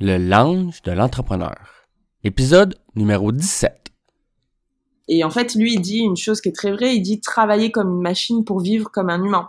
Le 0.00 0.16
lounge 0.16 0.80
de 0.82 0.92
l'entrepreneur. 0.92 1.56
Épisode 2.22 2.76
numéro 2.94 3.32
17. 3.32 3.90
Et 5.08 5.24
en 5.24 5.30
fait, 5.30 5.56
lui, 5.56 5.74
il 5.74 5.80
dit 5.80 5.98
une 5.98 6.16
chose 6.16 6.40
qui 6.40 6.50
est 6.50 6.52
très 6.52 6.70
vraie, 6.70 6.94
il 6.94 7.02
dit 7.02 7.20
travailler 7.20 7.72
comme 7.72 7.96
une 7.96 8.00
machine 8.00 8.44
pour 8.44 8.60
vivre 8.60 8.92
comme 8.92 9.10
un 9.10 9.20
humain. 9.20 9.48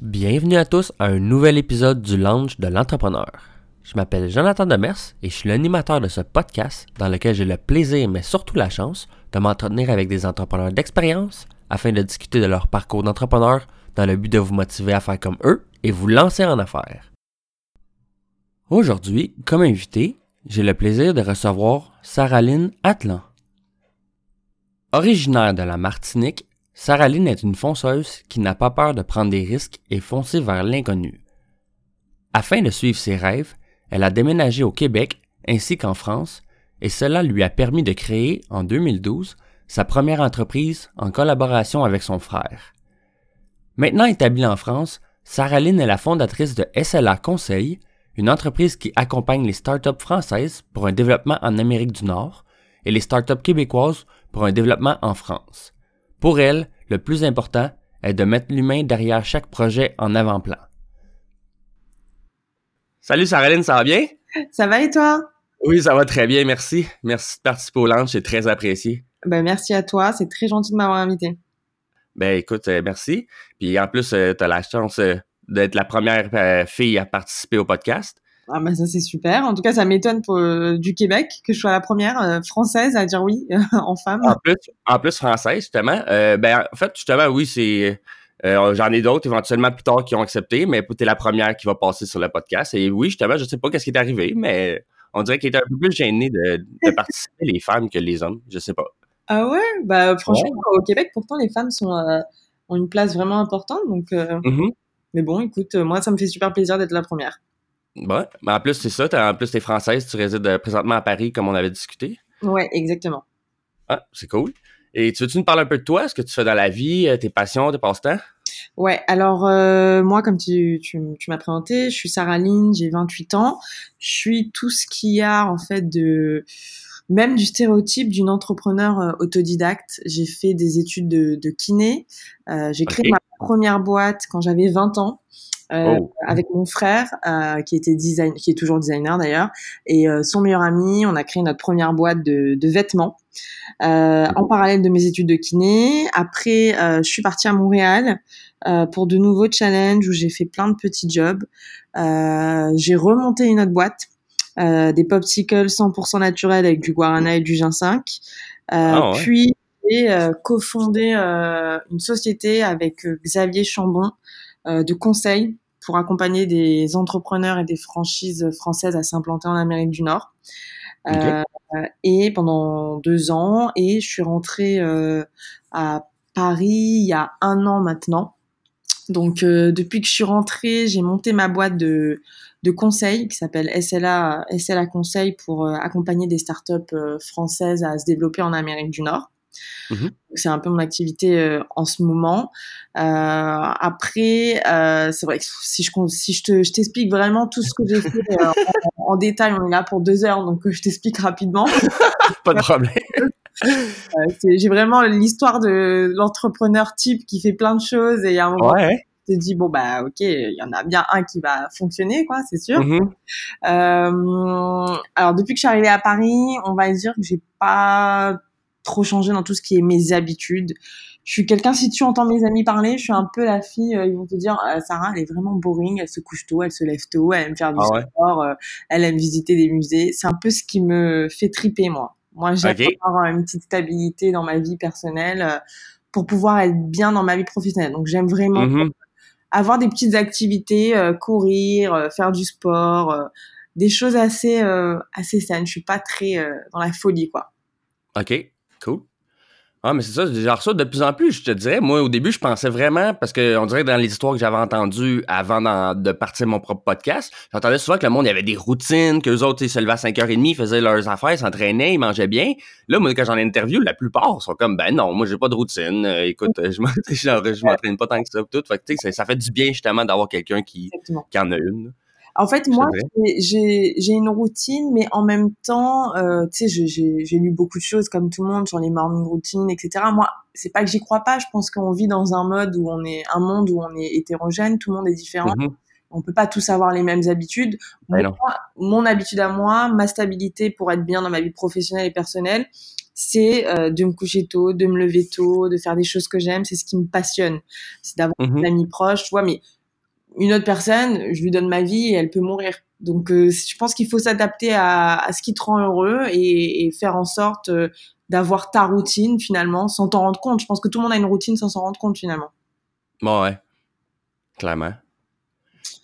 Bienvenue 0.00 0.56
à 0.56 0.64
tous 0.64 0.90
à 0.98 1.04
un 1.04 1.20
nouvel 1.20 1.56
épisode 1.56 2.02
du 2.02 2.16
Lounge 2.16 2.58
de 2.58 2.66
l'entrepreneur. 2.66 3.49
Je 3.90 3.96
m'appelle 3.96 4.30
Jonathan 4.30 4.66
Demers 4.66 5.16
et 5.20 5.28
je 5.30 5.34
suis 5.34 5.48
l'animateur 5.48 6.00
de 6.00 6.06
ce 6.06 6.20
podcast 6.20 6.86
dans 6.96 7.08
lequel 7.08 7.34
j'ai 7.34 7.44
le 7.44 7.56
plaisir, 7.56 8.08
mais 8.08 8.22
surtout 8.22 8.54
la 8.54 8.70
chance, 8.70 9.08
de 9.32 9.40
m'entretenir 9.40 9.90
avec 9.90 10.06
des 10.06 10.24
entrepreneurs 10.26 10.70
d'expérience 10.70 11.48
afin 11.70 11.90
de 11.90 12.00
discuter 12.00 12.40
de 12.40 12.46
leur 12.46 12.68
parcours 12.68 13.02
d'entrepreneur 13.02 13.66
dans 13.96 14.06
le 14.06 14.14
but 14.14 14.28
de 14.28 14.38
vous 14.38 14.54
motiver 14.54 14.92
à 14.92 15.00
faire 15.00 15.18
comme 15.18 15.38
eux 15.42 15.66
et 15.82 15.90
vous 15.90 16.06
lancer 16.06 16.44
en 16.44 16.60
affaires. 16.60 17.10
Aujourd'hui, 18.68 19.34
comme 19.44 19.62
invité, 19.62 20.18
j'ai 20.46 20.62
le 20.62 20.74
plaisir 20.74 21.12
de 21.12 21.22
recevoir 21.22 21.90
Saraline 22.02 22.70
Atlan. 22.84 23.22
Originaire 24.92 25.52
de 25.52 25.64
la 25.64 25.78
Martinique, 25.78 26.46
Saraline 26.74 27.26
est 27.26 27.42
une 27.42 27.56
fonceuse 27.56 28.22
qui 28.28 28.38
n'a 28.38 28.54
pas 28.54 28.70
peur 28.70 28.94
de 28.94 29.02
prendre 29.02 29.32
des 29.32 29.42
risques 29.42 29.80
et 29.90 29.98
foncer 29.98 30.38
vers 30.38 30.62
l'inconnu. 30.62 31.24
Afin 32.32 32.62
de 32.62 32.70
suivre 32.70 32.96
ses 32.96 33.16
rêves, 33.16 33.56
elle 33.90 34.04
a 34.04 34.10
déménagé 34.10 34.62
au 34.62 34.72
Québec 34.72 35.20
ainsi 35.46 35.76
qu'en 35.76 35.94
France 35.94 36.42
et 36.80 36.88
cela 36.88 37.22
lui 37.22 37.42
a 37.42 37.50
permis 37.50 37.82
de 37.82 37.92
créer, 37.92 38.40
en 38.50 38.64
2012, 38.64 39.36
sa 39.66 39.84
première 39.84 40.20
entreprise 40.20 40.90
en 40.96 41.10
collaboration 41.10 41.84
avec 41.84 42.02
son 42.02 42.18
frère. 42.18 42.72
Maintenant 43.76 44.06
établie 44.06 44.46
en 44.46 44.56
France, 44.56 45.00
Saraline 45.24 45.80
est 45.80 45.86
la 45.86 45.98
fondatrice 45.98 46.54
de 46.54 46.66
SLA 46.74 47.16
Conseil, 47.16 47.78
une 48.16 48.30
entreprise 48.30 48.76
qui 48.76 48.92
accompagne 48.96 49.46
les 49.46 49.52
startups 49.52 49.90
françaises 49.98 50.62
pour 50.72 50.86
un 50.86 50.92
développement 50.92 51.38
en 51.42 51.58
Amérique 51.58 51.92
du 51.92 52.04
Nord 52.04 52.44
et 52.84 52.90
les 52.90 53.00
startups 53.00 53.42
québécoises 53.42 54.06
pour 54.32 54.44
un 54.44 54.52
développement 54.52 54.98
en 55.02 55.14
France. 55.14 55.72
Pour 56.18 56.40
elle, 56.40 56.68
le 56.88 56.98
plus 56.98 57.24
important 57.24 57.70
est 58.02 58.14
de 58.14 58.24
mettre 58.24 58.52
l'humain 58.52 58.82
derrière 58.82 59.24
chaque 59.24 59.46
projet 59.46 59.94
en 59.98 60.14
avant-plan. 60.14 60.56
Salut 63.02 63.24
Saraline, 63.24 63.62
ça 63.62 63.76
va 63.76 63.84
bien? 63.84 64.06
Ça 64.52 64.66
va 64.66 64.82
et 64.82 64.90
toi? 64.90 65.22
Oui, 65.64 65.82
ça 65.82 65.94
va 65.94 66.04
très 66.04 66.26
bien, 66.26 66.44
merci. 66.44 66.86
Merci 67.02 67.38
de 67.38 67.42
participer 67.42 67.80
au 67.80 67.86
lunch, 67.86 68.12
c'est 68.12 68.22
très 68.22 68.46
apprécié. 68.46 69.04
Ben, 69.24 69.42
merci 69.42 69.72
à 69.72 69.82
toi, 69.82 70.12
c'est 70.12 70.28
très 70.28 70.48
gentil 70.48 70.72
de 70.72 70.76
m'avoir 70.76 70.98
invité. 70.98 71.38
Ben 72.14 72.36
écoute, 72.36 72.68
euh, 72.68 72.82
merci. 72.84 73.26
Puis 73.58 73.78
en 73.78 73.88
plus, 73.88 74.12
euh, 74.12 74.34
tu 74.36 74.44
as 74.44 74.48
la 74.48 74.62
chance 74.62 74.98
euh, 74.98 75.14
d'être 75.48 75.74
la 75.74 75.84
première 75.84 76.28
euh, 76.34 76.66
fille 76.66 76.98
à 76.98 77.06
participer 77.06 77.56
au 77.56 77.64
podcast. 77.64 78.18
Ah 78.52 78.60
ben 78.60 78.74
ça 78.74 78.84
c'est 78.84 79.00
super. 79.00 79.44
En 79.44 79.54
tout 79.54 79.62
cas, 79.62 79.72
ça 79.72 79.86
m'étonne 79.86 80.20
pour 80.22 80.38
du 80.78 80.94
Québec 80.94 81.30
que 81.46 81.52
je 81.52 81.60
sois 81.60 81.70
la 81.70 81.80
première 81.80 82.40
française 82.46 82.96
à 82.96 83.06
dire 83.06 83.22
oui 83.22 83.46
en 83.72 83.96
femme. 83.96 84.20
En 84.24 84.34
plus, 84.42 84.56
en 84.86 84.98
plus 84.98 85.16
française, 85.16 85.60
justement. 85.60 86.02
Ben, 86.06 86.64
en 86.72 86.76
fait, 86.76 86.90
justement, 86.96 87.26
oui, 87.26 87.46
c'est. 87.46 88.00
Euh, 88.44 88.74
J'en 88.74 88.90
ai 88.92 89.02
d'autres 89.02 89.26
éventuellement 89.26 89.70
plus 89.70 89.82
tard 89.82 90.04
qui 90.04 90.14
ont 90.14 90.22
accepté, 90.22 90.66
mais 90.66 90.84
tu 90.86 91.02
es 91.02 91.04
la 91.06 91.16
première 91.16 91.56
qui 91.56 91.66
va 91.66 91.74
passer 91.74 92.06
sur 92.06 92.20
le 92.20 92.28
podcast. 92.28 92.74
Et 92.74 92.90
oui, 92.90 93.08
justement, 93.08 93.36
je 93.36 93.44
sais 93.44 93.58
pas 93.58 93.70
qu'est-ce 93.70 93.84
qui 93.84 93.90
est 93.90 93.96
arrivé, 93.98 94.32
mais 94.36 94.84
on 95.12 95.22
dirait 95.22 95.38
qu'il 95.38 95.48
était 95.48 95.58
un 95.58 95.68
peu 95.68 95.76
plus 95.78 95.92
gêné 95.92 96.30
de, 96.30 96.56
de 96.58 96.90
participer 96.94 97.44
les 97.46 97.60
femmes 97.60 97.90
que 97.90 97.98
les 97.98 98.22
hommes. 98.22 98.40
Je 98.50 98.58
sais 98.58 98.74
pas. 98.74 98.84
Ah 99.26 99.48
ouais? 99.48 99.60
Bah 99.84 100.16
franchement, 100.18 100.50
au 100.72 100.82
Québec, 100.82 101.10
pourtant, 101.14 101.36
les 101.36 101.48
femmes 101.50 101.70
sont, 101.70 101.92
euh, 101.92 102.20
ont 102.68 102.76
une 102.76 102.88
place 102.88 103.14
vraiment 103.14 103.38
importante. 103.40 103.80
Donc, 103.88 104.12
euh, 104.12 104.40
Mhm. 104.44 104.70
Mais 105.14 105.22
bon, 105.22 105.40
écoute, 105.40 105.74
moi, 105.74 106.00
ça 106.00 106.10
me 106.12 106.16
fait 106.16 106.28
super 106.28 106.52
plaisir 106.52 106.78
d'être 106.78 106.92
la 106.92 107.02
première. 107.02 107.38
Ouais. 107.96 108.24
Mais 108.42 108.52
en 108.52 108.60
plus, 108.60 108.74
c'est 108.74 108.88
ça. 108.90 109.08
t'as- 109.08 109.30
En 109.32 109.34
plus, 109.34 109.50
tu 109.50 109.56
es 109.56 109.60
française, 109.60 110.06
tu 110.06 110.16
résides 110.16 110.58
présentement 110.58 110.94
à 110.94 111.02
Paris, 111.02 111.32
comme 111.32 111.48
on 111.48 111.54
avait 111.54 111.70
discuté. 111.70 112.18
Ouais, 112.42 112.68
exactement. 112.72 113.24
Ah, 113.88 114.04
c'est 114.12 114.28
cool. 114.28 114.52
Et 114.94 115.12
tu 115.12 115.22
veux-tu 115.22 115.38
nous 115.38 115.44
parler 115.44 115.62
un 115.62 115.66
peu 115.66 115.78
de 115.78 115.84
toi, 115.84 116.08
ce 116.08 116.14
que 116.14 116.22
tu 116.22 116.32
fais 116.32 116.44
dans 116.44 116.54
la 116.54 116.68
vie, 116.68 117.08
euh, 117.08 117.16
tes 117.16 117.30
passions, 117.30 117.70
tes 117.70 117.78
passe-temps? 117.78 118.18
Ouais, 118.76 119.00
alors 119.08 119.46
euh, 119.46 120.02
moi, 120.02 120.22
comme 120.22 120.36
tu, 120.36 120.80
tu, 120.82 121.00
tu 121.18 121.30
m'as 121.30 121.38
présenté, 121.38 121.90
je 121.90 121.94
suis 121.94 122.08
Sarah 122.08 122.38
Lynn, 122.38 122.74
j'ai 122.74 122.90
28 122.90 123.34
ans. 123.34 123.58
Je 123.98 124.10
suis 124.10 124.50
tout 124.52 124.70
ce 124.70 124.86
qu'il 124.86 125.14
y 125.14 125.22
a 125.22 125.46
en 125.46 125.58
fait 125.58 125.88
de 125.88 126.44
même 127.10 127.34
du 127.34 127.44
stéréotype 127.44 128.08
d'une 128.08 128.30
entrepreneur 128.30 129.00
euh, 129.00 129.12
autodidacte. 129.18 130.00
J'ai 130.06 130.26
fait 130.26 130.54
des 130.54 130.78
études 130.78 131.08
de, 131.08 131.34
de 131.34 131.50
kiné. 131.50 132.06
Euh, 132.48 132.72
j'ai 132.72 132.84
créé 132.84 133.10
ma 133.10 133.18
première 133.38 133.80
boîte 133.80 134.22
quand 134.30 134.40
j'avais 134.40 134.70
20 134.70 134.96
ans. 134.98 135.20
Euh, 135.72 135.96
Oh. 136.00 136.12
avec 136.26 136.46
mon 136.52 136.64
frère 136.66 137.08
euh, 137.26 137.62
qui 137.62 137.76
était 137.76 137.94
design 137.94 138.34
qui 138.34 138.50
est 138.50 138.54
toujours 138.54 138.80
designer 138.80 139.18
d'ailleurs 139.18 139.50
et 139.86 140.08
euh, 140.08 140.22
son 140.22 140.40
meilleur 140.40 140.62
ami 140.62 141.06
on 141.06 141.14
a 141.14 141.22
créé 141.24 141.42
notre 141.42 141.58
première 141.58 141.92
boîte 141.92 142.24
de, 142.24 142.54
de 142.54 142.68
vêtements 142.68 143.16
euh, 143.82 144.26
en 144.34 144.46
parallèle 144.46 144.82
de 144.82 144.88
mes 144.88 145.04
études 145.06 145.28
de 145.28 145.36
kiné 145.36 146.06
après 146.12 146.74
euh, 146.76 146.98
je 147.04 147.10
suis 147.10 147.22
partie 147.22 147.46
à 147.46 147.52
Montréal 147.52 148.20
euh, 148.66 148.86
pour 148.86 149.06
de 149.06 149.16
nouveaux 149.16 149.50
challenges 149.50 150.06
où 150.06 150.12
j'ai 150.12 150.28
fait 150.28 150.44
plein 150.44 150.68
de 150.68 150.74
petits 150.74 151.08
jobs. 151.08 151.44
Euh, 151.96 152.70
j'ai 152.76 152.94
remonté 152.94 153.46
une 153.46 153.58
autre 153.58 153.70
boîte, 153.72 154.02
euh, 154.58 154.92
des 154.92 155.04
popsicles 155.04 155.66
100% 155.66 156.20
naturels 156.20 156.66
avec 156.66 156.80
du 156.80 156.92
guarana 156.92 157.36
et 157.36 157.40
du 157.40 157.54
ginseng. 157.54 158.02
Euh, 158.72 158.74
Ah 158.74 159.10
ouais. 159.12 159.18
Puis 159.18 159.54
j'ai 159.88 160.10
euh, 160.10 160.32
cofondé 160.44 161.14
euh, 161.16 161.78
une 161.90 162.00
société 162.00 162.62
avec 162.62 163.06
euh, 163.06 163.18
Xavier 163.24 163.64
Chambon 163.64 164.10
de 164.66 164.94
conseil 164.94 165.56
pour 165.84 165.96
accompagner 165.96 166.46
des 166.46 166.96
entrepreneurs 166.96 167.58
et 167.58 167.64
des 167.64 167.76
franchises 167.76 168.50
françaises 168.58 168.96
à 168.96 169.02
s'implanter 169.02 169.48
en 169.48 169.54
Amérique 169.54 169.90
du 169.90 170.02
Nord. 170.02 170.34
Euh, 171.08 171.42
et 172.02 172.30
pendant 172.30 172.98
deux 172.98 173.30
ans, 173.30 173.70
et 173.76 174.00
je 174.00 174.08
suis 174.08 174.22
rentrée 174.22 174.78
euh, 174.80 175.24
à 175.70 176.04
Paris 176.34 176.66
il 176.66 177.06
y 177.06 177.12
a 177.12 177.32
un 177.40 177.66
an 177.66 177.80
maintenant. 177.80 178.34
Donc 179.08 179.42
euh, 179.42 179.72
depuis 179.72 180.00
que 180.00 180.06
je 180.06 180.12
suis 180.12 180.24
rentrée, 180.24 180.86
j'ai 180.86 181.02
monté 181.02 181.32
ma 181.32 181.48
boîte 181.48 181.76
de, 181.76 182.22
de 182.62 182.70
conseil 182.70 183.28
qui 183.28 183.36
s'appelle 183.36 183.70
SLA, 183.82 184.46
SLA 184.56 184.86
Conseil 184.86 185.36
pour 185.44 185.66
euh, 185.66 185.74
accompagner 185.74 186.26
des 186.26 186.38
startups 186.38 186.74
euh, 186.92 187.18
françaises 187.18 187.82
à 187.82 187.98
se 187.98 188.04
développer 188.04 188.42
en 188.42 188.52
Amérique 188.52 188.90
du 188.90 189.02
Nord. 189.02 189.30
Donc, 189.90 190.10
C'est 190.34 190.48
un 190.48 190.58
peu 190.58 190.70
mon 190.70 190.78
activité 190.78 191.38
euh, 191.38 191.62
en 191.76 191.84
ce 191.84 192.02
moment. 192.02 192.50
Euh, 192.96 193.00
après, 193.02 194.62
euh, 194.66 195.12
c'est 195.12 195.26
vrai 195.26 195.38
que 195.38 195.44
si 195.62 195.82
je, 195.82 195.90
si 196.08 196.32
je 196.32 196.42
te- 196.44 196.62
je 196.62 196.72
t'explique 196.72 197.10
vraiment 197.10 197.46
tout 197.48 197.62
ce 197.62 197.70
que 197.76 197.82
j'ai 197.86 198.00
fait 198.00 198.42
en, 198.42 198.52
en 199.12 199.16
détail, 199.16 199.54
on 199.60 199.66
est 199.66 199.70
là 199.70 199.82
pour 199.82 200.00
deux 200.00 200.24
heures, 200.24 200.44
donc 200.44 200.60
je 200.64 200.80
t'explique 200.82 201.18
rapidement. 201.18 201.66
Pas 202.44 202.54
de 202.54 202.60
problème. 202.60 202.92
J'ai 204.58 204.68
vraiment 204.68 205.02
l'histoire 205.02 205.60
de 205.60 206.12
l'entrepreneur 206.16 206.94
type 206.94 207.26
qui 207.26 207.40
fait 207.40 207.52
plein 207.52 207.74
de 207.74 207.80
choses 207.80 208.24
et 208.24 208.38
à 208.38 208.46
un 208.46 208.50
moment 208.52 208.72
Ouais. 208.72 209.04
te 209.28 209.34
dis 209.36 209.54
bon 209.54 209.68
bah 209.68 210.02
ok 210.02 210.20
il 210.20 210.56
y 210.58 210.62
en 210.62 210.72
a 210.72 210.82
bien 210.84 211.04
un 211.12 211.22
qui 211.24 211.40
va 211.40 211.68
fonctionner 211.76 212.24
quoi 212.24 212.38
c'est 212.48 212.56
sûr. 212.58 212.80
Euh, 212.80 213.00
alors 215.14 215.34
depuis 215.34 215.54
que 215.54 215.56
je 215.56 215.60
suis 215.60 215.68
arrivée 215.68 215.88
à 215.88 215.98
Paris 215.98 216.56
on 216.64 216.74
va 216.74 216.90
dire 216.92 217.12
que 217.14 217.22
j'ai 217.22 217.40
pas 217.58 218.38
trop 218.82 219.02
changé 219.02 219.32
dans 219.32 219.42
tout 219.42 219.54
ce 219.54 219.62
qui 219.62 219.76
est 219.76 219.82
mes 219.82 220.12
habitudes 220.12 220.74
je 221.24 221.32
suis 221.32 221.46
quelqu'un 221.46 221.74
si 221.74 221.90
tu 221.90 222.02
entends 222.02 222.26
mes 222.26 222.44
amis 222.44 222.64
parler 222.64 222.96
je 222.96 223.04
suis 223.04 223.12
un 223.12 223.28
peu 223.34 223.44
la 223.44 223.60
fille 223.60 223.94
euh, 223.94 224.06
ils 224.06 224.16
vont 224.16 224.26
te 224.26 224.34
dire 224.34 224.58
euh, 224.66 224.80
Sarah 224.80 225.12
elle 225.14 225.22
est 225.22 225.32
vraiment 225.32 225.52
boring 225.54 226.00
elle 226.00 226.08
se 226.08 226.20
couche 226.20 226.46
tôt 226.46 226.62
elle 226.62 226.72
se 226.72 226.84
lève 226.84 227.00
tôt 227.10 227.32
elle 227.32 227.48
aime 227.48 227.56
faire 227.56 227.72
du 227.72 227.80
Ah 227.80 227.88
ouais? 227.90 228.04
sport 228.10 228.42
euh, 228.42 228.54
elle 228.88 229.04
aime 229.04 229.16
visiter 229.16 229.54
des 229.56 229.70
musées 229.70 230.12
c'est 230.12 230.26
un 230.26 230.38
peu 230.40 230.50
ce 230.50 230.64
qui 230.64 230.80
me 230.80 231.28
fait 231.28 231.50
triper 231.50 231.88
moi 231.88 232.16
moi 232.34 232.54
j'aime 232.54 232.76
avoir 233.02 233.24
une 233.26 233.44
petite 233.44 233.62
stabilité 233.64 234.32
dans 234.32 234.42
ma 234.42 234.58
vie 234.58 234.76
personnelle 234.76 235.42
euh, 235.42 235.58
pour 236.10 236.26
pouvoir 236.26 236.60
être 236.60 236.90
bien 236.90 237.12
dans 237.12 237.22
ma 237.22 237.36
vie 237.36 237.44
professionnelle 237.44 237.92
donc 237.92 238.06
j'aime 238.06 238.26
vraiment 238.28 238.66
Mhm. 238.66 238.90
avoir 239.52 239.78
des 239.78 239.88
petites 239.88 240.14
activités, 240.14 240.94
courir, 241.20 242.08
faire 242.14 242.30
du 242.30 242.44
sport, 242.44 243.30
des 243.74 243.88
choses 243.88 244.14
assez 244.14 244.60
assez 245.12 245.40
saines. 245.40 245.66
Je 245.66 245.72
suis 245.72 245.82
pas 245.82 245.98
très 245.98 246.36
dans 246.72 246.78
la 246.78 246.92
folie 246.92 247.30
quoi. 247.30 247.52
OK, 248.16 248.32
cool. 248.82 249.00
Ah, 249.82 249.94
mais 249.94 250.02
c'est 250.02 250.12
ça, 250.12 250.30
genre 250.30 250.60
ça 250.60 250.74
de 250.74 250.84
plus 250.84 251.00
en 251.00 251.14
plus, 251.14 251.32
je 251.32 251.42
te 251.42 251.50
dirais. 251.52 251.80
Moi, 251.80 252.02
au 252.02 252.10
début, 252.10 252.30
je 252.32 252.38
pensais 252.38 252.68
vraiment, 252.68 253.14
parce 253.14 253.32
qu'on 253.32 253.64
dirait 253.64 253.80
que 253.80 253.86
dans 253.86 253.96
les 253.96 254.08
histoires 254.08 254.34
que 254.34 254.38
j'avais 254.38 254.58
entendues 254.58 255.24
avant 255.26 255.94
de 255.94 256.12
partir 256.12 256.46
mon 256.46 256.60
propre 256.60 256.82
podcast, 256.84 257.32
j'entendais 257.50 257.78
souvent 257.78 257.96
que 257.96 258.04
le 258.04 258.10
monde, 258.10 258.26
il 258.26 258.28
y 258.28 258.30
avait 258.30 258.42
des 258.42 258.56
routines, 258.56 259.22
qu'eux 259.22 259.38
autres, 259.38 259.62
ils 259.62 259.70
se 259.70 259.78
levaient 259.78 259.92
à 259.92 259.96
5h30, 259.96 260.48
ils 260.50 260.54
faisaient 260.54 260.82
leurs 260.82 261.08
affaires, 261.08 261.32
ils 261.32 261.38
s'entraînaient, 261.38 261.94
ils 261.94 261.98
mangeaient 261.98 262.26
bien. 262.26 262.52
Là, 262.88 262.98
moi, 262.98 263.14
quand 263.14 263.24
j'en 263.24 263.38
interview, 263.38 263.80
la 263.80 263.94
plupart 263.94 264.42
sont 264.42 264.54
comme, 264.54 264.76
ben 264.76 264.94
non, 264.94 265.14
moi, 265.14 265.26
j'ai 265.26 265.38
pas 265.38 265.48
de 265.48 265.54
routine. 265.54 266.04
Euh, 266.04 266.26
écoute, 266.26 266.58
euh, 266.58 266.70
je 266.70 266.80
m'entraîne 267.64 267.96
pas 267.96 268.06
tant 268.06 268.22
que 268.22 268.28
ça. 268.30 268.40
Tout. 268.52 268.62
Fait 268.68 268.78
que, 268.84 269.12
ça, 269.12 269.24
fait 269.24 269.36
du 269.36 269.50
bien, 269.50 269.68
justement, 269.68 270.04
d'avoir 270.04 270.28
quelqu'un 270.28 270.60
qui, 270.60 270.90
qui 271.30 271.38
en 271.38 271.50
a 271.52 271.56
une. 271.56 271.94
En 272.40 272.46
fait, 272.46 272.68
moi, 272.68 272.88
j'ai 273.38 274.12
une 274.12 274.30
routine, 274.30 274.92
mais 274.94 275.06
en 275.12 275.22
même 275.22 275.50
temps, 275.62 276.16
euh, 276.16 276.46
tu 276.50 276.70
sais, 276.70 276.86
j'ai 276.86 277.38
lu 277.38 277.50
beaucoup 277.50 277.76
de 277.76 277.82
choses 277.82 278.08
comme 278.08 278.30
tout 278.30 278.42
le 278.42 278.48
monde 278.48 278.66
sur 278.66 278.78
les 278.78 278.88
morning 278.88 279.26
routines, 279.26 279.68
etc. 279.68 280.06
Moi, 280.14 280.26
c'est 280.54 280.70
pas 280.70 280.82
que 280.82 280.90
j'y 280.90 281.00
crois 281.00 281.20
pas. 281.20 281.38
Je 281.38 281.44
pense 281.52 281.70
qu'on 281.70 281.92
vit 281.92 282.08
dans 282.08 282.32
un 282.32 282.48
mode 282.48 282.76
où 282.76 282.90
on 282.90 283.04
est 283.04 283.24
un 283.34 283.40
monde 283.40 283.68
où 283.68 283.82
on 283.82 283.94
est 283.94 284.16
hétérogène, 284.16 284.78
tout 284.78 284.90
le 284.90 284.96
monde 284.96 285.08
est 285.08 285.14
différent. 285.14 285.52
Mm-hmm. 285.54 285.74
On 286.12 286.22
peut 286.22 286.32
pas 286.32 286.46
tous 286.46 286.70
avoir 286.70 286.92
les 286.92 287.02
mêmes 287.02 287.28
habitudes. 287.28 287.76
mon 288.78 289.04
habitude 289.04 289.40
à 289.40 289.50
moi, 289.50 289.92
ma 289.92 290.06
stabilité 290.06 290.70
pour 290.70 290.90
être 290.90 291.04
bien 291.04 291.20
dans 291.20 291.30
ma 291.30 291.42
vie 291.42 291.50
professionnelle 291.50 292.06
et 292.06 292.10
personnelle, 292.10 292.66
c'est 293.12 293.66
euh, 293.66 293.90
de 293.90 294.02
me 294.02 294.12
coucher 294.12 294.46
tôt, 294.46 294.72
de 294.72 294.86
me 294.86 294.96
lever 294.96 295.28
tôt, 295.28 295.68
de 295.68 295.76
faire 295.76 295.94
des 295.94 296.04
choses 296.04 296.26
que 296.26 296.38
j'aime. 296.38 296.64
C'est 296.64 296.76
ce 296.76 296.86
qui 296.86 296.96
me 296.96 297.04
passionne. 297.04 297.60
C'est 298.00 298.16
d'avoir 298.16 298.34
mm-hmm. 298.40 298.62
des 298.62 298.66
amis 298.66 298.86
proches, 298.86 299.24
tu 299.24 299.28
vois. 299.32 299.42
Mais 299.42 299.60
une 300.40 300.52
autre 300.54 300.64
personne, 300.64 301.34
je 301.34 301.42
lui 301.42 301.50
donne 301.50 301.68
ma 301.68 301.82
vie 301.82 302.08
et 302.08 302.14
elle 302.14 302.30
peut 302.30 302.40
mourir. 302.40 302.74
Donc, 302.98 303.30
euh, 303.30 303.50
je 303.50 303.76
pense 303.76 303.94
qu'il 303.94 304.08
faut 304.08 304.18
s'adapter 304.18 304.72
à, 304.74 305.28
ce 305.32 305.42
qui 305.42 305.54
te 305.54 305.62
rend 305.62 305.78
heureux 305.78 306.26
et, 306.32 306.90
faire 306.98 307.16
en 307.16 307.24
sorte 307.24 307.68
euh, 307.68 307.88
d'avoir 308.28 308.70
ta 308.70 308.86
routine 308.86 309.38
finalement 309.38 309.86
sans 309.86 310.08
t'en 310.08 310.20
rendre 310.20 310.40
compte. 310.40 310.60
Je 310.60 310.66
pense 310.66 310.80
que 310.80 310.88
tout 310.88 310.98
le 310.98 311.04
monde 311.04 311.12
a 311.12 311.16
une 311.16 311.26
routine 311.26 311.56
sans 311.56 311.68
s'en 311.68 311.80
rendre 311.80 312.00
compte 312.00 312.18
finalement. 312.18 312.50
Bon, 313.22 313.42
ouais. 313.42 313.58
Clairement. 314.58 314.92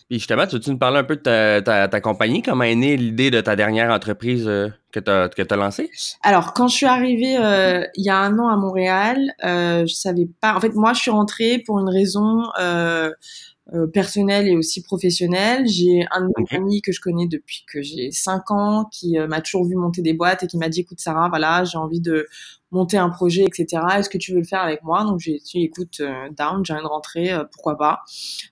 Puis 0.09 0.19
justement, 0.19 0.47
tu 0.47 0.57
veux 0.57 0.63
nous 0.73 0.79
parler 0.79 0.99
un 0.99 1.05
peu 1.05 1.17
de 1.17 1.61
ta, 1.61 2.01
compagnie? 2.01 2.41
Comment 2.41 2.63
est 2.63 2.77
née 2.77 2.97
l'idée 2.97 3.33
de 3.33 3.41
ta 3.41 3.57
dernière 3.57 3.91
entreprise 3.91 4.47
euh, 4.47 4.69
que 4.93 5.01
tu 5.01 5.11
as, 5.11 5.57
lancée? 5.57 5.91
Alors, 6.23 6.53
quand 6.53 6.69
je 6.69 6.77
suis 6.77 6.87
arrivée 6.87 7.37
euh, 7.37 7.85
il 7.97 8.05
y 8.05 8.11
a 8.11 8.17
un 8.17 8.39
an 8.39 8.49
à 8.49 8.57
Montréal, 8.57 9.19
euh, 9.45 9.85
je 9.85 9.95
savais 9.95 10.29
pas. 10.41 10.55
En 10.55 10.61
fait, 10.61 10.75
moi, 10.75 10.93
je 10.93 11.01
suis 11.01 11.11
rentrée 11.11 11.61
pour 11.67 11.81
une 11.81 11.89
raison 11.89 12.45
euh, 13.75 13.89
personnel 13.89 14.47
et 14.47 14.57
aussi 14.57 14.81
professionnel. 14.81 15.67
J'ai 15.67 16.07
un 16.13 16.21
de 16.21 16.33
mes 16.39 16.57
amis 16.57 16.83
que 16.83 16.93
je 16.93 17.01
connais 17.01 17.27
depuis 17.27 17.65
que 17.67 17.83
j'ai 17.83 18.13
5 18.13 18.53
ans 18.53 18.85
qui 18.93 19.19
euh, 19.19 19.27
m'a 19.27 19.41
toujours 19.41 19.65
vu 19.65 19.75
monter 19.75 20.03
des 20.03 20.13
boîtes 20.13 20.45
et 20.45 20.47
qui 20.47 20.57
m'a 20.57 20.69
dit 20.69 20.83
écoute 20.83 21.01
Sarah, 21.01 21.29
voilà, 21.29 21.65
j'ai 21.65 21.77
envie 21.77 22.01
de 22.01 22.29
monter 22.71 22.97
un 22.97 23.11
projet, 23.11 23.43
etc. 23.45 23.83
Est-ce 23.97 24.09
que 24.09 24.19
tu 24.19 24.31
veux 24.31 24.39
le 24.39 24.45
faire 24.45 24.61
avec 24.61 24.85
moi? 24.85 25.03
Donc 25.03 25.19
j'ai 25.19 25.41
dit 25.45 25.65
écoute, 25.65 25.97
euh, 25.99 26.29
down, 26.39 26.65
j'ai 26.65 26.75
envie 26.75 26.85
de 26.85 26.87
rentrer, 26.87 27.33
pourquoi 27.51 27.77
pas? 27.77 28.03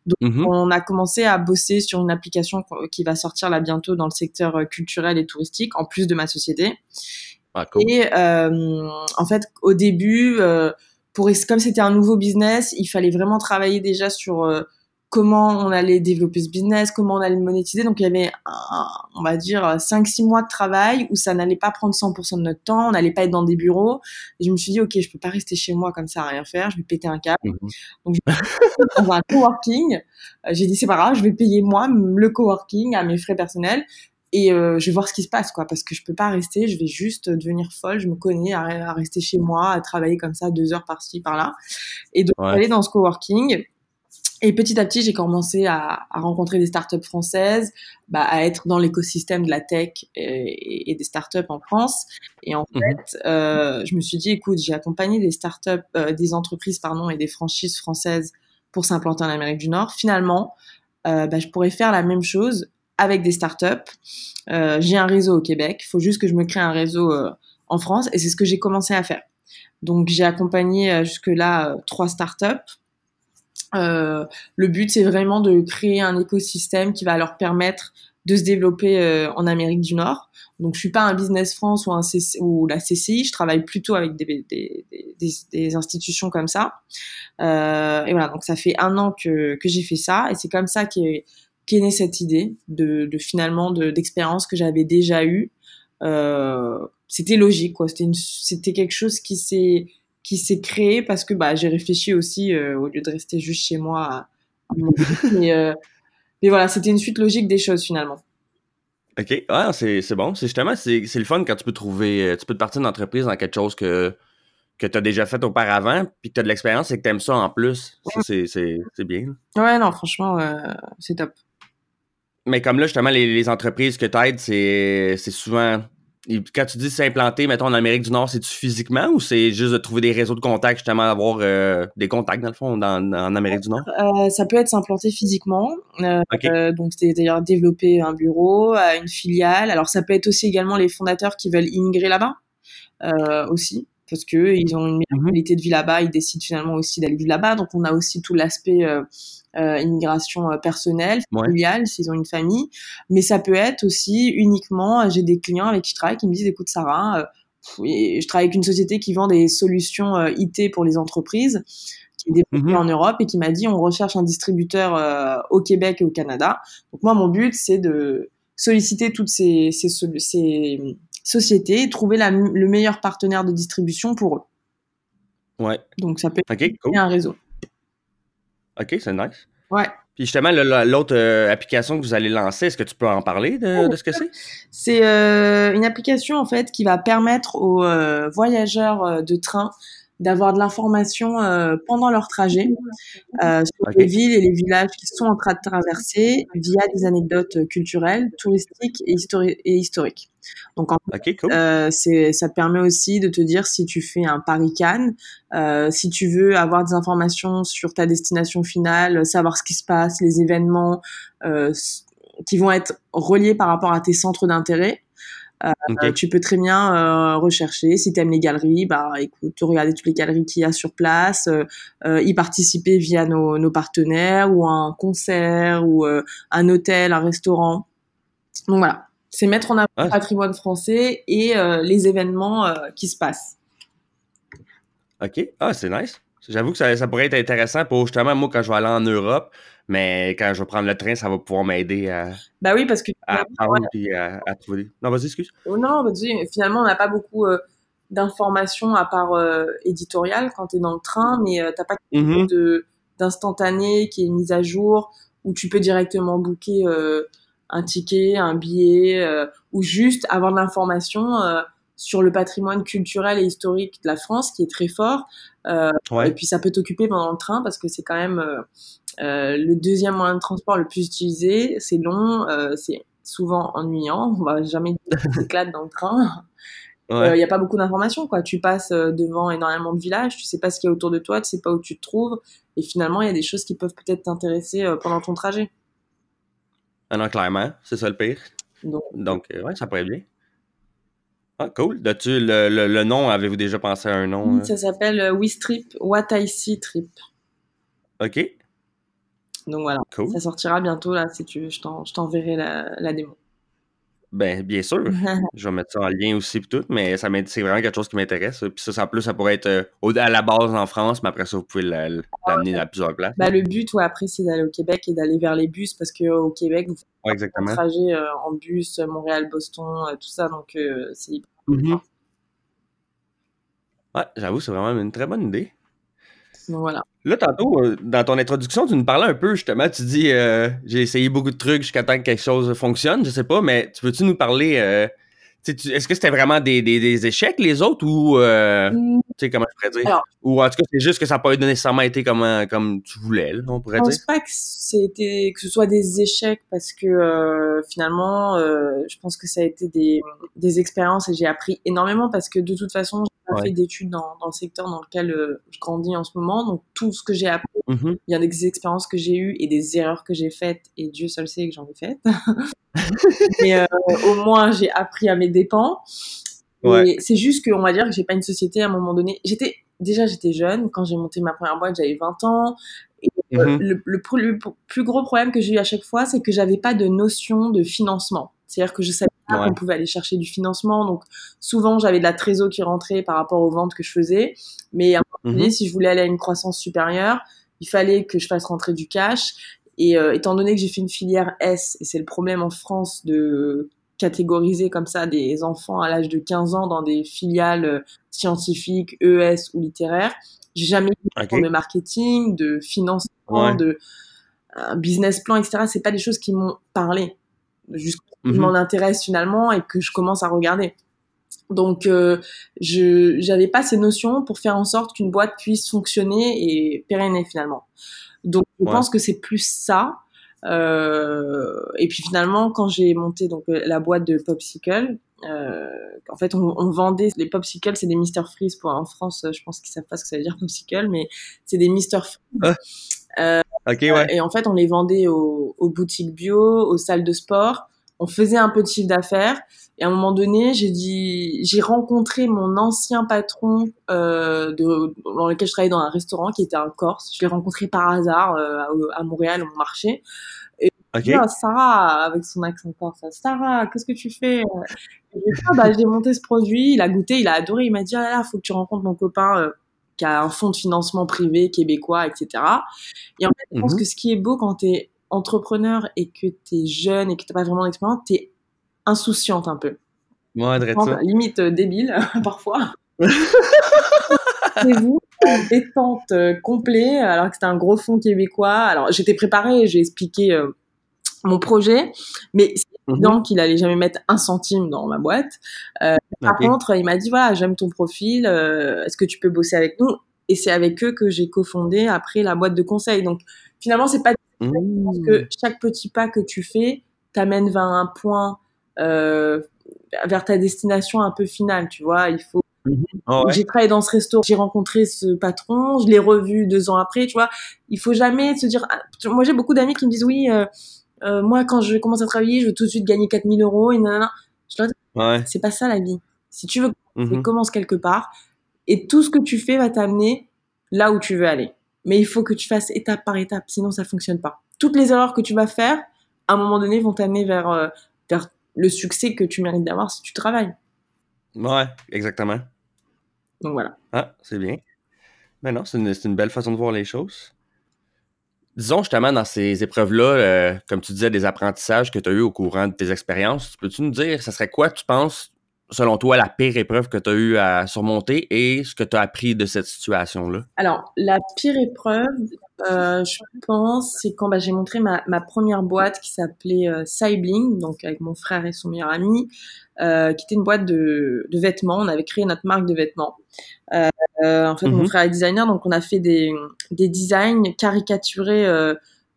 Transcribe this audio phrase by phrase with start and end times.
[0.05, 3.95] Donc mmh on a commencé à bosser sur une application qui va sortir là bientôt
[3.95, 6.77] dans le secteur culturel et touristique, en plus de ma société.
[7.55, 7.83] Ah, cool.
[7.87, 10.41] Et en fait, au début,
[11.13, 14.45] pour comme c'était un nouveau business, il fallait vraiment travailler déjà sur
[15.15, 17.85] comment on allait développer ce business, comment on allait le monétiser.
[17.85, 18.33] Donc il y avait,
[19.15, 22.65] on va dire, 5-6 mois de travail où ça n'allait pas prendre 100% de notre
[22.65, 24.01] temps, on n'allait pas être dans des bureaux.
[24.41, 26.29] Et je me suis dit, ok, je peux pas rester chez moi comme ça à
[26.31, 27.39] rien faire, je vais péter un câble.
[27.45, 27.69] Mhm.
[28.05, 30.01] Donc je dans un coworking.
[30.49, 33.37] Euh, j'ai dit, c'est pas grave, je vais payer moi le coworking à mes frais
[33.37, 33.85] personnels
[34.33, 36.29] et euh, je vais voir ce qui se passe quoi parce que je peux pas
[36.29, 40.17] rester je vais juste devenir folle je me connais à, rester chez moi à travailler
[40.17, 41.55] comme ça deux heures par-ci par-là
[42.13, 43.65] et donc aller dans ce coworking
[44.47, 47.73] et petit à petit, j'ai commencé à, à, rencontrer des startups françaises,
[48.09, 52.05] bah, à être dans l'écosystème de la tech et, et, des startups en France.
[52.43, 52.83] Et en mhm.
[52.83, 57.09] fait, euh, je me suis dit, écoute, j'ai accompagné des startups, euh, des entreprises, pardon,
[57.09, 58.33] et des franchises françaises
[58.71, 59.93] pour s'implanter en Amérique du Nord.
[59.93, 60.55] Finalement,
[61.07, 62.69] euh, bah, je pourrais faire la même chose
[62.99, 63.91] avec des startups.
[64.47, 65.83] J'ai un réseau au Québec.
[65.85, 67.13] Il faut juste que je me crée un réseau
[67.69, 69.23] en France, et c'est ce que j'ai commencé à faire.
[69.85, 72.47] Donc, j'ai accompagné euh, jusque-là trois startups
[73.75, 74.25] euh,
[74.57, 77.93] le but, c'est vraiment de créer un écosystème qui va leur permettre
[78.27, 80.31] de se développer euh, en Amérique du Nord.
[80.61, 82.01] Donc, je suis pas un Business France ou, un
[82.41, 84.47] ou la CCI, je travaille plutôt avec des,
[85.53, 86.75] des, institutions comme ça.
[87.41, 90.49] Euh, et voilà, donc ça fait un an que, que j'ai fait ça, et c'est
[90.49, 91.25] comme ça qu'est
[91.67, 95.51] qu'est née cette idée de, finalement d'expérience que j'avais déjà eue.
[97.09, 97.87] C'était logique, quoi.
[97.89, 99.87] C'était quelque chose qui s'est
[100.25, 103.67] qui s'est créé parce que bah, j'ai réfléchi aussi euh, au lieu de rester juste
[103.67, 104.27] chez moi.
[104.75, 105.75] mais, euh,
[106.43, 108.21] mais, voilà, c'était une suite logique des choses finalement.
[109.21, 109.31] OK.
[109.31, 109.73] Ouais,
[110.03, 110.35] c'est bon.
[110.35, 113.27] C'est justement, c'est le fun quand tu peux trouver, euh, tu peux te partir d'entreprise
[113.27, 114.17] dans quelque chose que,
[114.79, 117.11] que tu as déjà fait auparavant, puis que tu as de l'expérience et que tu
[117.11, 118.01] aimes ça en plus.
[118.23, 119.37] C'est bien.
[119.57, 120.39] Ouais, non, franchement,
[120.99, 121.33] c'est top.
[122.47, 125.83] Mais comme là, justement, les, les entreprises que tu aides, c'est souvent
[126.55, 129.79] quand tu dis s'implanter, mettons, en Amérique du Nord, c'est-tu physiquement ou c'est juste de
[129.79, 133.61] trouver des réseaux de contacts, justement, d'avoir euh, des contacts, dans le fond, en Amérique
[133.61, 133.83] du Nord?
[133.99, 135.71] Euh, ça peut être s'implanter physiquement.
[136.01, 139.71] Euh, donc, c'est-à-dire développer un bureau, une filiale.
[139.71, 142.35] Alors, ça peut être aussi également les fondateurs qui veulent immigrer là-bas
[143.51, 146.75] aussi parce que ils ont une meilleure mmh qualité de vie là-bas, ils décident finalement
[146.75, 147.55] aussi d'aller vivre là-bas.
[147.55, 149.03] Donc on a aussi tout l'aspect euh,
[149.57, 152.71] euh, immigration euh, personnelle, familiale, s'ils ont une famille.
[153.11, 156.35] Mais ça peut être aussi uniquement, j'ai des clients avec qui je travaille qui me
[156.35, 157.29] disent, écoute Sarah,
[157.79, 161.63] je travaille avec une société qui vend des solutions IT pour les entreprises
[162.19, 165.61] qui est développée mmh en Europe et qui m'a dit on recherche un distributeur au
[165.63, 166.61] Québec et au Canada.
[166.93, 170.79] Donc moi mon but c'est de solliciter toutes ces, ces, ces,
[171.25, 174.43] société et trouver le meilleur partenaire de distribution pour eux.
[175.59, 175.79] Ouais.
[175.99, 177.35] Donc ça peut être un réseau.
[178.81, 179.47] OK, c'est nice.
[179.71, 179.87] Ouais.
[180.15, 183.59] Puis justement, l'autre euh, application que vous allez lancer, est-ce que tu peux en parler
[183.59, 184.31] de, ce que c'est?
[184.71, 189.71] C'est euh, une application en fait qui va permettre aux euh, voyageurs de train
[190.25, 192.71] d'avoir de l'information euh, pendant leur trajet
[193.43, 197.05] euh, sur les villes et les villages qui sont en train de traverser via des
[197.05, 199.15] anecdotes culturelles, touristiques et,
[199.65, 200.31] et historiques.
[200.77, 204.25] Donc en fait, euh, c'est, ça te permet aussi de te dire si tu fais
[204.25, 205.15] un Paris-Cannes,
[205.55, 209.85] euh, si tu veux avoir des informations sur ta destination finale, savoir ce qui se
[209.85, 211.01] passe, les événements
[211.45, 211.73] euh,
[212.47, 215.04] qui vont être reliés par rapport à tes centres d'intérêt.
[215.65, 217.97] Euh, tu peux très bien euh, rechercher.
[217.97, 220.93] Si tu aimes les galeries, bah écoute, regarder toutes les galeries qu'il y a sur
[220.93, 227.21] place, euh, y participer via nos, nos, partenaires ou un concert ou un hôtel, un
[227.21, 227.87] restaurant.
[228.69, 233.59] Donc voilà, c'est mettre en avant le patrimoine français et les événements qui se passent.
[235.23, 236.21] Ok, ah c'est nice.
[236.49, 239.01] J'avoue que ça, ça, pourrait être intéressant pour justement moi quand je vais aller en
[239.01, 239.51] Europe,
[239.89, 242.33] mais quand je vais prendre le train, ça va pouvoir m'aider à.
[242.63, 243.13] Bah oui, parce que.
[243.27, 244.91] À apprendre et à, trouver.
[245.03, 245.51] Non, vas-y, excuse.
[245.67, 246.47] Oh non, vas-y.
[246.53, 247.59] Finalement, on n'a pas beaucoup euh,
[248.11, 249.67] d'informations à part euh,
[250.57, 252.87] quand tu es dans le train, mais euh, t'as pas mm de
[253.17, 255.13] d'instantané qui est mise à jour
[255.45, 256.85] où tu peux directement booker
[257.71, 259.25] un ticket, un billet
[259.73, 261.29] ou juste avoir de l'information
[261.97, 265.25] sur le patrimoine culturel et historique de la France qui est très fort.
[265.67, 265.93] Euh,
[266.27, 268.61] Et puis ça peut t'occuper pendant le train parce que c'est quand même euh,
[269.21, 271.77] euh, le deuxième moyen de transport le plus utilisé.
[271.79, 274.37] C'est long, euh, c'est souvent ennuyant.
[274.39, 274.95] On va jamais
[275.35, 276.45] s'éclate dans le train.
[277.11, 277.37] Il ouais.
[277.37, 278.43] n'y a pas beaucoup d'informations, quoi.
[278.43, 281.19] Tu passes devant énormément de villages, tu sais pas ce qu'il y a autour de
[281.19, 282.41] toi, tu sais pas où tu te trouves,
[282.79, 285.71] et finalement, il y a des choses qui peuvent peut-être t'intéresser pendant ton trajet.
[287.11, 288.39] Ah non, clairement, c'est ça le pire.
[288.83, 290.23] Donc, Donc ouais, ça pourrait bien.
[291.59, 292.03] Ah, cool.
[292.19, 294.59] tu le, le, nom, avez-vous déjà pensé à un nom?
[294.59, 294.65] Euh?
[294.65, 297.09] Ça s'appelle euh, Wistrip, What I See Trip.
[298.21, 298.39] OK.
[299.67, 300.01] Donc voilà.
[300.15, 300.31] Cool.
[300.31, 301.71] Ça sortira bientôt, là, si tu veux.
[301.71, 301.81] Je
[302.13, 303.37] t'enverrai la, la démo.
[304.35, 305.05] Ben, bien sûr.
[305.55, 308.09] je vais mettre ça en lien aussi pour tout, mais ça c'est vraiment quelque chose
[308.09, 308.65] qui m'intéresse.
[308.75, 311.47] Puis ça, en plus, ça pourrait être euh, à la base en France, mais après
[311.47, 313.35] ça, vous pouvez l'amener à plusieurs places.
[313.39, 316.11] Ben, le but, ouais, après, c'est d'aller au Québec et d'aller vers les bus parce
[316.11, 320.77] qu'au Québec, vous faites un trajet euh, en bus, Montréal, Boston, euh, tout ça, donc
[321.13, 322.01] c'est mm-hmm.
[324.17, 325.73] Ouais, j'avoue, c'est vraiment une très bonne idée.
[327.25, 330.69] Là, tantôt, euh, dans ton introduction, tu nous parlais un peu, justement, tu dis euh,
[330.85, 333.91] j'ai essayé beaucoup de trucs jusqu'à temps que quelque chose fonctionne, je sais pas, mais
[333.93, 335.09] tu veux-tu nous parler euh,
[335.67, 339.21] est-ce que c'était vraiment des, des, échecs, les autres, ou euh, mmh.
[339.21, 340.23] tu sais, comment je pourrais dire?
[340.43, 343.03] ou en tout cas, c'est juste que ça n'a pas nécessairement été comme, euh, comme
[343.03, 344.11] tu voulais, on pourrait dire?
[344.11, 349.19] Je pense pas que, c'était, que ce soit des échecs parce que euh, finalement, je
[349.21, 350.21] pense que ça a été des,
[350.57, 354.11] des expériences et j'ai appris énormément parce que de toute façon, j'ai pas fait d'études
[354.11, 355.35] dans, dans, le secteur dans lequel
[355.71, 356.67] je grandis en ce moment.
[356.67, 359.57] Donc, tout ce que j'ai appris, mmh il y a des expériences que j'ai eues
[359.59, 362.19] et des erreurs que j'ai faites et Dieu seul sait que j'en ai faites.
[363.61, 363.87] Mais euh,
[364.29, 365.49] au moins, j'ai appris à mes
[366.83, 367.17] Ouais.
[367.19, 369.41] C'est juste qu'on va dire que j'ai pas une société à un moment donné.
[369.45, 372.77] J'étais déjà j'étais jeune quand j'ai monté ma première boîte, j'avais 20 ans.
[373.23, 374.21] Et le,
[374.87, 377.71] plus gros problème que j'ai eu à chaque fois, c'est que j'avais pas de notion
[377.71, 378.53] de financement.
[378.67, 381.07] C'est-à-dire que je savais pas qu'on pouvait aller chercher du financement.
[381.07, 381.23] Donc
[381.61, 384.55] souvent j'avais de la trésor qui rentrait par rapport aux ventes que je faisais.
[384.93, 385.73] Mais à un moment donné, mm-hmm.
[385.73, 387.41] si je voulais aller à une croissance supérieure,
[387.81, 389.55] il fallait que je fasse rentrer du cash.
[389.97, 392.71] Et euh, étant donné que j'ai fait une filière S, et c'est le problème en
[392.71, 393.91] France de
[394.25, 398.01] catégoriser comme ça des enfants à l'âge de 15 ans dans des filiales euh,
[398.31, 400.35] scientifiques, ES ou littéraires,
[400.75, 403.99] j'ai jamais eu de marketing, de financement, de
[404.97, 405.85] business plan, etc.
[405.87, 407.37] C'est pas des choses qui m'ont parlé.
[407.93, 408.61] Juste que je mhm.
[408.61, 410.95] m'en intéresse finalement et que je commence à regarder.
[411.71, 412.39] Donc, euh,
[412.81, 417.45] je j'avais pas ces notions pour faire en sorte qu'une boîte puisse fonctionner et pérenner
[417.45, 417.85] finalement.
[418.43, 420.17] Donc, je pense que c'est plus ça.
[420.65, 425.19] Euh, et puis finalement, quand j'ai monté donc la boîte de Popsicle,
[425.49, 425.89] euh,
[426.31, 429.45] en fait, on, on, vendait les Popsicles, c'est des Mister Freeze pour en France.
[429.53, 431.29] Je pense qu'ils savent pas ce que ça veut dire Popsicle, mais
[431.67, 432.39] c'est des Mister Freeze.
[432.63, 432.75] Ah.
[433.39, 434.27] Euh, ok, ouais.
[434.31, 437.89] Et en fait, on les vendait aux, aux boutiques bio, aux salles de sport.
[438.25, 439.61] On faisait un peu de chiffre d'affaires
[439.99, 445.47] et à un moment donné, j'ai dit, j'ai rencontré mon ancien patron euh, de, dans
[445.47, 447.31] lequel je travaillais dans un restaurant qui était un Corse.
[447.37, 448.79] Je l'ai rencontré par hasard euh,
[449.15, 450.23] à, Montréal, au marché.
[450.81, 451.33] Et okay.
[451.33, 454.63] dit, Sarah, avec son accent corse, Sarah, qu'est-ce que tu fais?
[455.35, 457.85] Ah, bah, J'ai monté ce produit, il a goûté, il a adoré.
[457.85, 459.71] Il m'a dit, ah là là, faut que tu rencontres mon copain euh,
[460.17, 462.49] qui a un fonds de financement privé québécois, etc.
[463.39, 463.99] Et en fait, je pense mhm.
[463.99, 467.37] que ce qui est beau quand tu es entrepreneur et que tu es jeune et
[467.37, 468.53] que tu n'as pas vraiment d'expérience, tu es
[469.07, 469.99] insouciante un peu.
[470.55, 470.79] Moi,
[471.23, 472.15] limite euh, débile
[472.45, 472.93] parfois.
[474.83, 475.21] C'est vous
[475.71, 478.73] détente euh, complet alors que c'était un gros fond québécois.
[478.73, 480.69] Alors j'étais préparée, j'ai expliqué euh,
[481.45, 482.13] mon projet,
[482.55, 483.15] mais c'est mhm.
[483.15, 485.61] évident qu'il allait jamais mettre un centime dans ma boîte.
[486.41, 490.01] Par contre, il m'a dit voilà, j'aime ton profil, est-ce que tu peux bosser avec
[490.01, 490.09] nous?
[490.49, 493.23] Et c'est avec eux que j'ai cofondé après la boîte de conseil.
[493.23, 493.41] Donc
[493.81, 495.49] finalement, c'est pas parce que mmh.
[495.61, 498.59] chaque petit pas que tu fais t'amène vers un point
[498.99, 499.61] euh,
[500.27, 502.31] vers ta destination un peu finale, tu vois.
[502.31, 502.63] Il faut.
[502.87, 503.05] Mhm.
[503.27, 506.97] Ah j'ai travaillé dans ce restaurant, j'ai rencontré ce patron, je l'ai revu deux ans
[506.97, 507.49] après, tu vois.
[507.89, 508.87] Il faut jamais se dire.
[508.91, 510.49] Ah, moi, j'ai beaucoup d'amis qui me disent oui.
[510.51, 510.67] Euh,
[511.23, 513.93] euh, moi, quand je commence à travailler, je veux tout de suite gagner 4000 euros
[513.93, 514.31] et nanana.
[514.69, 515.43] Je leur dis, Ouais.
[515.47, 516.19] C'est pas ça la vie.
[516.51, 517.43] Si tu veux, Mhm.
[517.43, 518.31] commence quelque part
[518.87, 520.49] et tout ce que tu fais va t'amener
[520.91, 521.73] là où tu veux aller.
[522.05, 524.63] Mais il faut que tu fasses étape par étape, sinon ça fonctionne pas.
[524.79, 525.99] Toutes les erreurs que tu vas faire,
[526.49, 527.89] à un moment donné, vont t'amener vers, euh,
[528.29, 530.75] vers le succès que tu mérites d'avoir si tu travailles.
[531.55, 532.59] Ouais, exactement.
[533.61, 533.97] Donc voilà.
[534.13, 534.77] Ah, c'est bien.
[535.63, 537.55] Mais non, c'est une, c'est une belle façon de voir les choses.
[538.77, 542.41] Disons justement dans ces épreuves-là, euh, comme tu disais, des apprentissages que tu as eu
[542.41, 545.54] au courant de tes expériences, peux-tu nous dire, ça serait quoi, tu penses,
[545.91, 549.17] selon toi, la pire épreuve que tu as eu à surmonter et ce que tu
[549.17, 550.65] as appris de cette situation-là?
[550.77, 552.27] Alors, la pire épreuve,
[552.91, 557.05] euh, je pense, c'est quand bah, j'ai montré ma, ma première boîte qui s'appelait euh,
[557.05, 559.49] Sibling, donc avec mon frère et son meilleur ami,
[560.01, 561.99] euh, qui était une boîte de, de vêtements.
[561.99, 563.37] On avait créé notre marque de vêtements.
[563.93, 564.09] Euh,
[564.67, 565.07] en fait, mon Mhm.
[565.09, 566.53] frère est designer, donc on a fait des,
[566.91, 568.67] des designs caricaturés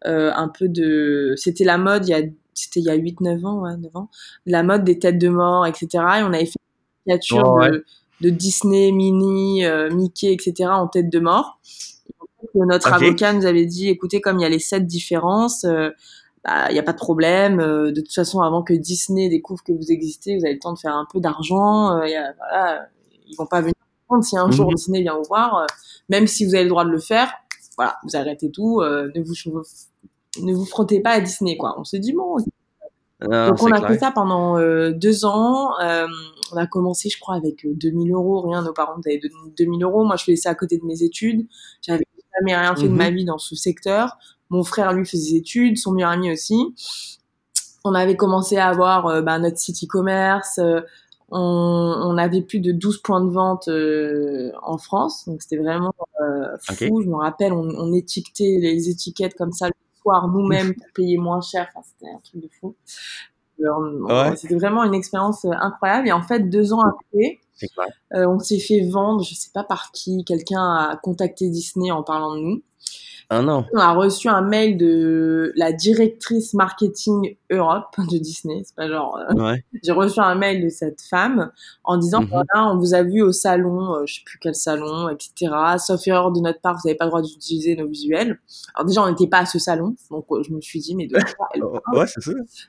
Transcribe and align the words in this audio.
un 0.04 0.48
peu 0.48 0.68
de... 0.70 1.34
C'était 1.36 1.66
la 1.66 1.78
mode 1.78 2.08
il 2.08 2.12
y 2.12 2.14
a... 2.16 2.22
C'était 2.58 2.80
il 2.80 2.86
y 2.86 2.90
a 2.90 2.96
8-9 2.96 3.44
ans, 3.46 3.62
ouais, 3.62 3.78
9 3.78 3.96
ans. 3.96 4.10
La 4.46 4.64
mode 4.64 4.84
des 4.84 5.00
têtes 5.00 5.18
de 5.20 5.30
mort, 5.30 5.66
etc. 5.66 5.88
Et 6.20 6.24
on 6.24 6.34
avait 6.34 6.46
fait 6.46 6.60
des 7.06 7.12
caricatures 7.12 7.52
Ouais, 7.54 7.70
de, 7.72 7.86
de 8.22 8.30
Disney, 8.30 8.92
Minnie, 8.92 9.66
euh, 9.66 9.90
Mickey, 9.92 10.34
etc. 10.34 10.70
en 10.72 10.88
tête 10.88 11.10
de 11.10 11.20
mort. 11.20 11.60
Et 12.56 12.60
notre 12.60 12.88
avocat 13.08 13.34
nous 13.34 13.46
avait 13.46 13.66
dit, 13.66 13.90
écoutez, 13.90 14.22
comme 14.22 14.40
il 14.40 14.42
y 14.42 14.46
a 14.46 14.50
les 14.50 14.60
sept 14.60 14.86
différences, 14.86 15.64
euh, 15.66 15.90
bah, 16.44 16.70
il 16.70 16.74
n'y 16.74 16.80
a 16.80 16.84
pas 16.84 16.94
de 16.94 16.98
problème. 16.98 17.60
euh, 17.60 17.92
de 17.92 18.02
toute 18.02 18.14
façon, 18.14 18.42
avant 18.42 18.64
que 18.64 18.74
Disney 18.74 19.30
découvre 19.30 19.64
que 19.64 19.72
vous 19.74 19.92
existez, 19.92 20.38
vous 20.38 20.46
avez 20.46 20.54
le 20.54 20.60
temps 20.60 20.74
de 20.74 20.80
faire 20.80 20.96
un 20.96 21.06
peu 21.12 21.20
d'argent. 21.20 21.98
euh, 21.98 22.08
y 22.08 22.16
a- 22.16 22.34
voilà, 22.38 22.88
ils 23.28 23.36
vont 23.38 23.46
pas 23.48 23.62
venir 23.62 23.74
si 24.22 24.38
un 24.38 24.50
jour 24.52 24.70
Mhm. 24.70 24.76
Disney 24.76 25.02
vient 25.02 25.16
vous 25.18 25.24
voir. 25.28 25.56
euh, 25.58 25.66
même 26.10 26.28
si 26.28 26.46
vous 26.46 26.56
avez 26.56 26.64
le 26.64 26.70
droit 26.70 26.86
de 26.86 26.90
le 26.92 27.00
faire, 27.00 27.30
voilà, 27.76 27.98
vous 28.04 28.16
arrêtez 28.16 28.50
tout. 28.52 28.82
ne 28.82 29.22
vous 29.22 29.34
ne 30.44 30.54
vous 30.54 30.66
frottez 30.66 31.00
pas 31.02 31.12
à 31.12 31.20
Disney, 31.22 31.58
quoi. 31.58 31.76
On 31.80 31.84
s'est 31.84 32.00
dit 32.00 32.14
bon, 32.14 32.38
Non, 33.22 33.48
donc 33.50 33.62
on 33.64 33.72
a 33.72 33.78
clair. 33.80 33.88
fait 33.90 33.98
ça 34.00 34.12
pendant 34.12 34.58
euh, 34.58 34.92
deux 34.92 35.26
ans. 35.26 35.72
Euh, 35.82 36.06
on 36.54 36.58
a 36.58 36.68
commencé, 36.68 37.10
je 37.10 37.20
crois, 37.20 37.36
avec 37.36 37.66
euh, 37.66 37.74
2000 37.74 38.12
euros. 38.14 38.42
Rien, 38.42 38.62
nos 38.62 38.74
parents 38.74 38.94
nous 38.98 39.04
avaient 39.06 39.20
donné 39.20 39.34
2000 39.58 39.84
euros. 39.84 40.04
Moi, 40.06 40.16
je 40.18 40.24
faisais 40.24 40.36
ça 40.38 40.52
à 40.52 40.56
côté 40.56 40.78
de 40.78 40.86
mes 40.86 41.04
études. 41.04 41.48
J'avais 41.82 42.06
jamais 42.40 42.56
rien 42.56 42.76
fait 42.76 42.84
de 42.84 42.90
Mhm. 42.90 42.96
ma 42.98 43.10
vie 43.10 43.26
dans 43.26 43.38
ce 43.40 43.56
secteur. 43.56 44.18
Mon 44.50 44.64
frère, 44.64 44.94
lui, 44.94 45.06
faisait 45.06 45.32
des 45.32 45.38
études. 45.38 45.78
Son 45.78 45.92
meilleur 45.92 46.12
ami 46.12 46.32
aussi. 46.32 46.56
On 47.84 47.94
avait 47.94 48.16
commencé 48.16 48.58
à 48.58 48.68
avoir 48.68 49.08
euh, 49.08 49.22
bah, 49.22 49.40
notre 49.40 49.58
site 49.58 49.84
e-commerce. 49.84 50.60
euh, 50.60 50.82
on, 51.30 51.40
on 52.06 52.18
avait 52.18 52.42
plus 52.42 52.62
de 52.62 52.72
12 52.72 53.00
points 53.02 53.22
de 53.22 53.30
vente 53.30 53.68
euh, 53.68 54.52
en 54.64 54.78
France. 54.78 55.26
Donc 55.28 55.42
c'était 55.42 55.58
vraiment 55.58 55.94
euh, 56.22 56.56
fou. 56.62 57.02
Je 57.02 57.08
me 57.10 57.16
rappelle, 57.18 57.52
on, 57.52 57.68
on 57.78 57.92
étiquetait 57.94 58.58
les 58.62 58.90
étiquettes 58.90 59.36
comme 59.36 59.52
ça 59.52 59.68
le 59.68 59.74
nous-mêmes 60.28 60.74
pour 60.74 60.86
payer 60.94 61.18
moins 61.18 61.42
cher. 61.42 61.68
Enfin, 61.70 61.86
c'était 61.88 62.12
un 62.12 62.20
truc 62.20 62.42
de 62.42 62.50
fou. 62.60 62.76
Ouais. 63.60 64.36
C'était 64.36 64.56
vraiment 64.56 64.84
une 64.84 64.94
expérience 64.94 65.46
euh, 65.46 65.52
incroyable. 65.60 66.08
Et 66.08 66.12
en 66.12 66.22
fait, 66.22 66.42
deux 66.50 66.74
ans 66.74 66.82
après, 66.82 67.40
euh, 68.14 68.28
on 68.28 68.40
s'est 68.40 68.60
fait 68.60 68.88
vendre, 68.88 69.24
je 69.24 69.34
sais 69.34 69.50
pas 69.54 69.64
par 69.64 69.92
qui, 69.92 70.24
quelqu'un 70.26 70.62
a 70.62 71.00
contacté 71.02 71.50
Disney 71.50 71.92
en 71.92 72.04
parlant 72.04 72.36
de 72.36 72.42
nous. 72.42 72.62
Ah 73.30 73.42
non. 73.42 73.66
On 73.74 73.78
a 73.80 73.92
reçu 73.92 74.30
un 74.30 74.42
mail 74.42 74.78
de 74.78 75.52
la 75.58 75.74
directrice 75.74 76.54
marketing 76.54 77.36
Europe 77.52 77.94
de 77.98 78.18
Disney. 78.18 78.62
C'est 78.64 78.74
pas 78.76 78.88
genre. 78.88 79.18
euh, 79.18 79.34
Ouais. 79.36 79.64
J'ai 79.84 79.92
reçu 79.92 80.22
un 80.22 80.36
mail 80.36 80.64
de 80.64 80.70
cette 80.70 81.02
femme 81.02 81.52
en 81.84 81.98
disant 81.98 82.22
Mhm. 82.22 82.28
voilà, 82.30 82.72
on 82.72 82.78
vous 82.78 82.94
a 82.94 83.04
vu 83.04 83.22
au 83.22 83.34
salon, 83.34 83.96
euh, 83.96 84.04
je 84.06 84.16
sais 84.16 84.22
plus 84.26 84.40
quel 84.40 84.56
salon, 84.56 85.10
etc. 85.10 85.52
Sauf 85.78 86.08
erreur 86.08 86.32
de 86.32 86.40
notre 86.40 86.62
part, 86.62 86.76
vous 86.76 86.88
n'avez 86.88 86.96
pas 86.98 87.04
le 87.04 87.10
droit 87.12 87.22
d'utiliser 87.22 87.76
nos 87.76 87.88
visuels. 87.88 88.40
Alors 88.76 88.86
déjà, 88.88 89.04
on 89.04 89.10
n'était 89.10 89.28
pas 89.28 89.40
à 89.40 89.46
ce 89.46 89.60
salon, 89.60 89.96
donc 90.10 90.26
euh, 90.32 90.42
je 90.44 90.54
me 90.54 90.62
suis 90.62 90.80
dit 90.80 90.96
mais 90.96 91.08
de 91.08 91.18
quoi 91.36 91.50
elle 91.54 91.62
parle 91.84 91.98
Ouais, 91.98 92.06
c'est 92.08 92.22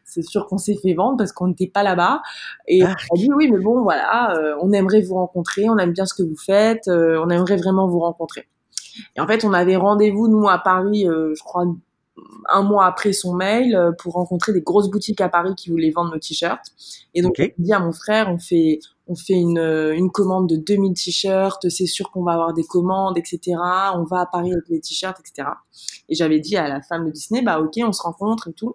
c'est 0.05 0.23
sûr 0.23 0.47
qu'on 0.49 0.59
s'est 0.59 0.77
fait 0.83 0.95
vendre 0.95 1.19
parce 1.19 1.31
qu'on 1.31 1.47
n'était 1.47 1.69
pas 1.69 1.85
là-bas. 1.85 2.21
Et 2.67 2.83
Arc. 2.83 3.07
elle 3.13 3.21
a 3.21 3.23
dit 3.23 3.31
oui, 3.33 3.49
mais 3.49 3.59
bon, 3.61 3.83
voilà, 3.83 4.37
euh, 4.37 4.57
on 4.61 4.73
aimerait 4.73 5.03
vous 5.03 5.15
rencontrer, 5.15 5.71
on 5.71 5.79
aime 5.79 5.93
bien 5.93 6.05
ce 6.05 6.15
que 6.15 6.25
vous 6.25 6.37
faites, 6.37 6.89
on 6.89 7.29
aimerait 7.31 7.57
vraiment 7.59 7.87
vous 7.87 8.01
rencontrer. 8.01 8.49
Et 9.17 9.21
en 9.21 9.27
fait, 9.27 9.45
on 9.45 9.53
avait 9.53 9.77
rendez-vous, 9.77 10.29
nous, 10.29 10.49
à 10.49 10.59
Paris, 10.59 11.09
euh, 11.09 11.35
je 11.35 11.43
crois, 11.43 11.65
un 12.51 12.63
mois 12.63 12.87
après 12.87 13.13
son 13.13 13.35
mail, 13.35 13.75
euh, 13.75 13.93
pour 13.93 14.15
rencontrer 14.15 14.53
des 14.53 14.61
grosses 14.63 14.91
boutiques 14.91 15.21
à 15.21 15.29
Paris 15.29 15.55
qui 15.57 15.71
voulaient 15.71 15.91
vendre 15.91 16.13
nos 16.13 16.19
t-shirts. 16.19 16.67
Et 17.15 17.23
donc, 17.23 17.33
Ok. 17.33 17.37
j'ai 17.39 17.55
dit 17.59 17.73
à 17.73 17.81
mon 17.81 17.93
frère, 17.93 18.29
on 18.29 18.39
fait, 18.39 18.81
on 19.07 19.15
fait 19.15 19.35
une, 19.35 19.59
euh, 19.59 19.95
une 19.95 20.11
commande 20.11 20.49
de 20.49 20.57
2000 20.57 20.95
t-shirts, 20.95 21.69
c'est 21.69 21.87
sûr 21.87 22.11
qu'on 22.11 22.25
va 22.25 22.33
avoir 22.33 22.55
des 22.55 22.65
commandes, 22.65 23.17
etc. 23.19 23.57
On 23.95 24.05
va 24.05 24.21
à 24.21 24.27
Paris 24.27 24.53
avec 24.53 24.69
les 24.69 24.81
t-shirts, 24.81 25.21
etc. 25.21 25.49
Et 26.09 26.15
j'avais 26.15 26.41
dit 26.41 26.57
à 26.57 26.69
la 26.69 26.83
femme 26.83 27.07
de 27.07 27.11
Disney, 27.11 27.43
bah 27.43 27.61
ok, 27.61 27.75
on 27.85 27.93
se 27.93 28.03
rencontre 28.03 28.49
et 28.49 28.53
tout. 28.53 28.75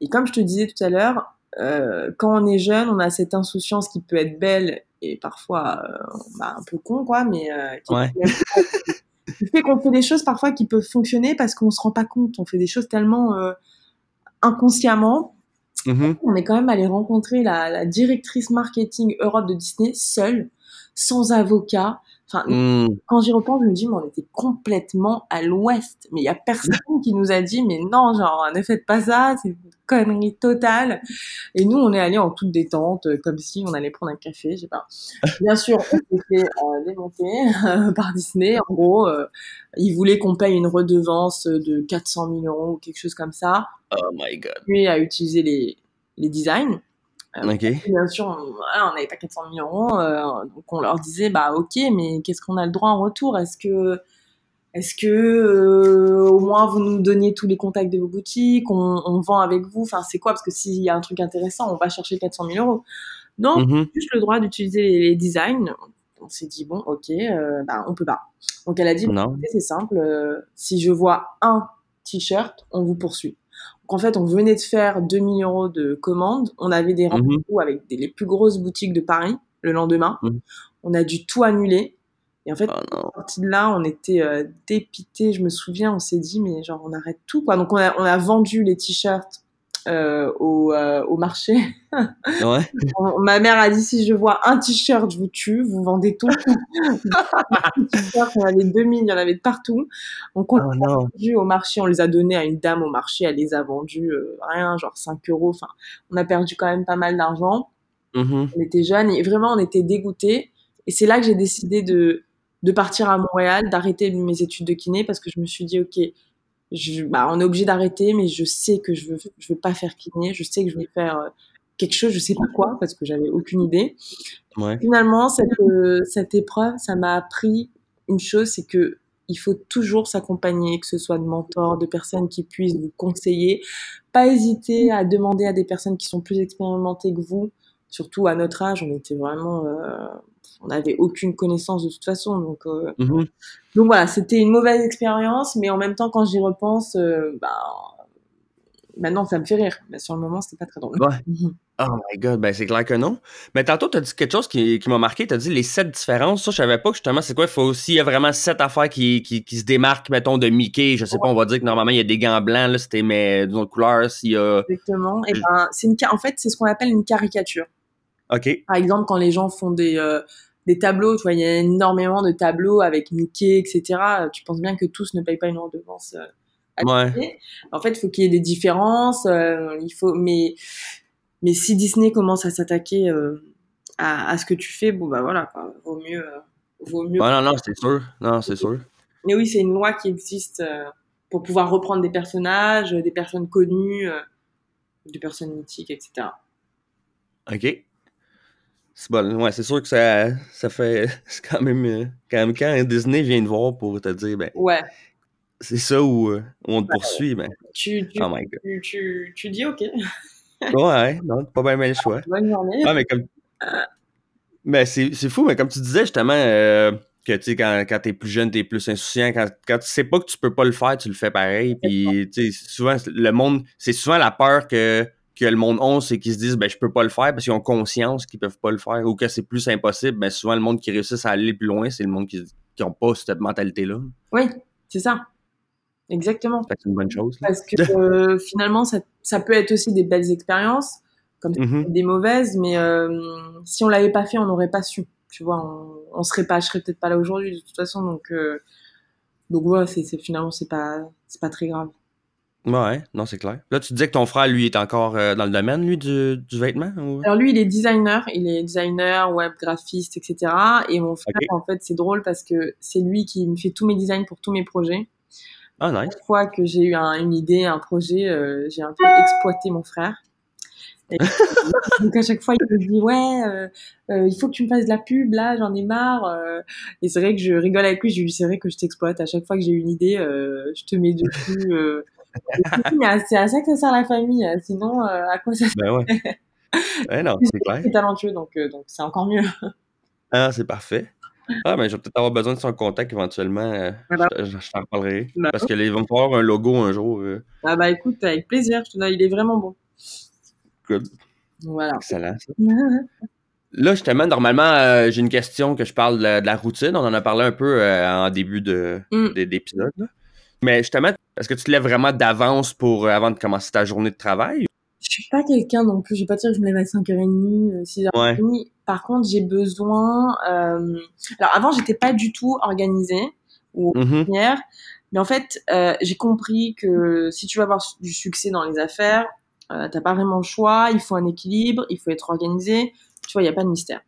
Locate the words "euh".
1.58-2.10, 5.84-5.98, 7.52-7.76, 13.36-13.52, 33.06-33.18, 36.44-36.84, 37.66-37.92, 39.06-39.26, 49.98-50.44, 55.08-56.28, 67.10-67.62, 69.98-70.40, 84.20-84.44, 89.86-90.32, 90.72-91.04, 104.10-104.38, 121.18-121.28, 125.60-126.02, 139.64-140.06, 142.66-142.92, 169.96-170.20, 176.14-176.24, 179.26-179.78, 183.10-183.44, 186.26-186.40, 206.30-206.42, 216.34-216.92, 237.96-238.38, 242.76-243.18, 248.30-248.60, 268.28-268.66, 273.46-273.68, 274.10-274.28, 276.24-276.60, 293.72-293.92, 297.20-297.44, 304.62-305.10, 320.48-320.96, 325.70-325.94, 329.70-329.88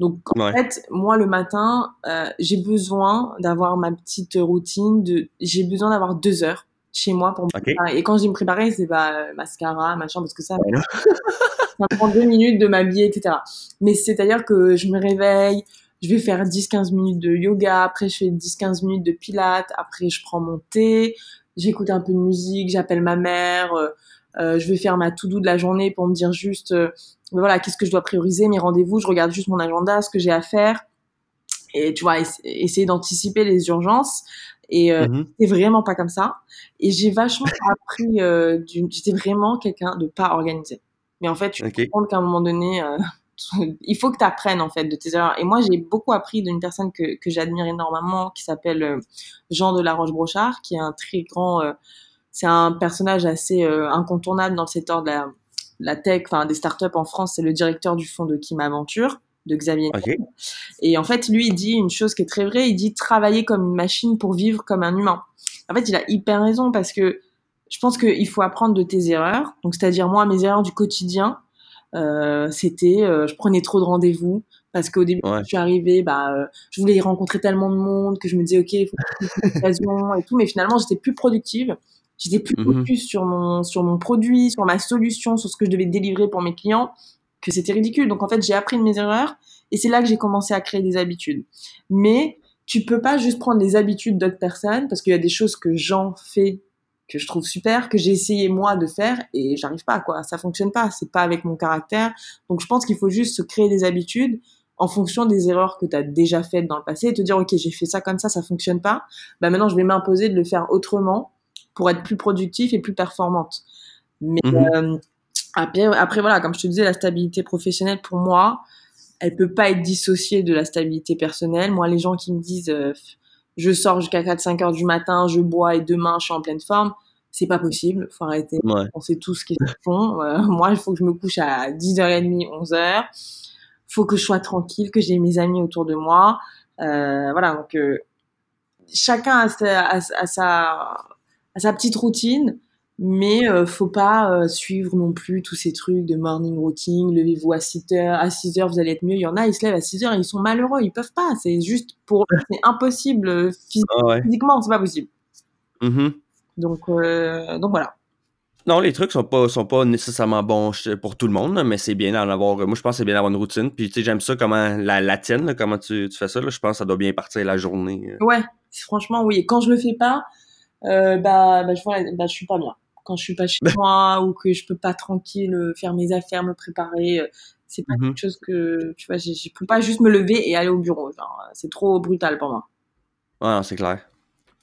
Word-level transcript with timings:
Donc 0.00 0.18
en 0.38 0.52
fait, 0.52 0.82
moi 0.90 1.16
le 1.16 1.24
matin, 1.24 1.94
euh, 2.06 2.28
j'ai 2.38 2.58
besoin 2.58 3.34
d'avoir 3.38 3.78
ma 3.78 3.90
petite 3.90 4.36
routine. 4.38 5.02
De, 5.02 5.30
j'ai 5.40 5.64
besoin 5.64 5.88
d'avoir 5.88 6.14
deux 6.14 6.44
heures 6.44 6.66
chez 6.92 7.12
moi 7.12 7.34
pour 7.34 7.44
me 7.44 7.50
préparer. 7.50 7.96
Et 7.96 8.02
quand 8.02 8.16
je 8.16 8.22
dis 8.22 8.28
me 8.28 8.34
préparer, 8.34 8.70
c'est 8.70 8.86
pas 8.86 9.32
mascara, 9.34 9.96
machin, 9.96 10.20
parce 10.20 10.34
que 10.34 10.42
ça, 10.42 10.56
ça 11.78 11.86
prend 11.96 12.08
deux 12.08 12.24
minutes 12.24 12.60
de 12.60 12.66
m'habiller, 12.66 13.06
etc. 13.06 13.36
Mais 13.80 13.94
c'est-à-dire 13.94 14.44
que 14.44 14.76
je 14.76 14.88
me 14.88 15.00
réveille, 15.00 15.64
je 16.02 16.08
vais 16.08 16.18
faire 16.18 16.42
10-15 16.44 16.94
minutes 16.94 17.18
de 17.18 17.30
yoga, 17.30 17.84
après 17.84 18.08
je 18.08 18.16
fais 18.18 18.30
10-15 18.30 18.84
minutes 18.86 19.04
de 19.04 19.12
pilates, 19.12 19.70
après 19.76 20.08
je 20.08 20.22
prends 20.22 20.40
mon 20.40 20.60
thé, 20.70 21.14
j'écoute 21.56 21.90
un 21.90 22.00
peu 22.00 22.12
de 22.12 22.18
musique, 22.18 22.70
j'appelle 22.70 23.02
ma 23.02 23.16
mère, 23.16 23.72
euh, 23.74 23.88
euh 24.40 24.58
je 24.58 24.68
vais 24.68 24.76
faire 24.76 24.96
ma 24.96 25.10
to-do 25.10 25.40
de 25.40 25.46
la 25.46 25.58
journée 25.58 25.90
pour 25.90 26.08
me 26.08 26.14
dire 26.14 26.32
juste, 26.32 26.72
euh, 26.72 26.90
voilà, 27.32 27.58
qu'est-ce 27.58 27.76
que 27.76 27.86
je 27.86 27.90
dois 27.90 28.02
prioriser, 28.02 28.48
mes 28.48 28.58
rendez-vous, 28.58 29.00
je 29.00 29.06
regarde 29.06 29.30
juste 29.30 29.48
mon 29.48 29.58
agenda, 29.58 30.00
ce 30.02 30.10
que 30.10 30.18
j'ai 30.18 30.30
à 30.30 30.42
faire. 30.42 30.80
Et 31.72 31.94
tu 31.94 32.02
vois, 32.02 32.16
essayer 32.42 32.84
d'anticiper 32.84 33.44
les 33.44 33.68
urgences. 33.68 34.24
Et 34.70 34.92
euh, 34.92 35.08
mmh 35.08 35.26
c'est 35.38 35.46
vraiment 35.46 35.82
pas 35.82 35.94
comme 35.94 36.08
ça. 36.08 36.36
Et 36.78 36.90
j'ai 36.90 37.10
vachement 37.10 37.46
appris, 37.70 38.20
euh, 38.20 38.60
j'étais 38.66 39.12
vraiment 39.12 39.58
quelqu'un 39.58 39.96
de 39.96 40.06
pas 40.06 40.32
organisé. 40.34 40.80
Mais 41.20 41.28
en 41.28 41.34
fait, 41.34 41.56
je 41.56 41.64
me 41.64 41.70
rends 41.70 42.00
compte 42.00 42.10
qu'à 42.10 42.16
un 42.16 42.22
moment 42.22 42.40
donné, 42.40 42.82
euh, 42.82 42.96
il 43.82 43.96
faut 43.96 44.10
que 44.10 44.16
tu 44.16 44.24
apprennes 44.24 44.60
en 44.60 44.70
fait 44.70 44.84
de 44.84 44.96
tes 44.96 45.14
erreurs. 45.14 45.38
Et 45.38 45.44
moi, 45.44 45.60
j'ai 45.60 45.76
beaucoup 45.76 46.12
appris 46.12 46.42
d'une 46.42 46.60
personne 46.60 46.92
que, 46.92 47.18
que 47.18 47.30
j'admire 47.30 47.66
énormément, 47.66 48.30
qui 48.30 48.44
s'appelle 48.44 48.82
euh, 48.82 49.00
Jean 49.50 49.72
de 49.72 49.82
la 49.82 49.94
Roche-Brochard, 49.94 50.62
qui 50.62 50.76
est 50.76 50.80
un 50.80 50.92
très 50.92 51.22
grand, 51.22 51.60
c'est 52.30 52.46
un 52.46 52.72
personnage 52.72 53.26
assez 53.26 53.64
incontournable 53.64 54.54
dans 54.54 54.62
le 54.62 54.68
secteur 54.68 55.02
de 55.02 55.10
la, 55.10 55.26
la 55.80 55.96
tech, 55.96 56.22
enfin 56.26 56.46
des 56.46 56.54
startups 56.54 56.94
en 56.94 57.04
France. 57.04 57.34
C'est 57.36 57.42
le 57.42 57.52
directeur 57.52 57.96
du 57.96 58.06
fonds 58.06 58.26
de 58.26 58.36
Kim 58.36 58.60
Aventure 58.60 59.20
de 59.50 59.56
Xavier. 59.56 59.90
Et 60.82 60.96
en 60.96 61.04
fait, 61.04 61.28
lui, 61.28 61.48
il 61.48 61.54
dit 61.54 61.72
une 61.72 61.90
chose 61.90 62.14
qui 62.14 62.22
est 62.22 62.28
très 62.28 62.44
vraie. 62.44 62.70
Il 62.70 62.74
dit 62.74 62.94
travailler 62.94 63.44
comme 63.44 63.62
une 63.62 63.74
machine 63.74 64.16
pour 64.18 64.32
vivre 64.32 64.64
comme 64.64 64.82
un 64.82 64.96
humain. 64.96 65.22
En 65.68 65.74
fait, 65.74 65.88
il 65.88 65.94
a 65.96 66.02
hyper 66.08 66.42
raison 66.42 66.72
parce 66.72 66.92
que 66.92 67.20
je 67.70 67.78
pense 67.78 67.98
qu'il 67.98 68.28
faut 68.28 68.42
apprendre 68.42 68.74
de 68.74 68.82
tes 68.82 69.10
erreurs. 69.10 69.54
Donc, 69.62 69.74
c'est-à-dire 69.74 70.08
moi, 70.08 70.26
mes 70.26 70.44
erreurs 70.44 70.62
du 70.62 70.72
quotidien, 70.72 71.38
euh, 71.94 72.50
c'était, 72.50 73.02
euh, 73.02 73.26
je 73.26 73.34
prenais 73.34 73.60
trop 73.62 73.78
de 73.80 73.84
rendez-vous 73.84 74.42
parce 74.72 74.90
qu'au 74.90 75.04
début, 75.04 75.20
quand 75.22 75.38
je 75.40 75.44
suis 75.44 75.56
arrivée, 75.56 76.02
bah, 76.02 76.32
euh, 76.32 76.46
je 76.70 76.80
voulais 76.80 76.98
rencontrer 77.00 77.40
tellement 77.40 77.70
de 77.70 77.76
monde 77.76 78.18
que 78.18 78.28
je 78.28 78.36
me 78.36 78.42
disais, 78.42 78.58
ok, 78.58 78.72
il 78.72 78.88
faut 78.88 78.96
et 80.18 80.22
tout, 80.24 80.36
mais 80.36 80.46
finalement, 80.46 80.78
j'étais 80.78 80.96
plus 80.96 81.14
productive. 81.14 81.76
J'étais 82.18 82.38
plus 82.38 82.54
Mhm. 82.58 82.74
focus 82.74 83.08
sur 83.08 83.24
mon, 83.24 83.62
sur 83.62 83.82
mon 83.82 83.98
produit, 83.98 84.50
sur 84.50 84.64
ma 84.66 84.78
solution, 84.78 85.36
sur 85.36 85.48
ce 85.48 85.56
que 85.56 85.64
je 85.64 85.70
devais 85.70 85.86
délivrer 85.86 86.28
pour 86.28 86.42
mes 86.42 86.54
clients, 86.54 86.90
que 87.40 87.50
c'était 87.52 87.72
ridicule. 87.72 88.08
Donc 88.08 88.22
en 88.22 88.28
fait, 88.28 88.42
j'ai 88.42 88.54
appris 88.54 88.76
de 88.78 88.82
mes 88.82 88.98
erreurs 88.98 89.36
et 89.70 89.76
c'est 89.76 89.88
là 89.88 90.00
que 90.02 90.08
j'ai 90.08 90.16
commencé 90.18 90.54
à 90.54 90.60
créer 90.60 90.82
des 90.82 90.96
habitudes. 90.96 91.44
Mais 91.88 92.38
tu 92.66 92.84
peux 92.84 93.00
pas 93.00 93.18
juste 93.18 93.38
prendre 93.38 93.60
les 93.60 93.76
habitudes 93.76 94.18
d'autres 94.18 94.38
personnes 94.38 94.88
parce 94.88 95.02
qu'il 95.02 95.10
y 95.12 95.14
a 95.14 95.18
des 95.18 95.28
choses 95.28 95.56
que 95.56 95.74
j'en 95.76 96.14
fais 96.16 96.60
que 97.08 97.18
je 97.18 97.26
trouve 97.26 97.44
super, 97.44 97.88
que 97.88 97.98
j'ai 97.98 98.12
essayé 98.12 98.48
moi 98.48 98.76
de 98.76 98.86
faire 98.86 99.20
et 99.34 99.56
j'arrive 99.56 99.84
pas 99.84 99.98
quoi, 99.98 100.22
ça 100.22 100.38
fonctionne 100.38 100.70
pas, 100.70 100.90
c'est 100.92 101.10
pas 101.10 101.22
avec 101.22 101.44
mon 101.44 101.56
caractère. 101.56 102.12
Donc 102.48 102.60
je 102.60 102.66
pense 102.66 102.86
qu'il 102.86 102.96
faut 102.96 103.08
juste 103.08 103.36
se 103.36 103.42
créer 103.42 103.68
des 103.68 103.82
habitudes 103.82 104.40
en 104.76 104.86
fonction 104.86 105.26
des 105.26 105.48
erreurs 105.48 105.76
que 105.78 105.86
tu 105.86 105.96
as 105.96 106.04
déjà 106.04 106.44
faites 106.44 106.68
dans 106.68 106.76
le 106.78 106.84
passé 106.84 107.08
et 107.08 107.12
te 107.12 107.20
dire 107.20 107.36
OK, 107.36 107.48
j'ai 107.56 107.72
fait 107.72 107.86
ça 107.86 108.00
comme 108.00 108.20
ça, 108.20 108.28
ça 108.28 108.42
fonctionne 108.42 108.80
pas. 108.80 109.02
Bah 109.40 109.50
maintenant 109.50 109.68
je 109.68 109.74
vais 109.74 109.82
m'imposer 109.82 110.28
de 110.28 110.36
le 110.36 110.44
faire 110.44 110.66
autrement 110.70 111.32
pour 111.74 111.90
être 111.90 112.04
plus 112.04 112.16
productif 112.16 112.72
et 112.72 112.78
plus 112.78 112.94
performante. 112.94 113.62
Mais 114.20 114.40
Mhm. 114.44 114.68
euh, 114.74 114.98
après, 115.54 115.84
après 115.84 116.20
voilà, 116.20 116.40
comme 116.40 116.54
je 116.54 116.60
te 116.60 116.66
disais, 116.66 116.84
la 116.84 116.92
stabilité 116.92 117.42
professionnelle 117.42 118.00
pour 118.02 118.18
moi, 118.18 118.62
elle 119.18 119.36
peut 119.36 119.52
pas 119.52 119.70
être 119.70 119.82
dissociée 119.82 120.42
de 120.42 120.54
la 120.54 120.64
stabilité 120.64 121.16
personnelle. 121.16 121.70
Moi, 121.72 121.88
les 121.88 121.98
gens 121.98 122.16
qui 122.16 122.32
me 122.32 122.40
disent 122.40 122.70
euh, 122.70 122.92
je 123.56 123.72
sors 123.72 124.00
jusqu'à 124.00 124.22
4-5 124.22 124.62
heures 124.62 124.72
du 124.72 124.84
matin, 124.84 125.26
je 125.28 125.40
bois 125.40 125.74
et 125.74 125.80
demain 125.80 126.16
je 126.18 126.26
suis 126.26 126.34
en 126.34 126.40
pleine 126.40 126.60
forme, 126.60 126.94
c'est 127.30 127.46
pas 127.46 127.58
possible. 127.58 128.08
Faut 128.10 128.24
arrêter. 128.24 128.58
Ouais. 128.64 128.84
On 128.94 129.00
sait 129.00 129.16
tous 129.16 129.34
ce 129.34 129.44
qu'ils 129.44 129.56
font. 129.84 130.22
Euh, 130.22 130.38
moi, 130.42 130.70
il 130.70 130.76
faut 130.76 130.92
que 130.92 130.98
je 130.98 131.04
me 131.04 131.12
couche 131.12 131.38
à 131.38 131.70
10h30, 131.70 132.48
11h. 132.48 133.04
Faut 133.88 134.04
que 134.04 134.16
je 134.16 134.22
sois 134.22 134.40
tranquille, 134.40 134.90
que 134.90 135.00
j'ai 135.00 135.18
mes 135.18 135.38
amis 135.38 135.60
autour 135.60 135.84
de 135.84 135.94
moi. 135.94 136.38
Euh, 136.80 137.32
voilà, 137.32 137.54
donc 137.54 137.74
euh, 137.74 137.98
chacun 138.92 139.38
a 139.38 139.48
sa, 139.48 139.80
a, 139.80 139.96
a 139.96 140.26
sa, 140.26 141.04
a 141.54 141.60
sa 141.60 141.72
petite 141.72 141.96
routine, 141.96 142.58
mais 143.02 143.48
euh, 143.48 143.64
faut 143.64 143.86
pas 143.88 144.30
euh, 144.30 144.46
suivre 144.46 144.94
non 144.94 145.12
plus 145.12 145.40
tous 145.40 145.54
ces 145.54 145.72
trucs 145.72 146.04
de 146.04 146.16
morning 146.16 146.56
routine, 146.58 147.14
levez-vous 147.14 147.52
à 147.54 147.58
6 147.60 147.84
heures, 147.94 148.20
à 148.20 148.28
6 148.28 148.58
heures 148.58 148.68
vous 148.68 148.78
allez 148.78 148.90
être 148.92 149.02
mieux. 149.02 149.14
Il 149.14 149.20
y 149.20 149.26
en 149.26 149.36
a, 149.36 149.46
ils 149.46 149.54
se 149.54 149.64
lèvent 149.64 149.74
à 149.74 149.80
6 149.80 150.04
heures, 150.04 150.12
ils 150.14 150.22
sont 150.22 150.40
malheureux, 150.40 150.80
ils 150.82 150.92
peuvent 150.92 151.12
pas. 151.14 151.30
C'est 151.42 151.60
juste 151.62 151.96
pour 152.04 152.26
c'est 152.50 152.60
impossible 152.62 153.28
euh, 153.28 153.50
phys- 153.70 153.82
Ah 153.98 154.04
ouais. 154.04 154.22
physiquement, 154.22 154.60
c'est 154.60 154.68
pas 154.68 154.78
possible. 154.78 155.08
Mhm. 155.80 156.12
Donc, 156.58 156.80
euh, 156.90 157.58
donc 157.58 157.70
voilà. 157.70 157.96
Non, 158.66 158.80
les 158.80 158.92
trucs 158.92 159.10
sont 159.12 159.24
pas, 159.24 159.48
sont 159.48 159.64
pas 159.64 159.86
nécessairement 159.86 160.42
bons 160.42 160.72
pour 161.00 161.16
tout 161.16 161.26
le 161.26 161.32
monde, 161.32 161.62
mais 161.64 161.78
c'est 161.78 161.94
bien 161.94 162.12
d'en 162.12 162.28
avoir. 162.30 162.58
Moi, 162.58 162.74
je 162.76 162.82
pense 162.82 162.96
que 162.96 162.98
c'est 162.98 163.04
bien 163.06 163.14
d'avoir 163.14 163.30
une 163.30 163.38
routine. 163.38 163.70
Puis, 163.70 163.88
tu 163.88 163.94
sais, 163.94 164.02
j'aime 164.02 164.20
ça, 164.20 164.36
comment 164.36 164.76
la, 164.76 165.00
la 165.00 165.16
tienne, 165.16 165.46
là, 165.46 165.54
comment 165.54 165.78
tu, 165.78 166.10
tu 166.10 166.18
fais 166.18 166.28
ça. 166.28 166.42
Là, 166.42 166.50
je 166.50 166.58
pense 166.58 166.72
que 166.72 166.76
ça 166.76 166.84
doit 166.84 166.98
bien 166.98 167.14
partir 167.14 167.42
la 167.46 167.56
journée. 167.56 168.14
Ouais, 168.20 168.42
franchement, 168.70 169.22
oui. 169.24 169.36
Et 169.38 169.46
quand 169.46 169.62
je 169.62 169.70
le 169.70 169.78
fais 169.78 169.94
pas, 169.98 170.24
euh, 170.84 171.16
bah, 171.16 171.64
bah, 171.64 171.74
je, 171.74 171.82
bah, 172.16 172.26
je 172.26 172.32
suis 172.32 172.44
pas 172.46 172.58
bien. 172.58 172.74
Quand 173.04 173.16
je 173.16 173.24
suis 173.24 173.34
pas 173.34 173.46
chez 173.46 173.58
moi 173.76 174.20
ou 174.22 174.32
que 174.32 174.52
je 174.52 174.66
peux 174.66 174.76
pas 174.76 174.94
tranquille 174.94 175.54
euh, 175.54 175.72
faire 175.76 175.94
mes 175.94 176.12
affaires, 176.12 176.42
me 176.44 176.54
préparer, 176.54 177.20
euh, 177.20 177.26
c'est 177.66 177.84
pas 177.86 177.94
Mhm. 177.98 178.08
quelque 178.08 178.18
chose 178.20 178.38
que, 178.40 178.94
tu 178.96 179.06
vois, 179.06 179.16
je 179.16 179.48
peux 179.58 179.66
pas 179.66 179.80
juste 179.80 180.00
me 180.00 180.10
lever 180.10 180.48
et 180.48 180.56
aller 180.56 180.68
au 180.68 180.78
bureau. 180.78 181.08
Euh, 181.08 181.12
c'est 181.52 181.70
trop 181.70 182.00
brutal 182.00 182.38
pour 182.38 182.50
moi. 182.50 182.68
Ouais, 183.40 183.62
c'est 183.64 183.76
clair. 183.76 184.06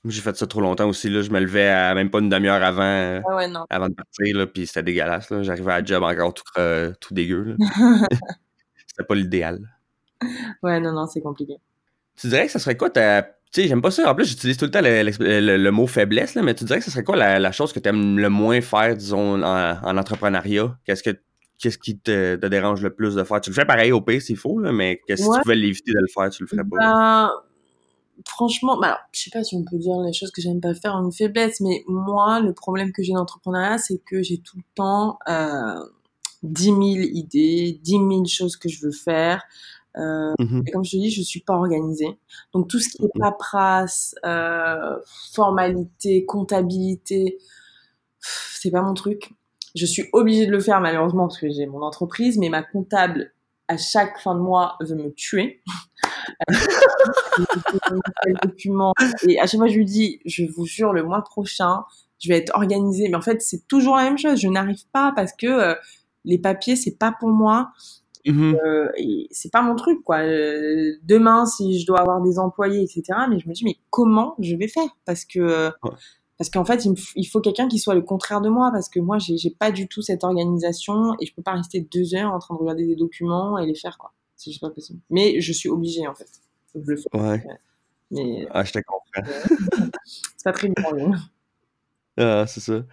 J'ai 0.06 0.22
fait 0.22 0.38
ça 0.38 0.48
trop 0.48 0.62
longtemps 0.62 0.88
aussi. 0.88 1.10
Là. 1.10 1.22
Je 1.22 1.32
me 1.32 1.40
levais 1.40 1.68
à 1.68 1.94
même 1.94 2.10
pas 2.10 2.20
une 2.20 2.30
demi-heure 2.30 2.64
avant, 2.64 2.82
euh, 2.84 3.20
Ah 3.30 3.36
ouais, 3.36 3.48
avant 3.70 3.90
de 3.90 3.94
partir, 3.96 4.38
là, 4.38 4.48
puis 4.48 4.66
c'était 4.68 4.84
dégueulasse. 4.84 5.28
J'arrivais 5.42 5.72
à 5.74 5.80
la 5.80 5.86
job 5.86 6.04
encore 6.04 6.34
tout, 6.34 6.44
cre- 6.56 6.94
tout 7.02 7.14
dégueu. 7.14 7.58
c'était 8.88 9.04
pas 9.08 9.16
l'idéal. 9.16 9.60
Ouais, 10.64 10.80
non, 10.80 10.94
non, 10.94 11.08
c'est 11.08 11.22
compliqué. 11.22 11.56
Tu 12.16 12.28
dirais 12.28 12.46
que 12.46 12.52
ça 12.52 12.60
serait 12.60 12.78
quoi 12.78 12.90
ta. 12.90 13.37
Tu 13.54 13.62
sais, 13.62 13.68
j'aime 13.68 13.82
pas 13.82 13.92
ça. 13.92 14.12
En 14.12 14.16
plus, 14.16 14.26
j'utilise 14.28 14.58
tout 14.58 14.66
le 14.66 14.72
temps 14.72 14.82
le, 14.82 15.04
le- 15.04 15.40
le- 15.40 15.58
le 15.58 15.72
mot 15.72 15.88
faiblesse, 15.88 16.36
là, 16.36 16.42
mais 16.44 16.54
tu 16.54 16.64
dirais 16.66 16.80
que 16.80 16.86
ça 16.86 16.92
serait 16.92 17.04
quoi 17.04 17.16
la, 17.16 17.40
la 17.40 17.52
chose 17.52 17.72
que 17.74 17.80
tu 17.80 17.88
aimes 17.90 18.20
le 18.20 18.30
moins 18.30 18.60
faire, 18.62 18.96
disons, 18.96 19.42
en, 19.42 19.78
en 19.84 19.98
entrepreneuriat? 19.98 20.78
Qu'est-ce 20.86 21.02
que 21.04 21.18
qu'est-ce 21.60 21.78
qui 21.80 21.98
te, 21.98 22.36
te 22.36 22.46
dérange 22.46 22.82
le 22.84 22.94
plus 22.94 23.16
de 23.16 23.24
faire? 23.24 23.42
Tu 23.42 23.50
le 23.50 23.56
fais 23.56 23.66
pareil 23.66 23.92
au 23.92 24.02
pire 24.02 24.22
s'il 24.22 24.38
faut, 24.38 24.60
là, 24.60 24.72
mais 24.72 25.02
que 25.08 25.16
si 25.16 25.24
Ouais. 25.28 25.38
tu 25.38 25.42
pouvais 25.44 25.56
l'éviter 25.56 25.92
de 25.92 26.00
le 26.00 26.08
faire, 26.14 26.30
tu 26.30 26.44
le 26.44 26.48
ferais 26.48 26.64
pas. 26.64 26.78
Ben, 26.78 27.32
franchement, 28.28 28.80
alors, 28.82 28.98
je 29.14 29.22
sais 29.24 29.30
pas 29.32 29.44
si 29.44 29.56
on 29.56 29.64
peut 29.64 29.78
dire 29.78 29.98
les 30.02 30.14
choses 30.14 30.32
que 30.32 30.42
j'aime 30.42 30.60
pas 30.62 30.74
faire 30.74 30.96
une 30.98 31.12
faiblesse, 31.12 31.60
mais 31.62 31.84
moi, 31.88 32.40
le 32.42 32.54
problème 32.54 32.92
que 32.92 33.02
j'ai 33.02 33.14
dans 33.14 33.20
l'entrepreneuriat, 33.20 33.78
c'est 33.78 34.02
que 34.06 34.22
j'ai 34.22 34.40
tout 34.40 34.58
le 34.58 34.64
temps 34.76 35.18
euh, 35.30 35.80
10 36.44 36.66
000 36.66 36.78
idées, 36.80 37.80
10 37.82 37.92
000 37.98 38.26
choses 38.28 38.58
que 38.58 38.70
je 38.70 38.82
veux 38.86 38.92
faire. 38.92 39.44
Euh, 39.98 40.34
et 40.66 40.72
comme 40.72 40.84
je 40.84 40.92
te 40.92 40.98
dis, 40.98 41.10
je 41.10 41.22
suis 41.22 41.42
pas 41.42 41.54
organisée. 41.56 42.20
Donc 42.54 42.68
tout 42.68 42.80
ce 42.80 42.90
qui 42.90 43.04
est 43.04 43.20
paperasse, 43.20 44.16
euh, 44.26 44.98
formalité, 45.34 46.26
comptabilité, 46.26 47.38
c'est 48.20 48.72
pas 48.72 48.82
mon 48.82 48.94
truc. 48.94 49.34
Je 49.76 49.86
suis 49.86 50.06
obligée 50.14 50.46
de 50.46 50.52
le 50.52 50.60
faire 50.60 50.82
malheureusement 50.82 51.28
parce 51.28 51.40
que 51.40 51.50
j'ai 51.50 51.66
mon 51.66 51.82
entreprise, 51.82 52.38
mais 52.38 52.50
ma 52.50 52.64
comptable 52.64 53.34
à 53.68 53.78
chaque 53.78 54.20
fin 54.20 54.34
de 54.34 54.40
mois 54.40 54.78
veut 54.82 54.96
me 54.96 55.12
tuer. 55.14 55.62
Et 59.28 59.40
à 59.40 59.46
chaque 59.46 59.60
fois 59.60 59.68
je 59.68 59.76
lui 59.76 59.86
dis, 59.86 60.20
je 60.26 60.46
vous 60.56 60.66
jure, 60.66 60.94
le 60.94 61.04
mois 61.04 61.22
prochain, 61.24 61.84
je 62.20 62.30
vais 62.30 62.38
être 62.38 62.56
organisée. 62.56 63.10
Mais 63.10 63.16
en 63.16 63.22
fait, 63.22 63.42
c'est 63.42 63.68
toujours 63.68 63.96
la 63.96 64.04
même 64.04 64.18
chose. 64.18 64.40
Je 64.40 64.48
n'arrive 64.48 64.88
pas 64.92 65.12
parce 65.16 65.34
que 65.34 65.48
euh, 65.48 65.76
les 66.26 66.38
papiers, 66.38 66.76
c'est 66.76 66.98
pas 66.98 67.14
pour 67.20 67.30
moi. 67.30 67.72
Mhm. 68.32 68.58
Euh, 68.66 68.90
et 68.98 69.28
c'est 69.32 69.52
pas 69.52 69.62
mon 69.62 69.76
truc 69.76 70.04
quoi. 70.04 70.20
Euh, 70.20 70.94
demain 71.04 71.46
si 71.46 71.80
je 71.80 71.86
dois 71.88 72.00
avoir 72.00 72.22
des 72.22 72.40
employés 72.40 72.82
etc. 72.82 73.04
Mais 73.30 73.40
je 73.40 73.48
me 73.48 73.54
dis 73.54 73.64
mais 73.64 73.78
comment 73.90 74.36
je 74.40 74.56
vais 74.56 74.68
faire? 74.68 74.90
Parce 75.06 75.26
que 75.26 75.40
euh, 75.40 75.72
Ouais. 75.84 75.92
parce 76.38 76.50
qu'en 76.50 76.66
fait 76.66 76.86
il, 77.16 77.26
faut 77.26 77.42
quelqu'un 77.42 77.68
qui 77.68 77.80
soit 77.80 77.96
le 77.96 78.02
contraire 78.02 78.42
de 78.42 78.50
moi 78.50 78.70
parce 78.72 78.90
que 78.90 79.00
moi 79.00 79.18
j'ai 79.18 79.38
j'ai 79.38 79.50
pas 79.52 79.72
du 79.72 79.88
tout 79.88 80.02
cette 80.02 80.24
organisation 80.24 81.14
et 81.20 81.26
je 81.26 81.34
peux 81.34 81.42
pas 81.42 81.54
rester 81.54 81.82
deux 81.82 82.16
heures 82.16 82.34
en 82.34 82.40
train 82.40 82.56
de 82.56 82.60
regarder 82.60 82.86
des 82.86 82.96
documents 82.96 83.58
et 83.58 83.66
les 83.66 83.76
faire 83.76 83.98
quoi. 83.98 84.14
C'est 84.36 84.52
juste 84.52 84.62
pas 84.62 84.70
possible. 84.70 85.00
Mais 85.10 85.40
je 85.42 85.54
suis 85.54 85.70
obligée 85.70 86.08
en 86.08 86.14
fait. 86.16 86.30
Faut 86.74 86.80
que 86.80 86.86
je 86.86 86.92
le 86.92 86.98
fais. 86.98 87.18
Ouais. 87.18 87.44
Mais 88.12 88.48
Ah, 88.52 88.64
je 88.64 88.72
te 88.74 88.80
comprends. 88.80 89.32
c'est 90.38 90.44
pas 90.44 90.52
très 90.54 90.70
bien. 90.70 91.12
Ah, 92.18 92.46
c'est 92.48 92.60
ça. 92.62 92.84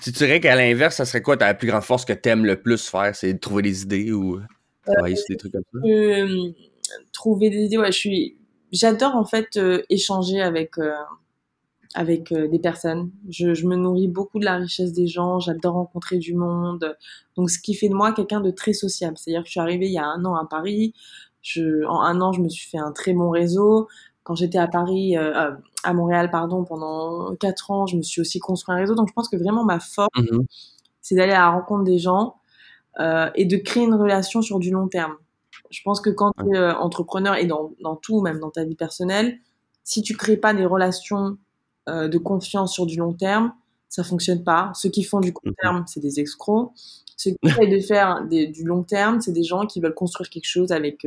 Tu 0.00 0.10
dirais 0.10 0.40
qu'à 0.40 0.54
l'inverse, 0.54 0.96
ça 0.96 1.04
serait 1.04 1.22
quoi 1.22 1.36
ta 1.36 1.52
plus 1.54 1.68
grande 1.68 1.82
force 1.82 2.04
que 2.04 2.12
t'aimes 2.12 2.44
le 2.44 2.60
plus 2.60 2.88
faire? 2.88 3.14
C'est 3.14 3.32
de 3.32 3.38
trouver 3.38 3.62
des 3.62 3.82
idées 3.82 4.12
ou 4.12 4.40
travailler 4.84 5.16
sur 5.16 5.26
des 5.30 5.36
trucs 5.36 5.52
comme 5.52 5.62
ça? 5.72 5.78
euh, 5.88 6.52
trouver 7.12 7.50
des 7.50 7.64
idées. 7.64 7.78
Ouais, 7.78 7.92
je 7.92 7.98
suis. 7.98 8.36
J'adore 8.70 9.16
en 9.16 9.24
fait 9.24 9.56
euh, 9.56 9.82
échanger 9.88 10.42
avec 10.42 10.76
euh, 10.78 10.92
avec 11.94 12.32
euh, 12.32 12.48
des 12.48 12.58
personnes. 12.58 13.10
Je, 13.28 13.66
me 13.66 13.76
nourris 13.76 14.08
beaucoup 14.08 14.38
de 14.38 14.44
la 14.44 14.56
richesse 14.56 14.92
des 14.92 15.06
gens. 15.06 15.40
J'adore 15.40 15.74
rencontrer 15.74 16.18
du 16.18 16.34
monde. 16.34 16.96
Donc, 17.36 17.50
ce 17.50 17.58
qui 17.58 17.74
fait 17.74 17.88
de 17.88 17.94
moi 17.94 18.12
quelqu'un 18.12 18.40
de 18.40 18.50
très 18.50 18.72
sociable. 18.72 19.16
C'est-à-dire 19.16 19.42
que 19.42 19.46
je 19.46 19.52
suis 19.52 19.60
arrivée 19.60 19.86
il 19.86 19.92
y 19.92 19.98
a 19.98 20.06
un 20.06 20.24
an 20.24 20.34
à 20.34 20.46
Paris. 20.48 20.92
En 21.56 22.02
un 22.02 22.20
an, 22.20 22.32
je 22.32 22.40
me 22.40 22.48
suis 22.48 22.68
fait 22.68 22.78
un 22.78 22.92
très 22.92 23.14
bon 23.14 23.30
réseau. 23.30 23.88
Quand 24.22 24.34
j'étais 24.34 24.58
à 24.58 24.68
Paris, 24.68 25.16
euh, 25.16 25.34
euh, 25.34 25.50
à 25.84 25.92
Montréal, 25.94 26.30
pardon, 26.30 26.64
pendant 26.64 27.34
quatre 27.36 27.70
ans, 27.70 27.86
je 27.86 27.96
me 27.96 28.02
suis 28.02 28.20
aussi 28.20 28.38
construit 28.40 28.74
un 28.74 28.78
réseau. 28.78 28.94
Donc, 28.94 29.08
je 29.08 29.12
pense 29.14 29.28
que 29.28 29.36
vraiment 29.36 29.64
ma 29.64 29.80
force 29.80 30.08
Mhm. 30.16 30.46
c'est 31.00 31.14
d'aller 31.14 31.32
à 31.32 31.40
la 31.40 31.50
rencontre 31.50 31.84
des 31.84 31.98
gens 31.98 32.36
euh, 33.00 33.30
et 33.36 33.44
de 33.44 33.56
créer 33.56 33.84
une 33.84 33.94
relation 33.94 34.42
sur 34.42 34.58
du 34.58 34.70
long 34.70 34.88
terme. 34.88 35.14
Je 35.70 35.80
pense 35.84 36.00
que 36.00 36.10
quand 36.10 36.32
tu 36.38 36.54
es 36.54 36.58
euh, 36.58 36.74
entrepreneur 36.76 37.36
et 37.36 37.46
dans, 37.46 37.72
dans 37.82 37.96
tout, 37.96 38.20
même 38.22 38.40
dans 38.40 38.50
ta 38.50 38.64
vie 38.64 38.74
personnelle, 38.74 39.38
si 39.84 40.02
tu 40.02 40.16
crées 40.16 40.36
pas 40.36 40.54
des 40.54 40.66
relations 40.66 41.38
euh, 41.88 42.08
de 42.08 42.18
confiance 42.18 42.72
sur 42.74 42.86
du 42.86 42.96
long 42.98 43.12
terme, 43.14 43.52
ça 43.88 44.04
fonctionne 44.04 44.44
pas. 44.44 44.70
Ceux 44.74 44.90
qui 44.90 45.02
font 45.04 45.20
du 45.20 45.32
court 45.32 45.46
Mhm. 45.48 45.54
terme, 45.62 45.84
c'est 45.86 46.00
des 46.00 46.20
escrocs. 46.20 46.72
Ceux 47.16 47.30
qui 47.42 47.48
essayent 47.48 47.70
de 47.70 47.80
faire 47.80 48.26
des- 48.28 48.46
du 48.48 48.64
long 48.64 48.82
terme, 48.82 49.20
c'est 49.20 49.32
des 49.32 49.44
gens 49.44 49.66
qui 49.66 49.80
veulent 49.80 49.94
construire 49.94 50.28
quelque 50.30 50.46
chose 50.48 50.72
avec. 50.72 51.06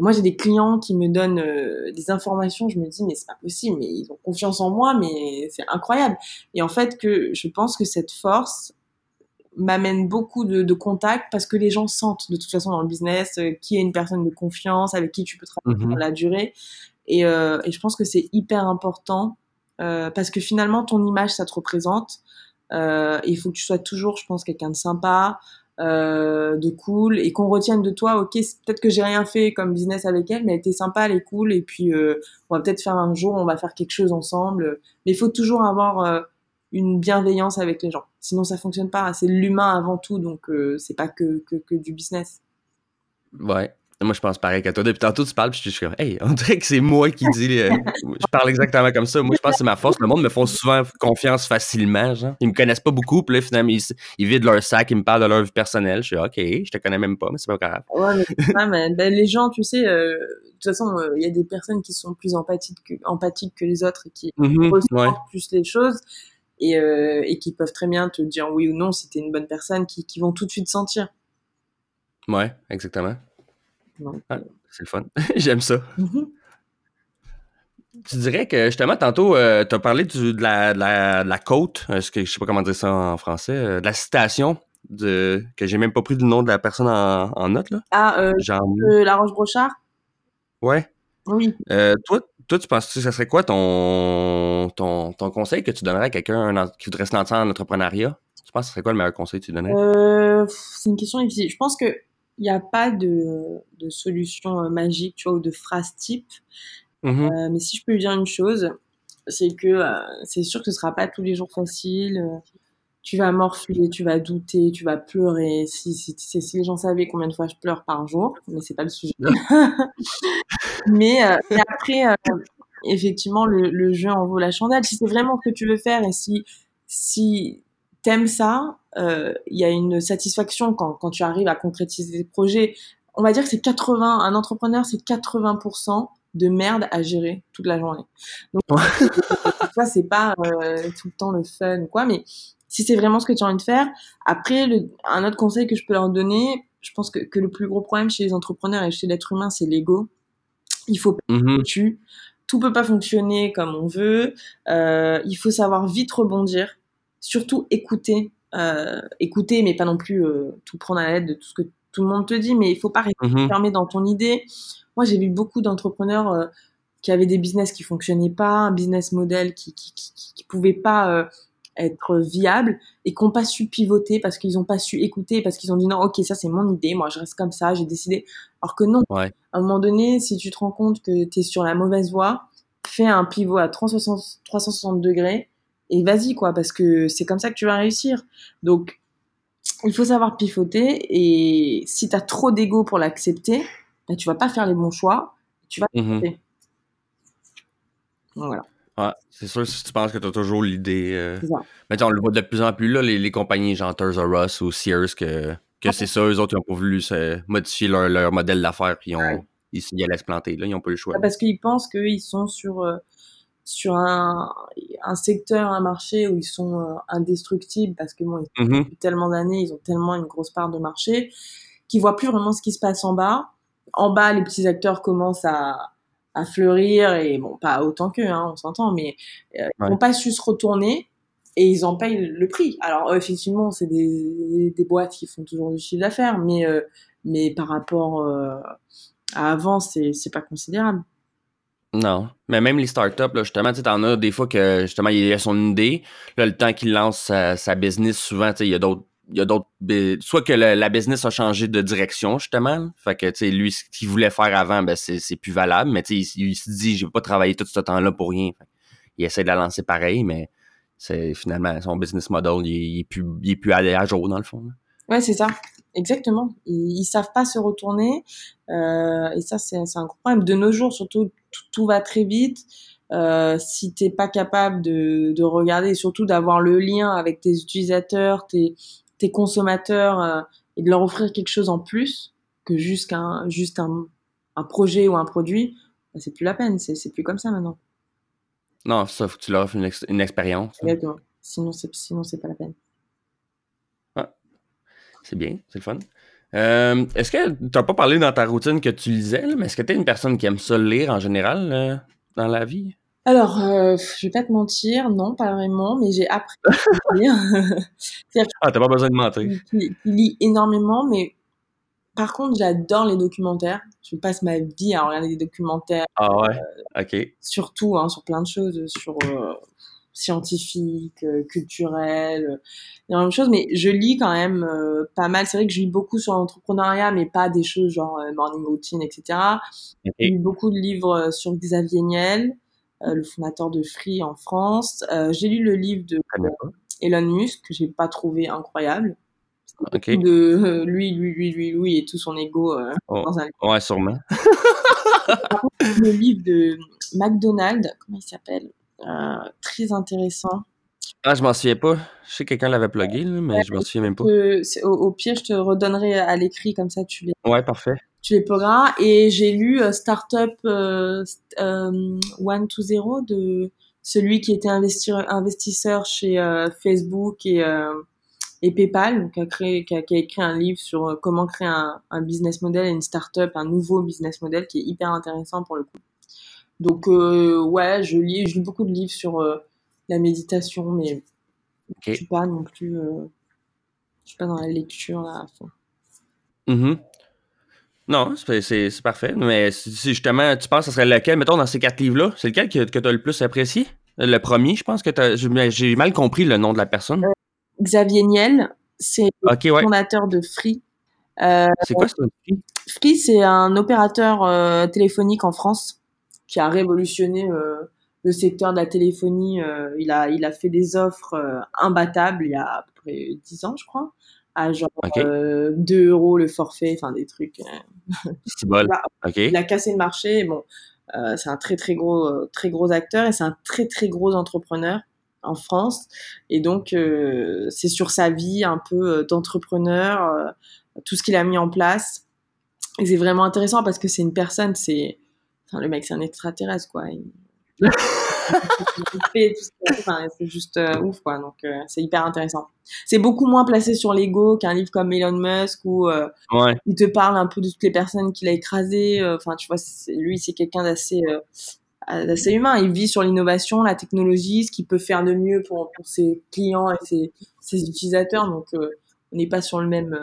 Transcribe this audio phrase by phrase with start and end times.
[0.00, 2.68] Moi, j'ai des clients qui me donnent euh, des informations.
[2.68, 3.78] Je me dis, mais c'est pas possible.
[3.78, 6.16] Mais ils ont confiance en moi, mais c'est incroyable.
[6.54, 8.72] Et en fait, que je pense que cette force,
[9.56, 12.86] m'amène beaucoup de, de contacts parce que les gens sentent de toute façon dans le
[12.86, 15.90] business euh, qui est une personne de confiance avec qui tu peux travailler Mhm.
[15.90, 16.54] dans la durée
[17.08, 19.36] et, euh, et je pense que c'est hyper important
[19.76, 22.20] parce que finalement ton image ça te représente
[22.70, 25.40] il faut que tu sois toujours je pense quelqu'un de sympa
[25.80, 29.72] euh, de cool et qu'on retienne de toi ok peut-être que j'ai rien fait comme
[29.72, 32.62] business avec elle mais elle était sympa elle est cool et puis euh, on va
[32.62, 36.00] peut-être faire un jour on va faire quelque chose ensemble mais il faut toujours avoir
[36.00, 36.20] euh,
[36.72, 38.04] une bienveillance avec les gens.
[38.20, 39.12] Sinon, ça fonctionne pas.
[39.12, 42.42] C'est l'humain avant tout, donc c'est pas que, que, que du business.
[43.40, 43.74] Ouais.
[44.02, 44.82] Moi, je pense pareil qu'à toi.
[44.82, 47.26] Depuis tantôt, tu parles, puis je suis comme, hey, on dirait que c'est moi qui
[47.34, 47.58] dis.
[47.60, 47.70] Euh,
[48.02, 49.20] je parle exactement comme ça.
[49.22, 49.98] Moi, je pense que c'est ma force.
[50.00, 52.14] Le monde me font souvent confiance facilement.
[52.14, 52.34] Genre.
[52.40, 55.20] Ils me connaissent pas beaucoup, puis là, finalement, ils, vident leur sac, ils me parlent
[55.20, 56.02] de leur vie personnelle.
[56.02, 57.82] Je suis, OK, je te connais même pas, mais c'est pas grave.
[57.94, 58.24] Ouais,
[58.70, 61.44] mais, ben, les gens, tu sais, euh, de toute façon, euh, il y a des
[61.44, 65.50] personnes qui sont plus empathiques que, empathiques que les autres et qui mm ressentent plus
[65.52, 66.00] les choses.
[66.62, 69.46] Et, et, qui peuvent très bien te dire oui ou non si t'es une bonne
[69.46, 71.08] personne, qui, qui vont tout de suite sentir.
[72.28, 73.16] Ouais, exactement.
[74.28, 74.38] Ah,
[74.70, 75.04] c'est le fun.
[75.36, 75.82] J'aime ça.
[75.98, 76.26] Mm-hmm.
[78.08, 80.72] Tu dirais que justement, tantôt, euh, tu as parlé de, la,
[81.24, 83.84] la, côte, euh, ce que, je sais pas comment dire ça en français, euh, de
[83.84, 84.56] la citation
[84.88, 87.70] de, que j'ai même pas pris le nom de la personne en, note.
[87.70, 87.80] Là.
[87.90, 89.70] Ah, La Roche-Brochard?
[90.62, 90.88] Ouais.
[91.26, 91.54] Oui.
[92.06, 96.06] toi, toi, tu penses que ça serait quoi ton, ton, ton conseil que tu donnerais
[96.06, 98.18] à quelqu'un qui voudrait se lancer en entrepreneuriat?
[98.44, 100.46] Tu penses que ce serait quoi le meilleur conseil que tu donnerais?
[100.48, 101.50] c'est une question difficile.
[101.50, 101.94] Je pense que
[102.40, 106.26] il n'y a pas de, de, solution euh, magique, tu vois, ou de phrase type.
[107.02, 108.70] Mmh euh, mais si je peux dire une chose,
[109.26, 109.92] c'est que euh,
[110.24, 112.22] c'est sûr que ce sera pas tous les jours facile.
[113.02, 115.66] tu vas morfler, tu vas douter, tu vas pleurer.
[115.66, 118.74] Si, si, si, les gens savaient combien de fois je pleure par jour, mais c'est
[118.74, 119.14] pas le sujet.
[120.86, 122.04] mais, après,
[122.86, 124.84] effectivement, le, le, jeu en vaut la chandelle.
[124.84, 126.44] Si c'est vraiment ce que tu veux faire et si,
[126.86, 127.60] si
[128.02, 132.24] t'aimes ça, euh, il y a une satisfaction quand, quand tu arrives à concrétiser des
[132.24, 132.74] projets.
[133.14, 137.66] On va dire que c'est 80, un entrepreneur, c'est 80% de merde à gérer toute
[137.66, 138.04] la journée.
[138.54, 138.80] Donc,
[139.74, 142.24] ça, c'est pas euh, tout le temps le fun ou quoi, mais
[142.68, 143.88] si c'est vraiment ce que tu as envie de faire,
[144.26, 147.50] après, le, un autre conseil que je peux leur donner, je pense que, que le
[147.50, 150.08] plus gros problème chez les entrepreneurs et chez l'être humain, c'est l'ego.
[150.88, 152.00] Il faut pas mm tu.
[152.46, 154.34] Tout peut pas fonctionner comme on veut.
[154.68, 156.79] Euh, il faut savoir vite rebondir
[157.20, 161.34] surtout écouter, euh, écouter, mais pas non plus euh, tout prendre à la lettre de
[161.34, 163.70] tout ce que tout le monde te dit, mais il faut pas rester mmh fermé
[163.70, 164.44] dans ton idée.
[164.96, 166.46] Moi, j'ai vu beaucoup d'entrepreneurs euh,
[167.02, 170.72] qui avaient des business qui fonctionnaient pas, un business model qui qui, qui, qui pouvait
[170.74, 171.28] pas
[171.76, 175.56] être viable et qui n'ont pas su pivoter parce qu'ils n'ont pas su écouter, parce
[175.56, 177.86] qu'ils ont dit non, ok, ça c'est mon idée, moi je reste comme ça, j'ai
[177.86, 178.26] décidé.
[178.62, 179.32] Alors que non, ouais.
[179.52, 182.10] à un moment donné, si tu te rends compte que tu es sur la mauvaise
[182.10, 182.42] voie,
[182.86, 185.48] fais un pivot à 360, 360 degrés
[185.90, 188.22] et vas-y quoi parce que c'est comme ça que tu vas réussir.
[188.62, 189.00] Donc
[189.84, 193.62] il faut savoir pivoter et si tu as trop d'ego pour l'accepter
[194.08, 195.34] bah, tu vas pas faire les bons choix
[195.68, 196.20] tu vas mmh
[198.36, 198.62] voilà.
[198.96, 201.38] Ouais, c'est sûr si tu penses que tu as toujours l'idée euh...
[201.90, 204.60] mais on le voit de plus en plus là les, compagnies genre Toys R Us
[204.60, 205.92] ou Sears que, que ah.
[205.92, 207.02] c'est ça eux autres ils ont pas voulu
[207.48, 210.80] modifier leur, leur modèle d'affaires puis ils, ont, ils, allaient se planter là ils ont
[210.80, 211.14] pas eu le choix.
[211.20, 212.96] Parce qu'ils pensent qu'ils sont sur euh,
[213.70, 214.52] sur un,
[215.04, 219.28] un, secteur, un marché où ils sont euh, indestructibles parce que bon, ils mmh tellement
[219.28, 221.30] d'années, ils ont tellement une grosse part de marché,
[221.86, 223.50] qu'ils voient plus vraiment ce qui se passe en bas.
[223.92, 225.92] En bas, les petits acteurs commencent à,
[226.34, 229.14] à fleurir et bon, pas autant qu'eux, hein, on s'entend, mais
[229.60, 231.08] euh, ils n'ont pas su se retourner
[231.54, 232.76] et ils en payent le prix.
[232.80, 236.80] Alors effectivement, c'est des, des, boîtes qui font toujours du chiffre d'affaires, mais euh,
[237.24, 238.26] mais par rapport
[239.34, 241.04] à avant, c'est c'est pas considérable.
[241.92, 242.28] Non.
[242.48, 245.38] Mais même les startups, là, justement, tu en as des fois que justement, il a
[245.38, 246.02] son idée.
[246.36, 249.02] Là, le temps qu'il lance sa, business, souvent, il y a d'autres.
[249.32, 249.68] Il y a d'autres.
[250.20, 252.90] Soit que la business a changé de direction, justement.
[252.96, 255.90] Fait que, tu lui, ce qu'il voulait faire avant, ben, c'est plus valable.
[255.90, 258.50] Mais, sais, il, se dit, je vais pas travailler tout ce temps-là pour rien.
[259.18, 260.48] il essaie de la lancer pareil, mais
[260.98, 264.44] c'est finalement, son business model, il, est plus, il est plus à, jour, dans le
[264.44, 264.64] fond.
[265.08, 265.48] Ouais, c'est ça.
[265.94, 266.50] Exactement.
[266.66, 268.24] Ils, ils savent pas se retourner.
[268.68, 270.44] Euh, et ça, c'est un gros problème.
[270.44, 271.30] De nos jours, surtout,
[271.72, 272.58] tout, va très vite.
[273.12, 277.52] Euh, si t'es pas capable de, de regarder et surtout d'avoir le lien avec tes
[277.52, 278.76] utilisateurs, tes,
[279.18, 280.42] tes consommateurs euh,
[280.76, 282.34] et de leur offrir quelque chose en plus
[282.64, 284.06] que juste un, juste un,
[284.56, 285.76] un projet ou un produit,
[286.14, 286.78] bah, c'est plus la peine.
[286.78, 287.78] C'est plus comme ça maintenant.
[288.86, 290.76] Non, ça, faut que tu leur offres une, une expérience.
[290.82, 291.16] Exactement.
[291.42, 292.74] Sinon, c'est sinon c'est pas la peine.
[294.16, 294.34] Ah.
[295.22, 295.98] C'est bien, c'est le fun.
[296.54, 299.76] Euh, est-ce que tu n'as pas parlé dans ta routine que tu lisais, mais est-ce
[299.76, 301.96] que tu es une personne qui aime ça lire en général euh,
[302.36, 302.96] dans la vie?
[303.24, 307.34] Alors, euh, je vais pas te mentir, non, pas vraiment, mais j'ai appris à lire.
[308.62, 309.60] ah, t'as pas besoin de mentir.
[309.72, 311.34] Il lit énormément, mais
[312.16, 313.82] par contre, j'adore les documentaires.
[314.02, 316.06] Je passe ma vie à regarder des documentaires.
[316.16, 316.58] Ah ouais,
[316.98, 317.34] ok.
[317.40, 319.16] Surtout, hein, sur plein de choses, sur
[320.20, 322.60] scientifique, euh, culturel,
[323.08, 325.46] il y a même chose, mais je lis quand même euh, pas mal.
[325.46, 328.64] C'est vrai que je lis beaucoup sur l'entrepreneuriat, mais pas des choses genre euh, morning
[328.64, 329.38] routine, etc.
[330.04, 332.56] J'ai lu beaucoup de livres sur Xavier Niel,
[333.02, 335.04] le fondateur de Free en France.
[335.30, 336.20] j'ai lu le livre de
[337.00, 339.16] Elon Musk que j'ai pas trouvé incroyable.
[339.92, 340.10] OK.
[340.10, 343.46] de euh, lui, lui, lui, lui, lui et tout son ego euh, Oh, dans un
[343.62, 344.18] Ouais, sûrement.
[345.80, 346.78] le livre de
[347.14, 348.64] McDonald, comment il s'appelle?
[348.64, 348.79] Euh,
[349.62, 350.62] Très intéressant.
[351.22, 351.96] Ah, je m'en souviens pas.
[352.26, 354.24] Je sais que quelqu'un l'avait plugué, mais je m'en souviens même pas.
[354.24, 357.94] Euh, au, au pire, je te redonnerai à l'écrit, comme ça tu les, Ouais, parfait.
[358.22, 358.94] tu les pluggeras.
[358.98, 361.24] Et j'ai lu euh, Startup euh,
[361.58, 363.70] euh, 120 de
[364.02, 367.92] celui qui était investisseur, chez euh, Facebook et, euh,
[368.62, 371.16] et PayPal, donc, qui, a créé, qui, a, qui a écrit un livre sur euh,
[371.20, 374.84] comment créer un, un business model et une startup, un nouveau business model qui est
[374.84, 375.98] hyper intéressant pour le coup.
[376.80, 379.58] Donc euh, ouais, je lis, je lis beaucoup de livres sur euh,
[380.08, 381.22] la méditation, mais
[381.90, 382.04] OK.
[382.06, 383.26] je suis pas non plus, euh,
[384.24, 385.44] je suis pas dans la lecture là.
[385.44, 385.68] à fond.
[386.66, 386.98] Mhm.
[388.08, 389.34] Non, c'est parfait.
[389.36, 392.48] Mais si justement, tu penses que ce serait lequel, mettons, dans ces quatre livres-là, c'est
[392.48, 393.86] lequel que, que tu as le plus apprécié?
[394.18, 395.10] Le premier, je pense que
[395.70, 397.24] j'ai mal compris le nom de la personne.
[397.80, 399.82] Xavier Niel, c'est Ok, le ouais.
[399.82, 400.82] fondateur de Free.
[401.40, 402.16] Euh, C'est quoi ça?
[402.88, 405.99] Free, c'est un opérateur euh, téléphonique en France
[406.50, 407.76] qui a révolutionné euh,
[408.24, 409.62] le secteur de la téléphonie.
[409.62, 412.92] Euh, il, a, il a fait des offres euh, imbattables il y a à peu
[413.02, 414.12] près 10 ans, je crois,
[414.54, 415.16] à genre Ok.
[415.18, 417.60] euh, 2 euros le forfait, enfin des trucs.
[418.46, 418.86] C'est bol.
[418.88, 419.36] Bah, Ok.
[419.36, 420.44] il a cassé le marché.
[420.44, 420.64] Bon,
[421.16, 424.08] euh, c'est un très très gros euh, très gros acteur et c'est un très très
[424.08, 425.00] gros entrepreneur
[425.42, 426.06] en France.
[426.50, 430.54] Et donc euh, c'est sur sa vie un peu d'entrepreneur,
[431.04, 432.26] tout ce qu'il a mis en place.
[432.98, 435.18] Et c'est vraiment intéressant parce que c'est une personne, c'est
[435.70, 437.04] enfin, le mec, c'est un extraterrestre quoi.
[437.10, 437.24] Il...
[439.90, 441.38] enfin, c'est juste euh, ouf quoi.
[441.38, 442.68] Donc euh, c'est hyper intéressant.
[443.06, 446.76] C'est beaucoup moins placé sur l'ego qu'un livre comme Elon Musk où euh, Ouais.
[446.86, 449.24] il te parle un peu de toutes les personnes qu'il a écrasées.
[449.24, 449.76] Enfin, tu vois,
[450.08, 451.22] lui, c'est quelqu'un d'assez
[452.46, 452.78] humain.
[452.78, 456.42] Il vit sur l'innovation, la technologie, ce qu'il peut faire de mieux pour, pour ses
[456.52, 458.48] clients et ses, ses utilisateurs.
[458.48, 460.18] Donc, on n'est pas sur le même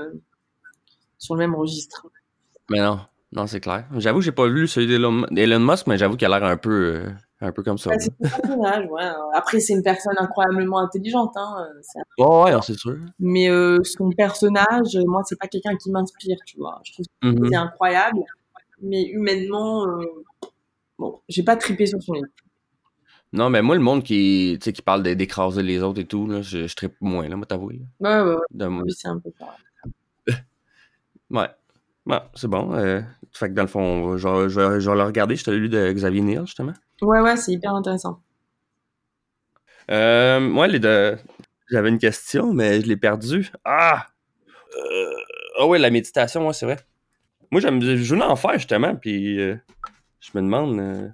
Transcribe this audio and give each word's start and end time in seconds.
sur 1.18 1.36
le 1.36 1.40
même 1.40 1.56
registre. 1.56 2.08
Mais 2.70 2.80
non. 2.80 3.00
Non, 3.34 3.46
c'est 3.46 3.60
clair. 3.60 3.86
J'avoue 3.98 4.20
que 4.20 4.26
j'ai 4.26 4.32
pas 4.32 4.48
lu 4.48 4.68
celui 4.68 4.88
d'Elon 4.88 5.60
Musk, 5.60 5.88
mais 5.88 5.98
j'avoue 5.98 6.16
qu'il 6.16 6.32
a 6.32 6.40
l'air 6.40 6.48
un 6.50 6.56
peu, 6.58 6.72
euh, 6.96 7.10
un 7.42 7.52
peu 7.52 7.62
comme 7.62 7.78
ça. 7.78 7.90
Ouais, 7.90 7.98
c'est 8.00 8.12
un 8.26 8.30
personnage, 8.30 8.86
ouais. 8.90 9.04
Après, 9.34 9.60
c'est 9.60 9.74
une 9.74 9.84
personne 9.84 10.16
incroyablement 10.18 10.80
intelligente, 10.80 11.34
hein. 11.36 11.68
c'est- 11.82 12.00
Ouais, 12.24 12.54
c'est 12.64 12.78
sûr. 12.78 12.96
Mais 13.20 13.50
euh, 13.50 13.80
son 13.84 14.10
personnage, 14.12 14.98
moi, 15.08 15.24
c'est 15.26 15.38
pas 15.38 15.48
quelqu'un 15.48 15.76
qui 15.76 15.92
m'inspire, 15.92 16.38
tu 16.46 16.58
vois. 16.58 16.80
Je 16.86 16.94
trouve 16.94 17.06
que 17.22 17.50
c'est 17.50 17.56
incroyable, 17.56 18.20
mais 18.82 19.04
humainement, 19.04 19.86
euh, 19.88 20.06
bon, 20.98 21.20
j'ai 21.28 21.44
pas 21.44 21.58
tripé 21.58 21.86
sur 21.86 22.02
son 22.02 22.14
livre. 22.14 22.28
Non, 23.34 23.50
mais 23.50 23.62
moi, 23.62 23.76
le 23.76 23.82
monde 23.82 24.04
qui, 24.04 24.58
qui 24.58 24.82
parle 24.82 25.04
d'écraser 25.04 25.62
les 25.62 25.84
autres 25.84 26.00
et 26.00 26.06
tout, 26.08 26.28
là, 26.28 26.42
je, 26.42 26.66
je 26.66 26.76
trippe 26.78 26.96
moins, 27.02 27.28
là, 27.28 27.36
moi, 27.36 27.46
t'avouer. 27.46 27.82
Ouais, 28.00 28.22
ouais, 28.22 28.36
ouais. 28.62 28.84
C'est 28.96 29.10
un 29.10 29.20
peu. 29.20 29.32
Ouais. 31.30 31.48
Ouais, 32.08 32.20
c'est 32.36 32.48
bon. 32.48 32.74
Euh, 32.74 33.02
fait 33.34 33.50
que 33.50 33.54
dans 33.54 33.64
le 33.64 33.68
fond, 33.68 34.18
je, 34.18 34.28
vais- 34.28 34.50
je, 34.50 34.60
vais- 34.60 34.80
je 34.80 34.90
vais 34.90 34.96
le 34.98 35.04
regarder. 35.04 35.36
Je 35.36 35.44
t'ai 35.44 35.52
lu 35.52 35.70
de 35.70 35.92
Xavier 35.92 36.22
Niel, 36.22 36.46
justement. 36.46 36.74
Ouais, 37.02 37.20
ouais, 37.20 37.36
c'est 37.38 37.52
hyper 37.52 37.74
intéressant. 37.76 38.22
Euh, 39.92 40.40
moi, 40.40 40.68
les 40.68 40.80
deux. 40.80 41.18
J'avais 41.70 41.90
une 41.90 42.00
question, 42.00 42.54
mais 42.54 42.82
je 42.82 42.88
l'ai 42.88 42.98
perdue. 42.98 43.52
Ah! 43.66 44.08
Euh, 44.78 45.12
Ah 45.60 45.68
ouais, 45.68 45.80
la 45.80 45.90
méditation, 45.90 46.48
ouais, 46.48 46.54
c'est 46.54 46.66
vrai. 46.66 46.78
Moi, 47.52 47.62
j'aime, 47.62 47.82
je 47.82 48.14
voulais 48.14 48.24
en 48.26 48.36
faire, 48.36 48.54
justement, 48.54 48.96
puis 48.96 49.40
euh, 49.40 49.56
je 50.22 50.30
me 50.36 50.42
demande, 50.44 50.80
euh, 50.80 51.10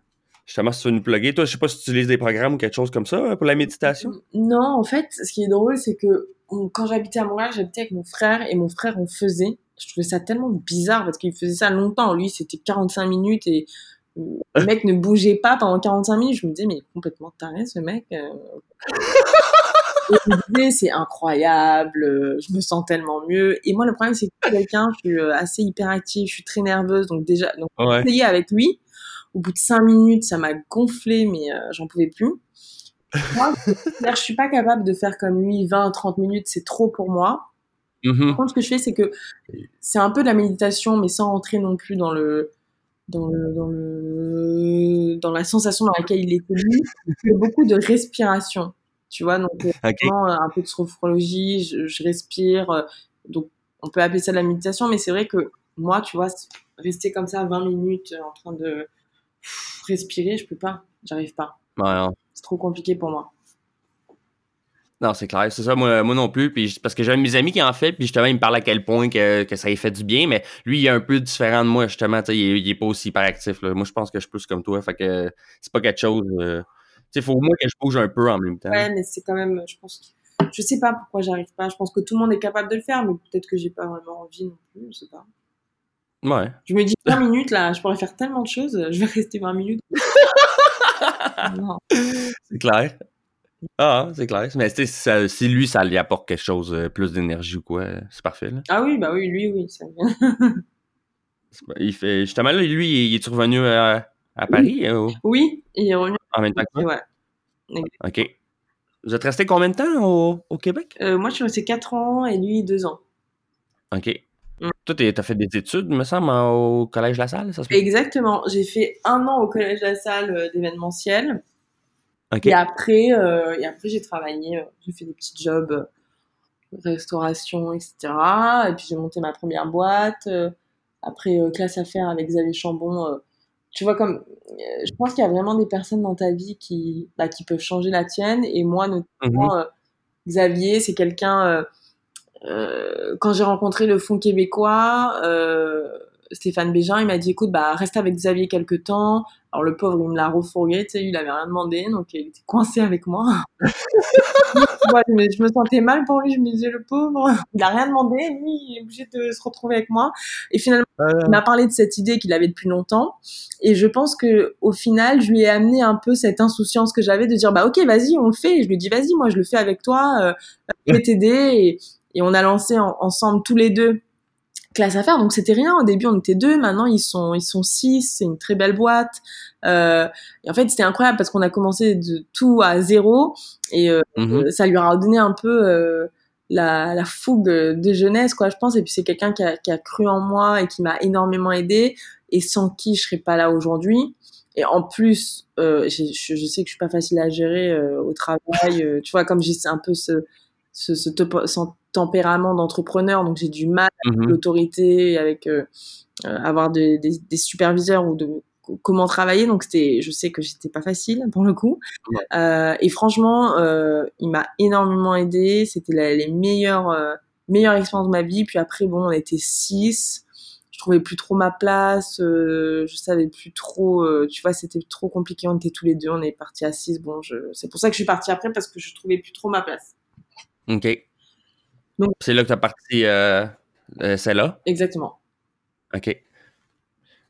justement, 0.46 0.72
si 0.72 0.82
tu 0.84 0.88
veux 0.90 0.94
nous 0.96 1.02
plugger. 1.02 1.34
Toi, 1.34 1.46
je 1.46 1.52
sais 1.54 1.58
pas 1.58 1.68
si 1.68 1.78
tu 1.78 1.92
utilises 1.92 2.08
des 2.08 2.18
programmes 2.18 2.56
ou 2.56 2.58
quelque 2.58 2.76
chose 2.76 2.92
comme 2.92 3.06
ça 3.06 3.18
euh, 3.18 3.36
pour 3.36 3.46
la 3.48 3.56
méditation? 3.56 4.12
Non, 4.34 4.62
en 4.80 4.84
fait, 4.84 5.08
ce 5.12 5.32
qui 5.34 5.44
est 5.44 5.48
drôle, 5.50 5.78
c'est 5.78 5.96
que 5.96 6.30
on- 6.50 6.70
quand 6.70 6.88
j'habitais 6.88 7.20
à 7.20 7.26
Montréal, 7.26 7.52
j'habitais 7.56 7.82
avec 7.82 7.92
mon 7.94 8.04
frère 8.04 8.46
et 8.50 8.56
mon 8.56 8.70
frère 8.70 8.98
en 9.00 9.08
faisait. 9.08 9.58
Je 9.80 9.90
trouvais 9.92 10.08
ça 10.08 10.20
tellement 10.20 10.50
bizarre 10.50 11.04
parce 11.06 11.18
qu'il 11.18 11.34
faisait 11.34 11.56
ça 11.56 11.70
longtemps. 11.70 12.14
Lui, 12.14 12.30
c'était 12.30 12.58
45 12.58 13.08
minutes 13.08 13.48
et 13.48 13.66
le 14.16 14.66
mec 14.66 14.84
ne 14.86 14.94
bougeait 14.94 15.36
pas 15.42 15.58
pendant 15.58 15.80
45 15.80 16.18
minutes. 16.18 16.40
Je 16.42 16.48
me 16.48 16.54
disais, 16.54 16.68
mais 16.68 16.76
il 16.76 16.80
est 16.80 16.94
complètement 16.94 17.34
taré, 17.40 17.66
ce 17.66 17.80
mec. 17.80 18.06
euh. 18.14 18.18
Et 20.12 20.16
je 20.26 20.32
me 20.32 20.54
disais, 20.54 20.72
c'est 20.72 20.92
incroyable, 20.92 22.38
je 22.42 22.54
me 22.54 22.60
sens 22.62 22.84
tellement 22.86 23.22
mieux. 23.28 23.58
Et 23.68 23.74
moi, 23.74 23.86
le 23.86 23.94
problème, 23.94 24.14
c'est 24.14 24.28
que 24.28 24.34
je 24.44 24.50
suis 24.50 24.58
quelqu'un, 24.58 24.90
je 24.94 25.10
suis 25.10 25.18
euh, 25.20 25.34
assez 25.34 25.62
hyperactive, 25.64 26.28
je 26.28 26.34
suis 26.34 26.44
très 26.44 26.62
nerveuse, 26.62 27.08
donc 27.08 27.24
déjà, 27.26 27.52
donc 27.58 27.70
Ouais. 27.80 28.02
essayé 28.02 28.24
avec 28.24 28.52
lui. 28.52 28.80
Au 29.34 29.40
bout 29.40 29.52
de 29.54 29.58
cinq 29.58 29.82
minutes, 29.82 30.24
ça 30.24 30.38
m'a 30.38 30.54
gonflé, 30.70 31.26
mais 31.26 31.52
euh, 31.52 31.58
j'en 31.72 31.88
pouvais 31.88 32.12
plus. 32.14 32.34
Moi, 33.36 33.54
je 34.12 34.16
suis 34.16 34.36
pas 34.36 34.50
capable 34.50 34.84
de 34.84 34.94
faire 34.94 35.18
comme 35.18 35.42
lui 35.42 35.66
20, 35.68 35.90
30 35.92 36.18
minutes, 36.18 36.48
c'est 36.48 36.66
trop 36.66 36.90
pour 36.90 37.10
moi. 37.10 37.42
Mhm. 38.04 38.28
Par 38.28 38.38
contre, 38.38 38.50
ce 38.52 38.56
que 38.56 38.62
je 38.62 38.68
fais, 38.70 38.78
c'est 38.78 38.94
que 38.94 39.12
c'est 39.82 40.00
un 40.00 40.12
peu 40.12 40.22
de 40.24 40.28
la 40.28 40.34
méditation, 40.34 40.98
mais 40.98 41.08
sans 41.10 41.30
rentrer 41.32 41.60
non 41.60 41.78
plus 41.78 41.96
dans 41.98 42.12
le 42.12 42.52
dans 43.10 43.28
le 43.28 43.54
dans 43.56 43.68
le 43.68 45.18
dans 45.18 45.32
la 45.32 45.46
sensation 45.46 45.86
dans 45.88 45.94
laquelle 45.98 46.20
il 46.22 46.30
lui. 46.30 46.42
Je 47.08 47.14
fais 47.24 47.34
beaucoup 47.38 47.66
de 47.66 47.76
respiration, 47.76 48.74
tu 49.10 49.24
vois, 49.26 49.40
donc 49.40 49.66
euh, 49.66 49.72
euh, 50.06 50.10
un 50.42 50.50
peu 50.56 50.62
de 50.64 50.68
sophrologie, 50.68 51.64
je, 51.66 51.88
je 51.88 52.04
respire. 52.04 52.70
euh, 52.72 52.84
donc, 53.30 53.50
on 53.84 53.90
peut 53.90 54.02
appeler 54.02 54.20
ça 54.20 54.32
de 54.34 54.38
la 54.38 54.44
méditation, 54.44 54.88
mais 54.90 54.98
c'est 55.00 55.12
vrai 55.12 55.28
que 55.28 55.52
moi, 55.78 56.02
tu 56.02 56.18
vois, 56.18 56.30
rester 56.80 57.12
comme 57.12 57.28
ça 57.28 57.46
20 57.46 57.66
minutes 57.66 58.16
en 58.26 58.32
train 58.34 58.54
de 58.54 58.88
respirer, 59.88 60.38
je 60.38 60.48
peux 60.48 60.56
pas, 60.56 60.84
j'arrive 61.04 61.36
pas. 61.36 61.60
Non. 61.78 62.14
C'est 62.34 62.44
trop 62.44 62.58
compliqué 62.58 62.96
pour 62.96 63.12
moi. 63.12 63.33
Non, 65.02 65.14
c'est 65.14 65.28
clair. 65.28 65.52
C'est 65.52 65.64
ça, 65.64 65.76
moi, 65.76 66.02
moi 66.04 66.16
non 66.16 66.30
plus. 66.30 66.54
Puis, 66.54 66.80
parce 66.82 66.96
que 66.96 67.04
j'ai 67.04 67.12
un 67.12 67.18
de 67.18 67.22
mes 67.22 67.36
amis 67.36 67.52
qui 67.52 67.62
en 67.62 67.74
fait, 67.74 67.92
puis 67.92 68.06
justement, 68.06 68.26
il 68.26 68.36
me 68.36 68.40
parle 68.40 68.56
à 68.56 68.62
quel 68.62 68.86
point 68.86 69.10
que, 69.10 69.44
que 69.44 69.56
ça 69.58 69.68
lui 69.68 69.76
fait 69.76 69.92
du 69.92 70.06
bien, 70.06 70.28
mais 70.28 70.44
lui, 70.66 70.80
il 70.80 70.86
est 70.86 70.90
un 70.90 71.02
peu 71.02 71.20
différent 71.20 71.66
de 71.66 71.70
moi, 71.70 71.88
justement. 71.88 72.22
Il 72.30 72.34
est, 72.34 72.60
il 72.62 72.70
est 72.70 72.76
pas 72.76 72.86
aussi 72.86 73.10
hyperactif. 73.10 73.62
Là. 73.62 73.74
Moi, 73.74 73.84
je 73.86 73.92
pense 73.92 74.12
que 74.12 74.20
je 74.20 74.24
suis 74.24 74.30
plus 74.30 74.46
comme 74.46 74.64
toi. 74.64 74.82
Fait 74.82 74.94
que 74.94 75.30
c'est 75.60 75.74
pas 75.74 75.82
quelque 75.82 76.00
chose. 76.00 76.24
euh, 76.40 76.62
Tu 77.12 77.20
sais, 77.20 77.22
faut 77.22 77.34
au 77.34 77.42
moins 77.42 77.56
que 77.62 77.68
je 77.68 77.74
bouge 77.82 77.98
un 77.98 78.08
peu 78.08 78.32
en 78.32 78.38
même 78.38 78.60
temps. 78.60 78.70
Ouais, 78.70 78.90
mais 78.94 79.04
c'est 79.04 79.22
quand 79.22 79.34
même, 79.34 79.62
je 79.68 79.76
pense, 79.82 80.16
que- 80.40 80.46
je 80.54 80.62
sais 80.62 80.80
pas 80.80 80.94
pourquoi 80.94 81.22
j'arrive 81.22 81.54
pas. 81.58 81.68
Je 81.68 81.76
pense 81.76 81.92
que 81.92 82.00
tout 82.00 82.16
le 82.16 82.22
monde 82.22 82.32
est 82.34 82.40
capable 82.40 82.70
de 82.70 82.76
le 82.76 82.82
faire, 82.82 83.04
mais 83.06 83.14
peut-être 83.30 83.48
que 83.50 83.58
j'ai 83.58 83.72
pas 83.72 83.86
vraiment 83.88 84.22
envie 84.22 84.46
non 84.46 84.58
plus, 84.74 84.88
je 84.94 85.00
sais 85.00 85.08
pas. 85.12 85.26
Ouais. 86.24 86.50
Je 86.64 86.74
me 86.74 86.84
dis 86.86 86.94
20 87.06 87.20
minutes 87.20 87.52
là, 87.52 87.74
je 87.74 87.82
pourrais 87.82 87.98
faire 87.98 88.16
tellement 88.16 88.44
de 88.44 88.48
choses, 88.48 88.88
je 88.92 89.00
vais 89.00 89.06
rester 89.06 89.40
20 89.40 89.54
minutes. 89.54 89.82
C'est 91.92 92.60
clair. 92.60 92.98
Ah, 93.78 94.10
c'est 94.14 94.28
clair. 94.28 94.50
Mais 94.56 94.70
ça- 94.70 95.28
si 95.28 95.48
lui, 95.48 95.68
ça 95.68 95.84
lui 95.84 95.98
apporte 95.98 96.28
quelque 96.28 96.42
chose, 96.44 96.74
euh, 96.74 96.90
plus 96.90 97.12
d'énergie 97.14 97.58
ou 97.58 97.62
quoi, 97.62 97.82
euh, 97.84 98.02
c'est 98.10 98.22
parfait. 98.24 98.52
Là. 98.52 98.62
Ah 98.70 98.82
oui, 98.84 98.98
bah 98.98 99.12
oui, 99.14 99.28
lui, 99.28 99.52
oui. 99.52 99.70
Ça... 99.70 99.86
Il 101.80 101.94
fait, 101.94 102.22
justement, 102.22 102.52
là, 102.52 102.62
lui, 102.64 103.08
il 103.08 103.16
est 103.16 103.28
revenu 103.28 103.60
à, 103.66 104.10
à 104.36 104.48
Paris 104.48 104.88
euh, 104.88 105.08
Oui, 105.24 105.64
il 105.76 105.88
est 105.90 105.96
revenu. 105.96 106.18
en 106.36 106.42
même 106.42 106.54
temps 106.54 106.64
que? 106.74 106.82
Ouais. 106.82 107.82
OK. 108.04 108.30
Vous 109.04 109.14
êtes 109.14 109.24
resté 109.24 109.46
combien 109.46 109.70
de 109.70 109.76
temps 109.76 110.02
au, 110.04 110.40
au 110.50 110.58
Québec? 110.58 110.96
Euh, 111.02 111.18
moi, 111.18 111.30
je 111.30 111.36
suis 111.36 111.44
restée 111.44 111.64
4 111.64 111.94
ans 111.94 112.26
et 112.26 112.38
lui 112.38 112.64
2 112.64 112.86
ans. 112.86 113.00
OK. 113.96 114.08
Mm. 114.62 114.70
Toi, 114.86 114.96
t'as 114.96 115.24
fait 115.24 115.36
des 115.36 115.58
études, 115.58 115.90
me 115.90 116.04
semble, 116.04 116.30
au 116.32 116.88
Collège 116.88 117.18
La 117.18 117.28
Salle, 117.28 117.54
ça 117.54 117.64
se? 117.64 117.74
Exactement. 117.74 118.44
J'ai 118.52 118.64
fait 118.64 118.98
un 119.04 119.28
an 119.28 119.42
au 119.44 119.48
collège 119.48 119.82
La 119.82 119.96
Salle 119.96 120.50
d'événementiel. 120.54 121.44
Et 122.44 122.54
après, 122.54 123.12
euh, 123.14 123.58
et 123.60 123.66
après 123.66 123.90
j'ai 123.90 124.02
travaillé, 124.02 124.58
euh, 124.58 124.64
j'ai 124.86 124.92
fait 124.92 125.06
des 125.06 125.14
petits 125.14 125.42
jobs 125.42 125.88
restauration, 126.84 127.74
etc. 127.74 127.94
Et 128.70 128.74
puis 128.74 128.86
j'ai 128.90 128.96
monté 128.96 129.20
ma 129.20 129.32
première 129.32 129.68
boîte. 129.68 130.28
après 131.04 131.40
classe 131.54 131.78
à 131.78 131.86
faire 131.86 132.10
avec 132.10 132.28
Xavier 132.28 132.54
Chambon. 132.54 133.20
tu 133.72 133.84
vois 133.84 133.96
comme, 133.96 134.24
je 134.58 134.92
pense 134.98 135.14
qu'il 135.14 135.24
y 135.24 135.28
a 135.28 135.30
vraiment 135.30 135.54
des 135.54 135.68
personnes 135.68 136.02
dans 136.02 136.16
ta 136.16 136.32
vie 136.32 136.58
qui, 136.58 137.10
bah, 137.18 137.28
qui 137.28 137.44
peuvent 137.44 137.60
changer 137.60 137.92
la 137.92 138.06
tienne. 138.06 138.44
Et 138.44 138.64
moi 138.64 138.88
notamment, 138.88 139.56
mmh 139.56 139.66
Xavier, 140.28 140.80
c'est 140.80 140.94
quelqu'un. 140.94 141.66
quand 142.42 143.34
j'ai 143.34 143.44
rencontré 143.44 143.86
le 143.86 144.00
Fonds 144.00 144.18
québécois. 144.18 145.22
Stéphane 146.34 146.72
Bégin, 146.72 147.00
il 147.00 147.08
m'a 147.08 147.18
dit 147.18 147.32
écoute, 147.32 147.52
bah 147.52 147.74
reste 147.76 147.98
avec 147.98 148.16
Xavier 148.16 148.48
quelques 148.48 148.84
temps. 148.84 149.24
Alors 149.52 149.64
le 149.64 149.78
pauvre, 149.78 150.00
il 150.02 150.10
me 150.10 150.16
l'a 150.16 150.30
refourgué, 150.30 150.84
tu 150.86 150.98
sais, 150.98 151.04
il 151.04 151.16
avait 151.16 151.30
rien 151.30 151.46
demandé, 151.46 151.86
donc 151.92 152.08
il 152.14 152.28
était 152.28 152.42
coincé 152.48 152.82
avec 152.82 153.06
moi. 153.06 153.44
je 153.60 155.44
me 155.44 155.48
sentais 155.54 155.80
mal 155.80 156.06
pour 156.06 156.22
lui, 156.22 156.34
je 156.34 156.40
me 156.40 156.52
disais 156.52 156.72
le 156.72 156.84
pauvre, 156.84 157.30
il 157.54 157.62
a 157.62 157.68
rien 157.68 157.86
demandé, 157.86 158.16
lui, 158.16 158.52
il 158.52 158.78
est 158.80 158.82
obligé 158.82 159.08
de 159.14 159.32
se 159.32 159.40
retrouver 159.44 159.76
avec 159.76 159.92
moi. 159.92 160.12
Et 160.50 160.58
finalement, 160.58 160.86
il 161.00 161.30
m'a 161.30 161.44
parlé 161.44 161.68
de 161.68 161.72
cette 161.72 162.00
idée 162.00 162.18
qu'il 162.18 162.34
avait 162.34 162.48
depuis 162.48 162.68
longtemps, 162.68 163.14
et 163.62 163.76
je 163.76 163.86
pense 163.86 164.16
que 164.16 164.56
au 164.62 164.72
final, 164.72 165.22
je 165.22 165.30
lui 165.30 165.42
ai 165.42 165.50
amené 165.50 165.84
un 165.84 166.00
peu 166.04 166.16
cette 166.16 166.42
insouciance 166.42 166.92
que 166.92 167.04
j'avais 167.04 167.28
de 167.28 167.36
dire 167.36 167.54
bah 167.54 167.68
ok, 167.68 167.78
vas-y, 167.86 168.18
on 168.18 168.28
le 168.28 168.34
fait. 168.34 168.58
Et 168.58 168.64
je 168.64 168.68
lui 168.68 168.74
ai 168.74 168.78
dit 168.78 168.90
vas-y, 168.90 169.14
moi 169.16 169.30
je 169.30 169.38
le 169.38 169.44
fais 169.44 169.58
avec 169.58 169.84
toi, 169.84 170.18
euh, 170.20 170.34
je 170.88 170.94
vais 170.94 171.02
t'aider, 171.04 171.28
et, 171.28 171.80
et 172.16 172.22
on 172.24 172.34
a 172.34 172.42
lancé 172.42 172.80
ensemble 172.80 173.44
tous 173.44 173.56
les 173.56 173.70
deux 173.70 174.02
classe 174.74 174.96
à 174.96 175.04
faire. 175.04 175.18
Donc 175.18 175.34
c'était 175.34 175.54
rien. 175.54 175.78
Au 175.78 175.84
début, 175.84 176.06
on 176.08 176.18
était 176.18 176.36
deux. 176.36 176.58
Maintenant, 176.58 176.86
ils 176.86 177.00
sont 177.00 177.34
ils 177.34 177.42
sont 177.42 177.64
six. 177.64 178.02
C'est 178.02 178.26
une 178.26 178.38
très 178.38 178.56
belle 178.56 178.74
boîte. 178.74 179.22
Euh, 179.66 180.08
et 180.44 180.50
en 180.50 180.54
fait, 180.54 180.70
c'était 180.70 180.84
incroyable 180.84 181.18
parce 181.18 181.30
qu'on 181.30 181.42
a 181.42 181.50
commencé 181.50 181.96
de 181.96 182.26
tout 182.34 182.62
à 182.62 182.82
zéro 182.82 183.36
et 183.72 183.90
euh, 183.90 184.02
mhm. 184.18 184.52
ça 184.52 184.68
lui 184.68 184.78
a 184.78 184.96
donné 184.98 185.18
un 185.18 185.34
peu 185.34 185.66
euh, 185.68 186.08
la, 186.50 186.94
la, 186.96 187.06
fougue 187.06 187.46
de 187.46 187.94
jeunesse, 187.94 188.34
quoi, 188.34 188.50
je 188.50 188.58
pense. 188.60 188.76
Et 188.76 188.82
puis 188.82 188.92
c'est 188.92 189.04
quelqu'un 189.04 189.32
qui 189.32 189.44
a, 189.44 189.56
qui 189.58 189.72
a 189.72 189.78
cru 189.78 190.08
en 190.08 190.20
moi 190.20 190.62
et 190.62 190.68
qui 190.68 190.82
m'a 190.82 190.98
énormément 191.00 191.52
aidé 191.52 191.96
et 192.30 192.42
sans 192.42 192.70
qui 192.70 192.96
je 192.96 193.04
serais 193.04 193.18
pas 193.18 193.38
là 193.38 193.52
aujourd'hui. 193.52 194.16
Et 194.56 194.66
en 194.66 194.84
plus, 194.84 195.48
euh, 195.60 195.90
je, 195.90 196.04
je, 196.14 196.46
sais 196.46 196.64
que 196.64 196.68
je 196.68 196.74
suis 196.74 196.78
pas 196.78 196.90
facile 196.90 197.18
à 197.20 197.30
gérer 197.30 197.72
euh, 197.72 198.02
au 198.02 198.14
travail. 198.14 199.02
tu 199.04 199.12
vois, 199.12 199.26
comme 199.26 199.42
j'ai 199.42 199.54
un 199.66 199.80
peu 199.80 199.94
ce, 199.94 200.26
ce, 200.74 200.94
ce, 200.94 201.10
tempérament 201.94 202.56
d'entrepreneur, 202.56 203.24
donc 203.24 203.38
j'ai 203.38 203.50
du 203.50 203.68
mal 203.68 203.90
avec 204.06 204.20
mhm. 204.20 204.30
l'autorité, 204.30 205.18
avec 205.18 205.48
euh, 205.48 205.64
euh, 206.26 206.38
avoir 206.38 206.70
des, 206.70 207.00
des, 207.00 207.38
superviseurs 207.38 208.06
ou 208.06 208.16
de 208.16 208.44
comment 208.84 209.08
travailler. 209.08 209.48
Donc 209.48 209.64
c'était, 209.64 210.00
je 210.02 210.12
sais 210.12 210.32
que 210.32 210.44
j'étais 210.44 210.70
pas 210.70 210.82
facile 210.82 211.24
pour 211.32 211.44
le 211.44 211.54
coup. 211.54 211.80
Euh, 212.34 212.76
et 212.80 212.90
franchement, 212.90 213.58
euh, 213.58 214.04
il 214.20 214.30
m'a 214.30 214.46
énormément 214.60 215.16
aidé. 215.16 215.66
C'était 215.66 216.16
les 216.16 216.32
meilleures 216.32 216.96
meilleures 217.48 217.76
expériences 217.76 218.08
de 218.08 218.12
ma 218.12 218.22
vie. 218.22 218.46
Puis 218.46 218.60
après, 218.60 218.86
bon, 218.86 219.08
on 219.08 219.12
était 219.12 219.38
six. 219.40 220.26
Je 220.70 220.80
trouvais 220.80 221.00
plus 221.00 221.16
trop 221.16 221.36
ma 221.36 221.50
place. 221.50 222.16
je 222.20 222.96
savais 222.96 223.28
plus 223.28 223.54
trop. 223.54 224.06
tu 224.28 224.42
vois, 224.44 224.54
c'était 224.54 224.82
trop 224.88 225.10
compliqué. 225.10 225.48
On 225.48 225.58
était 225.58 225.72
tous 225.72 225.86
les 225.86 225.96
deux. 225.96 226.10
On 226.10 226.22
est 226.22 226.32
parti 226.32 226.64
à 226.64 226.72
six. 226.72 227.00
Bon, 227.00 227.22
je... 227.24 227.36
c'est 227.54 227.70
pour 227.70 227.80
ça 227.80 227.90
que 227.90 227.94
je 227.94 227.98
suis 227.98 228.06
partie 228.06 228.30
après 228.30 228.52
parce 228.54 228.68
que 228.68 228.80
je 228.80 228.94
trouvais 228.94 229.18
plus 229.18 229.34
trop 229.34 229.50
ma 229.50 229.62
place. 229.64 229.96
Ok. 230.68 230.88
Donc, 232.06 232.16
c'est 232.22 232.34
là 232.34 232.44
que 232.44 232.48
tu 232.48 232.54
as 232.54 232.58
parti 232.58 233.06
euh, 233.06 233.46
euh, 234.02 234.18
celle-là? 234.18 234.60
Exactement. 234.66 235.20
OK. 235.94 236.04